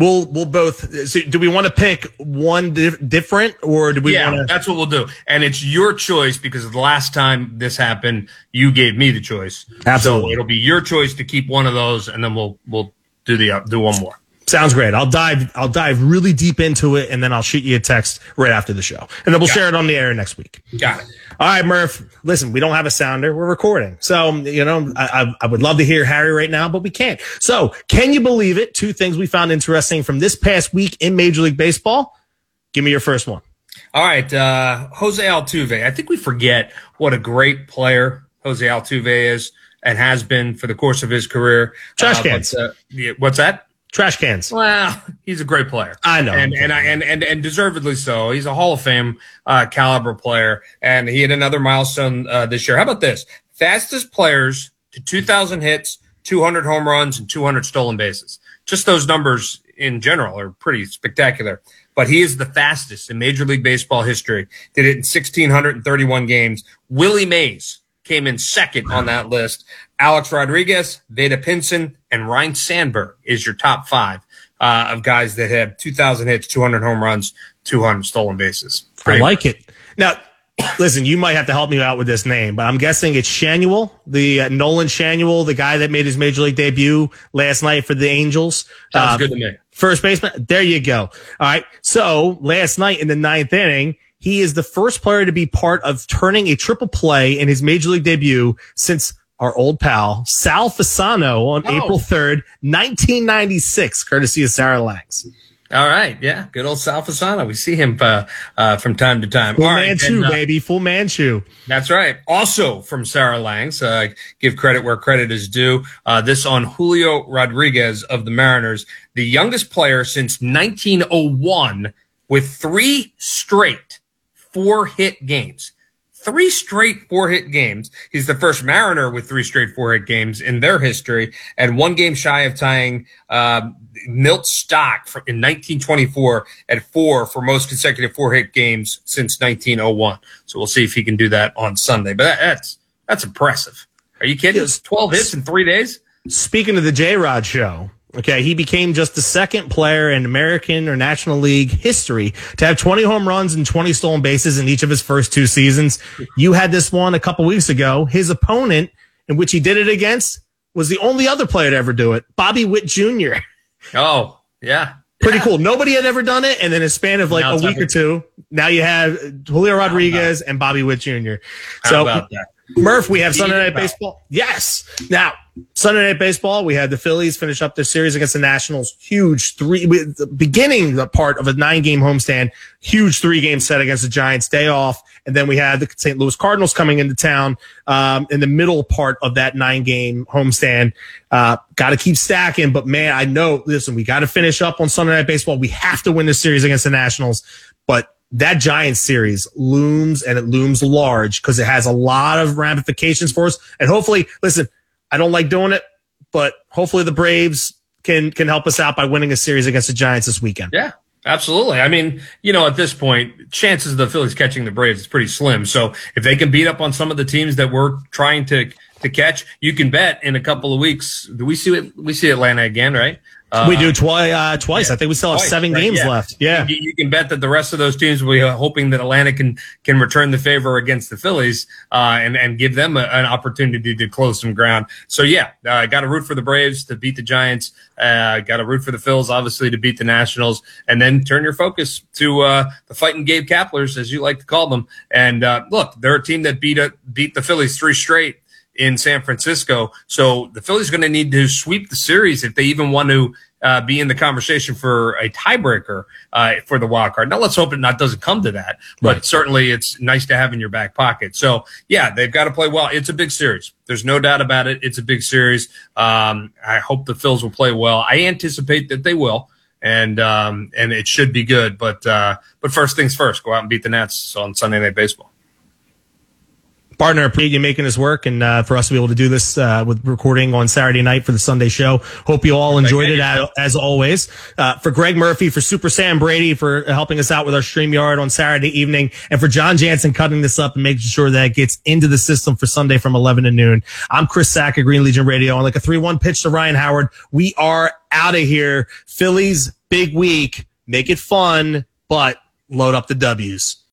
we'll 0.00 0.26
we'll 0.26 0.46
both. 0.46 1.08
So 1.08 1.20
do 1.20 1.38
we 1.38 1.46
want 1.46 1.66
to 1.66 1.72
pick 1.72 2.12
one 2.16 2.72
dif- 2.74 3.08
different, 3.08 3.54
or 3.62 3.92
do 3.92 4.00
we? 4.00 4.14
Yeah, 4.14 4.30
wanna... 4.30 4.46
that's 4.46 4.66
what 4.66 4.76
we'll 4.76 4.86
do, 4.86 5.06
and 5.26 5.44
it's 5.44 5.64
your 5.64 5.92
choice 5.92 6.38
because 6.38 6.68
the 6.70 6.78
last 6.78 7.14
time 7.14 7.52
this 7.58 7.76
happened, 7.76 8.28
you 8.52 8.72
gave 8.72 8.96
me 8.96 9.10
the 9.10 9.20
choice. 9.20 9.66
Absolutely, 9.86 10.30
so 10.30 10.32
it'll 10.32 10.44
be 10.44 10.56
your 10.56 10.80
choice 10.80 11.14
to 11.14 11.24
keep 11.24 11.48
one 11.48 11.66
of 11.66 11.74
those, 11.74 12.08
and 12.08 12.24
then 12.24 12.34
we'll 12.34 12.58
we'll 12.66 12.92
do 13.24 13.36
the 13.36 13.52
uh, 13.52 13.60
do 13.60 13.78
one 13.78 14.00
more. 14.00 14.18
Sounds 14.50 14.74
great. 14.74 14.94
I'll 14.94 15.08
dive. 15.08 15.52
I'll 15.54 15.68
dive 15.68 16.02
really 16.02 16.32
deep 16.32 16.58
into 16.58 16.96
it, 16.96 17.08
and 17.08 17.22
then 17.22 17.32
I'll 17.32 17.40
shoot 17.40 17.62
you 17.62 17.76
a 17.76 17.80
text 17.80 18.20
right 18.36 18.50
after 18.50 18.72
the 18.72 18.82
show, 18.82 18.98
and 19.24 19.32
then 19.32 19.40
we'll 19.40 19.46
Got 19.46 19.54
share 19.54 19.66
it. 19.66 19.68
it 19.68 19.74
on 19.76 19.86
the 19.86 19.94
air 19.96 20.12
next 20.12 20.36
week. 20.36 20.60
Got 20.76 21.02
it. 21.02 21.06
All 21.38 21.46
right, 21.46 21.64
Murph. 21.64 22.02
Listen, 22.24 22.50
we 22.50 22.58
don't 22.58 22.74
have 22.74 22.84
a 22.84 22.90
sounder. 22.90 23.32
We're 23.32 23.48
recording, 23.48 23.96
so 24.00 24.34
you 24.34 24.64
know 24.64 24.92
I, 24.96 25.32
I 25.40 25.46
would 25.46 25.62
love 25.62 25.78
to 25.78 25.84
hear 25.84 26.04
Harry 26.04 26.32
right 26.32 26.50
now, 26.50 26.68
but 26.68 26.82
we 26.82 26.90
can't. 26.90 27.20
So, 27.38 27.72
can 27.86 28.12
you 28.12 28.20
believe 28.20 28.58
it? 28.58 28.74
Two 28.74 28.92
things 28.92 29.16
we 29.16 29.28
found 29.28 29.52
interesting 29.52 30.02
from 30.02 30.18
this 30.18 30.34
past 30.34 30.74
week 30.74 30.96
in 30.98 31.14
Major 31.14 31.42
League 31.42 31.56
Baseball. 31.56 32.16
Give 32.72 32.82
me 32.82 32.90
your 32.90 32.98
first 32.98 33.28
one. 33.28 33.42
All 33.94 34.04
right, 34.04 34.34
uh, 34.34 34.88
Jose 34.94 35.22
Altuve. 35.22 35.86
I 35.86 35.92
think 35.92 36.08
we 36.08 36.16
forget 36.16 36.72
what 36.96 37.14
a 37.14 37.18
great 37.18 37.68
player 37.68 38.24
Jose 38.42 38.66
Altuve 38.66 39.06
is 39.06 39.52
and 39.84 39.96
has 39.96 40.24
been 40.24 40.56
for 40.56 40.66
the 40.66 40.74
course 40.74 41.04
of 41.04 41.10
his 41.10 41.28
career. 41.28 41.72
Trash 41.96 42.18
uh, 42.18 42.22
cans. 42.24 42.52
Uh, 42.52 42.72
what's 43.18 43.36
that? 43.36 43.68
Trash 43.92 44.18
cans. 44.18 44.52
Well, 44.52 45.02
he's 45.22 45.40
a 45.40 45.44
great 45.44 45.68
player. 45.68 45.96
I 46.04 46.22
know, 46.22 46.32
and 46.32 46.54
and 46.54 46.70
and 46.72 47.02
and, 47.02 47.24
and 47.24 47.42
deservedly 47.42 47.96
so. 47.96 48.30
He's 48.30 48.46
a 48.46 48.54
Hall 48.54 48.72
of 48.72 48.80
Fame 48.80 49.18
uh, 49.46 49.66
caliber 49.66 50.14
player, 50.14 50.62
and 50.80 51.08
he 51.08 51.22
had 51.22 51.32
another 51.32 51.58
milestone 51.58 52.28
uh, 52.28 52.46
this 52.46 52.68
year. 52.68 52.76
How 52.76 52.84
about 52.84 53.00
this? 53.00 53.26
Fastest 53.52 54.12
players 54.12 54.70
to 54.92 55.00
2,000 55.00 55.60
hits, 55.60 55.98
200 56.24 56.64
home 56.64 56.86
runs, 56.86 57.18
and 57.18 57.28
200 57.28 57.66
stolen 57.66 57.96
bases. 57.96 58.38
Just 58.64 58.86
those 58.86 59.06
numbers 59.06 59.60
in 59.76 60.00
general 60.00 60.38
are 60.38 60.50
pretty 60.50 60.84
spectacular. 60.84 61.60
But 61.96 62.08
he 62.08 62.22
is 62.22 62.36
the 62.36 62.46
fastest 62.46 63.10
in 63.10 63.18
Major 63.18 63.44
League 63.44 63.62
Baseball 63.62 64.02
history. 64.02 64.46
Did 64.74 64.86
it 64.86 64.90
in 64.92 64.98
1,631 64.98 66.26
games. 66.26 66.64
Willie 66.88 67.26
Mays 67.26 67.80
came 68.04 68.26
in 68.26 68.38
second 68.38 68.90
on 68.90 69.06
that 69.06 69.28
list. 69.28 69.64
Alex 70.00 70.32
Rodriguez, 70.32 71.02
Vada 71.10 71.36
Pinson, 71.36 71.96
and 72.10 72.28
Ryne 72.28 72.54
Sandberg 72.54 73.16
is 73.22 73.44
your 73.44 73.54
top 73.54 73.86
five 73.86 74.20
uh, 74.58 74.88
of 74.90 75.02
guys 75.02 75.36
that 75.36 75.50
have 75.50 75.76
2,000 75.76 76.26
hits, 76.26 76.46
200 76.46 76.82
home 76.82 77.02
runs, 77.02 77.34
200 77.64 78.04
stolen 78.04 78.38
bases. 78.38 78.86
I 79.06 79.18
like 79.18 79.44
it. 79.44 79.70
Now, 79.98 80.18
listen, 80.78 81.04
you 81.04 81.18
might 81.18 81.34
have 81.34 81.46
to 81.46 81.52
help 81.52 81.68
me 81.68 81.80
out 81.80 81.98
with 81.98 82.06
this 82.06 82.24
name, 82.24 82.56
but 82.56 82.66
I'm 82.66 82.78
guessing 82.78 83.14
it's 83.14 83.28
Schanuel, 83.28 83.92
the 84.06 84.42
uh, 84.42 84.48
Nolan 84.48 84.86
Schanuel, 84.86 85.44
the 85.44 85.54
guy 85.54 85.76
that 85.76 85.90
made 85.90 86.06
his 86.06 86.16
major 86.16 86.42
league 86.42 86.56
debut 86.56 87.10
last 87.34 87.62
night 87.62 87.84
for 87.84 87.94
the 87.94 88.08
Angels. 88.08 88.64
Sounds 88.92 89.14
uh, 89.14 89.16
good 89.18 89.30
to 89.30 89.36
me. 89.36 89.58
First 89.70 90.02
baseman. 90.02 90.46
There 90.48 90.62
you 90.62 90.80
go. 90.80 91.02
All 91.02 91.10
right. 91.40 91.64
So 91.82 92.38
last 92.40 92.78
night 92.78 93.00
in 93.00 93.08
the 93.08 93.16
ninth 93.16 93.52
inning, 93.52 93.96
he 94.18 94.40
is 94.40 94.52
the 94.52 94.62
first 94.62 95.00
player 95.02 95.24
to 95.24 95.32
be 95.32 95.46
part 95.46 95.82
of 95.82 96.06
turning 96.06 96.48
a 96.48 96.56
triple 96.56 96.88
play 96.88 97.38
in 97.38 97.48
his 97.48 97.62
major 97.62 97.88
league 97.88 98.04
debut 98.04 98.56
since 98.74 99.14
our 99.40 99.56
old 99.56 99.80
pal 99.80 100.24
Sal 100.26 100.70
Fasano 100.70 101.48
on 101.48 101.62
oh. 101.66 101.76
April 101.76 101.98
3rd, 101.98 102.42
1996, 102.60 104.04
courtesy 104.04 104.44
of 104.44 104.50
Sarah 104.50 104.80
Langs. 104.80 105.26
All 105.72 105.88
right. 105.88 106.20
Yeah. 106.20 106.48
Good 106.50 106.66
old 106.66 106.80
Sal 106.80 107.00
Fasano. 107.00 107.46
We 107.46 107.54
see 107.54 107.76
him 107.76 107.96
uh, 108.00 108.26
uh, 108.56 108.76
from 108.78 108.96
time 108.96 109.20
to 109.20 109.28
time. 109.28 109.54
Full 109.54 109.66
All 109.66 109.76
Manchu, 109.76 110.20
right, 110.20 110.26
uh, 110.26 110.30
baby. 110.30 110.58
Full 110.58 110.80
Manchu. 110.80 111.42
That's 111.68 111.90
right. 111.90 112.16
Also 112.26 112.80
from 112.80 113.04
Sarah 113.04 113.38
Langs, 113.38 113.80
uh, 113.80 114.08
give 114.40 114.56
credit 114.56 114.82
where 114.82 114.96
credit 114.96 115.30
is 115.30 115.48
due. 115.48 115.84
Uh, 116.04 116.20
this 116.20 116.44
on 116.44 116.64
Julio 116.64 117.24
Rodriguez 117.28 118.02
of 118.04 118.24
the 118.24 118.32
Mariners, 118.32 118.84
the 119.14 119.24
youngest 119.24 119.70
player 119.70 120.02
since 120.02 120.40
1901 120.40 121.94
with 122.28 122.52
three 122.52 123.14
straight 123.16 124.00
four 124.34 124.86
hit 124.86 125.24
games 125.24 125.70
three 126.22 126.50
straight 126.50 127.08
four 127.08 127.28
hit 127.28 127.50
games. 127.50 127.90
He's 128.10 128.26
the 128.26 128.34
first 128.34 128.64
Mariner 128.64 129.10
with 129.10 129.28
three 129.28 129.44
straight 129.44 129.74
four 129.74 129.92
hit 129.92 130.06
games 130.06 130.40
in 130.40 130.60
their 130.60 130.78
history, 130.78 131.32
and 131.56 131.78
one 131.78 131.94
game 131.94 132.14
shy 132.14 132.42
of 132.42 132.54
tying 132.54 133.06
uh, 133.28 133.70
Milt 134.06 134.46
Stock 134.46 135.08
in 135.26 135.36
1924 135.36 136.46
at 136.68 136.82
four 136.82 137.26
for 137.26 137.42
most 137.42 137.68
consecutive 137.68 138.14
four 138.14 138.32
hit 138.32 138.52
games 138.52 139.00
since 139.04 139.40
1901. 139.40 140.18
So 140.46 140.58
we'll 140.58 140.66
see 140.66 140.84
if 140.84 140.94
he 140.94 141.02
can 141.02 141.16
do 141.16 141.28
that 141.30 141.52
on 141.56 141.76
Sunday. 141.76 142.14
But 142.14 142.38
that's 142.38 142.78
that's 143.08 143.24
impressive. 143.24 143.86
Are 144.20 144.26
you 144.26 144.36
kidding? 144.36 144.66
12 144.66 145.12
hits 145.12 145.34
in 145.34 145.42
three 145.42 145.64
days. 145.64 146.00
Speaking 146.28 146.76
of 146.76 146.84
the 146.84 146.92
J 146.92 147.16
Rod 147.16 147.46
show, 147.46 147.90
Okay, 148.16 148.42
he 148.42 148.54
became 148.54 148.92
just 148.92 149.14
the 149.14 149.22
second 149.22 149.70
player 149.70 150.10
in 150.10 150.24
American 150.24 150.88
or 150.88 150.96
National 150.96 151.38
League 151.38 151.70
history 151.70 152.34
to 152.56 152.66
have 152.66 152.76
20 152.76 153.04
home 153.04 153.26
runs 153.26 153.54
and 153.54 153.64
20 153.64 153.92
stolen 153.92 154.20
bases 154.20 154.58
in 154.58 154.68
each 154.68 154.82
of 154.82 154.90
his 154.90 155.00
first 155.00 155.32
two 155.32 155.46
seasons. 155.46 156.00
You 156.36 156.52
had 156.52 156.72
this 156.72 156.90
one 156.90 157.14
a 157.14 157.20
couple 157.20 157.44
weeks 157.44 157.68
ago. 157.68 158.06
His 158.06 158.28
opponent, 158.28 158.90
in 159.28 159.36
which 159.36 159.52
he 159.52 159.60
did 159.60 159.76
it 159.76 159.88
against, 159.88 160.40
was 160.74 160.88
the 160.88 160.98
only 160.98 161.28
other 161.28 161.46
player 161.46 161.70
to 161.70 161.76
ever 161.76 161.92
do 161.92 162.14
it, 162.14 162.24
Bobby 162.36 162.64
Witt 162.64 162.86
Jr. 162.86 163.34
Oh, 163.94 164.38
yeah. 164.60 164.96
Pretty 165.22 165.38
yeah. 165.38 165.44
cool. 165.44 165.56
Nobody 165.56 165.92
had 165.92 166.04
ever 166.04 166.22
done 166.22 166.44
it. 166.44 166.62
And 166.62 166.70
then 166.70 166.82
a 166.82 166.88
span 166.90 167.22
of 167.22 167.30
like 167.30 167.44
now 167.44 167.56
a 167.56 167.62
week 167.62 167.78
or 167.78 167.86
two, 167.86 168.22
now 168.50 168.66
you 168.66 168.82
have 168.82 169.18
Julio 169.48 169.74
Rodriguez 169.74 170.42
and 170.42 170.58
Bobby 170.58 170.82
Witt 170.82 171.00
Jr. 171.00 171.36
So, 171.84 172.26
Murph, 172.76 173.08
we 173.08 173.20
have 173.20 173.34
Sunday 173.34 173.58
Night 173.58 173.74
Baseball. 173.74 174.22
Yes. 174.28 174.84
Now, 175.10 175.34
Sunday 175.74 176.06
Night 176.06 176.18
Baseball, 176.18 176.64
we 176.64 176.74
had 176.74 176.90
the 176.90 176.96
Phillies 176.96 177.36
finish 177.36 177.62
up 177.62 177.74
their 177.74 177.84
series 177.84 178.14
against 178.14 178.32
the 178.32 178.38
Nationals. 178.38 178.94
Huge 178.98 179.56
three, 179.56 179.86
the 179.86 180.28
beginning 180.36 180.94
the 180.94 181.06
part 181.06 181.38
of 181.38 181.48
a 181.48 181.52
nine 181.52 181.82
game 181.82 182.00
homestand, 182.00 182.50
huge 182.80 183.20
three 183.20 183.40
game 183.40 183.60
set 183.60 183.80
against 183.80 184.02
the 184.02 184.08
Giants, 184.08 184.48
day 184.48 184.68
off. 184.68 185.02
And 185.26 185.36
then 185.36 185.46
we 185.46 185.56
had 185.56 185.80
the 185.80 185.88
St. 185.96 186.18
Louis 186.18 186.34
Cardinals 186.36 186.72
coming 186.72 186.98
into 186.98 187.14
town 187.14 187.56
um, 187.86 188.26
in 188.30 188.40
the 188.40 188.46
middle 188.46 188.82
part 188.82 189.18
of 189.22 189.34
that 189.34 189.54
nine 189.54 189.82
game 189.82 190.24
homestand. 190.26 190.92
Uh, 191.30 191.56
got 191.76 191.90
to 191.90 191.96
keep 191.96 192.16
stacking. 192.16 192.72
But 192.72 192.86
man, 192.86 193.12
I 193.12 193.24
know, 193.24 193.62
listen, 193.66 193.94
we 193.94 194.04
got 194.04 194.20
to 194.20 194.26
finish 194.26 194.62
up 194.62 194.80
on 194.80 194.88
Sunday 194.88 195.12
Night 195.12 195.26
Baseball. 195.26 195.58
We 195.58 195.68
have 195.68 196.02
to 196.04 196.12
win 196.12 196.26
this 196.26 196.40
series 196.40 196.64
against 196.64 196.84
the 196.84 196.90
Nationals. 196.90 197.42
That 198.32 198.54
Giants 198.54 199.00
series 199.00 199.48
looms 199.56 200.22
and 200.22 200.38
it 200.38 200.42
looms 200.42 200.82
large 200.82 201.42
because 201.42 201.58
it 201.58 201.66
has 201.66 201.86
a 201.86 201.92
lot 201.92 202.38
of 202.38 202.58
ramifications 202.58 203.32
for 203.32 203.46
us. 203.46 203.58
And 203.80 203.88
hopefully, 203.88 204.26
listen, 204.42 204.68
I 205.10 205.16
don't 205.16 205.32
like 205.32 205.48
doing 205.48 205.72
it, 205.72 205.82
but 206.30 206.54
hopefully 206.68 207.02
the 207.02 207.12
Braves 207.12 207.74
can 208.02 208.30
can 208.30 208.46
help 208.46 208.66
us 208.66 208.78
out 208.78 208.96
by 208.96 209.04
winning 209.04 209.32
a 209.32 209.36
series 209.36 209.66
against 209.66 209.88
the 209.88 209.94
Giants 209.94 210.26
this 210.26 210.40
weekend. 210.40 210.70
Yeah. 210.72 210.92
Absolutely. 211.26 211.80
I 211.80 211.88
mean, 211.88 212.22
you 212.40 212.52
know, 212.52 212.66
at 212.66 212.76
this 212.76 212.94
point, 212.94 213.50
chances 213.50 213.92
of 213.92 213.98
the 213.98 214.06
Phillies 214.06 214.34
catching 214.34 214.64
the 214.64 214.70
Braves 214.70 215.00
is 215.00 215.06
pretty 215.06 215.26
slim. 215.26 215.66
So 215.66 215.92
if 216.16 216.24
they 216.24 216.34
can 216.34 216.50
beat 216.50 216.66
up 216.66 216.80
on 216.80 216.94
some 216.94 217.10
of 217.10 217.18
the 217.18 217.26
teams 217.26 217.56
that 217.56 217.70
we're 217.70 217.98
trying 218.10 218.46
to 218.46 218.72
to 219.02 219.08
catch, 219.08 219.44
you 219.60 219.72
can 219.72 219.90
bet 219.90 220.22
in 220.22 220.36
a 220.36 220.40
couple 220.40 220.72
of 220.72 220.80
weeks. 220.80 221.28
Do 221.36 221.44
we 221.44 221.56
see 221.56 221.76
it? 221.76 221.96
We 221.96 222.12
see 222.14 222.30
Atlanta 222.30 222.62
again, 222.62 222.94
right? 222.94 223.18
Uh, 223.52 223.66
we 223.68 223.76
do 223.76 223.92
twi- 223.92 224.30
uh, 224.30 224.56
twice. 224.56 224.88
Yeah, 224.88 224.94
I 224.94 224.96
think 224.96 225.08
we 225.08 225.14
still 225.14 225.32
have 225.32 225.40
twice, 225.40 225.50
seven 225.50 225.72
right? 225.72 225.80
games 225.80 225.98
yeah. 225.98 226.08
left. 226.08 226.36
Yeah, 226.38 226.66
you, 226.68 226.76
you, 226.78 226.94
can 226.94 227.10
bet 227.10 227.28
that 227.30 227.40
the 227.40 227.48
rest 227.48 227.72
of 227.72 227.78
those 227.78 227.96
teams 227.96 228.22
will 228.22 228.32
be 228.32 228.40
hoping 228.40 228.90
that 228.90 229.00
Atlanta 229.00 229.32
can 229.32 229.58
can 229.82 229.98
return 229.98 230.30
the 230.30 230.38
favor 230.38 230.76
against 230.76 231.10
the 231.10 231.16
Phillies 231.16 231.66
uh, 231.90 232.18
and 232.20 232.36
and 232.36 232.58
give 232.58 232.74
them 232.74 232.96
a, 232.96 233.02
an 233.02 233.24
opportunity 233.24 233.94
to 233.94 234.08
close 234.08 234.40
some 234.40 234.54
ground. 234.54 234.86
So 235.08 235.22
yeah, 235.22 235.50
uh, 235.66 235.86
got 235.86 236.02
to 236.02 236.08
root 236.08 236.24
for 236.24 236.34
the 236.34 236.42
Braves 236.42 236.84
to 236.84 236.96
beat 236.96 237.16
the 237.16 237.22
Giants. 237.22 237.72
Uh, 237.98 238.40
got 238.40 238.58
to 238.58 238.64
root 238.64 238.82
for 238.82 238.92
the 238.92 238.98
Phils, 238.98 239.30
obviously, 239.30 239.68
to 239.70 239.78
beat 239.78 239.98
the 239.98 240.04
Nationals, 240.04 240.62
and 240.86 241.02
then 241.02 241.24
turn 241.24 241.42
your 241.42 241.52
focus 241.52 242.02
to 242.14 242.42
uh, 242.42 242.70
the 242.86 242.94
fighting 242.94 243.24
Gabe 243.24 243.46
Kaplers, 243.46 243.96
as 243.96 244.12
you 244.12 244.20
like 244.20 244.38
to 244.38 244.46
call 244.46 244.68
them. 244.68 244.86
And 245.10 245.40
look, 245.70 245.94
they're 245.98 246.14
a 246.14 246.22
team 246.22 246.42
that 246.42 246.60
beat 246.60 246.78
a, 246.78 246.92
beat 247.12 247.34
the 247.34 247.42
Phillies 247.42 247.78
three 247.78 247.94
straight 247.94 248.36
in 248.80 248.96
San 248.96 249.20
Francisco. 249.20 249.92
So 250.06 250.50
the 250.54 250.62
Phillies 250.62 250.88
are 250.88 250.92
going 250.92 251.02
to 251.02 251.08
need 251.08 251.30
to 251.32 251.46
sweep 251.48 251.90
the 251.90 251.96
series 251.96 252.42
if 252.42 252.54
they 252.54 252.62
even 252.62 252.90
want 252.92 253.10
to 253.10 253.34
uh, 253.60 253.82
be 253.82 254.00
in 254.00 254.08
the 254.08 254.14
conversation 254.14 254.74
for 254.74 255.12
a 255.16 255.28
tiebreaker 255.28 256.04
uh, 256.32 256.54
for 256.64 256.78
the 256.78 256.86
wild 256.86 257.12
card. 257.12 257.28
Now 257.28 257.38
let's 257.38 257.56
hope 257.56 257.74
it 257.74 257.76
not 257.76 257.98
doesn't 257.98 258.22
come 258.22 258.40
to 258.42 258.52
that, 258.52 258.78
but 259.02 259.16
right. 259.16 259.24
certainly 259.24 259.70
it's 259.70 260.00
nice 260.00 260.24
to 260.26 260.36
have 260.36 260.54
in 260.54 260.60
your 260.60 260.70
back 260.70 260.94
pocket. 260.94 261.36
So 261.36 261.64
yeah, 261.88 262.10
they've 262.14 262.32
got 262.32 262.44
to 262.44 262.52
play 262.52 262.68
well. 262.68 262.88
It's 262.90 263.10
a 263.10 263.12
big 263.12 263.30
series. 263.30 263.74
There's 263.84 264.04
no 264.04 264.18
doubt 264.18 264.40
about 264.40 264.66
it. 264.66 264.82
It's 264.82 264.96
a 264.96 265.02
big 265.02 265.22
series. 265.22 265.68
Um, 265.94 266.54
I 266.66 266.78
hope 266.78 267.04
the 267.04 267.12
Phils 267.12 267.42
will 267.42 267.50
play 267.50 267.72
well. 267.72 268.02
I 268.08 268.22
anticipate 268.22 268.88
that 268.88 269.02
they 269.02 269.14
will. 269.14 269.50
And 269.82 270.20
um, 270.20 270.70
and 270.76 270.92
it 270.92 271.08
should 271.08 271.32
be 271.32 271.42
good, 271.42 271.78
but 271.78 272.04
uh, 272.06 272.36
but 272.60 272.70
first 272.70 272.96
things 272.96 273.16
first, 273.16 273.42
go 273.42 273.54
out 273.54 273.60
and 273.60 273.70
beat 273.70 273.82
the 273.82 273.88
Nats 273.88 274.36
on 274.36 274.54
Sunday 274.54 274.78
Night 274.78 274.94
Baseball 274.94 275.29
partner, 277.00 277.24
appreciate 277.24 277.50
you 277.50 277.60
making 277.60 277.82
this 277.82 277.96
work 277.96 278.26
and 278.26 278.42
uh, 278.42 278.62
for 278.62 278.76
us 278.76 278.88
to 278.88 278.92
be 278.92 278.98
able 278.98 279.08
to 279.08 279.14
do 279.14 279.30
this 279.30 279.56
uh, 279.56 279.82
with 279.86 280.06
recording 280.06 280.52
on 280.52 280.68
Saturday 280.68 281.00
night 281.00 281.24
for 281.24 281.32
the 281.32 281.38
Sunday 281.38 281.70
show. 281.70 281.96
Hope 282.26 282.44
you 282.44 282.54
all 282.54 282.76
enjoyed 282.76 283.08
it 283.08 283.18
as, 283.18 283.48
as 283.56 283.74
always. 283.74 284.28
Uh, 284.58 284.76
for 284.76 284.90
Gregg 284.90 285.16
Murphy, 285.16 285.48
for 285.48 285.62
Super 285.62 285.88
Sam 285.88 286.18
Brady, 286.18 286.52
for 286.52 286.82
helping 286.82 287.18
us 287.18 287.30
out 287.30 287.46
with 287.46 287.54
our 287.54 287.62
StreamYard 287.62 288.20
on 288.20 288.28
Saturday 288.28 288.78
evening, 288.78 289.10
and 289.30 289.40
for 289.40 289.48
John 289.48 289.78
Jansen 289.78 290.12
cutting 290.12 290.42
this 290.42 290.58
up 290.58 290.74
and 290.74 290.82
making 290.82 291.00
sure 291.00 291.30
that 291.30 291.46
it 291.46 291.54
gets 291.54 291.78
into 291.86 292.06
the 292.06 292.18
system 292.18 292.54
for 292.54 292.66
Sunday 292.66 292.98
from 292.98 293.14
11 293.14 293.44
to 293.44 293.50
noon. 293.50 293.82
I'm 294.10 294.26
Chris 294.26 294.50
Sack 294.50 294.76
of 294.76 294.84
Green 294.84 295.02
Legion 295.02 295.24
Radio 295.24 295.56
on 295.56 295.62
like 295.62 295.76
a 295.76 295.80
3-1 295.80 296.20
pitch 296.20 296.42
to 296.42 296.50
Ryan 296.50 296.74
Howard. 296.74 297.08
We 297.32 297.54
are 297.56 297.94
out 298.12 298.34
of 298.34 298.42
here. 298.42 298.88
Phillies, 299.06 299.72
big 299.88 300.14
week. 300.14 300.66
Make 300.86 301.08
it 301.08 301.18
fun, 301.18 301.86
but 302.10 302.36
load 302.68 302.94
up 302.94 303.06
the 303.06 303.14
W's. 303.14 303.80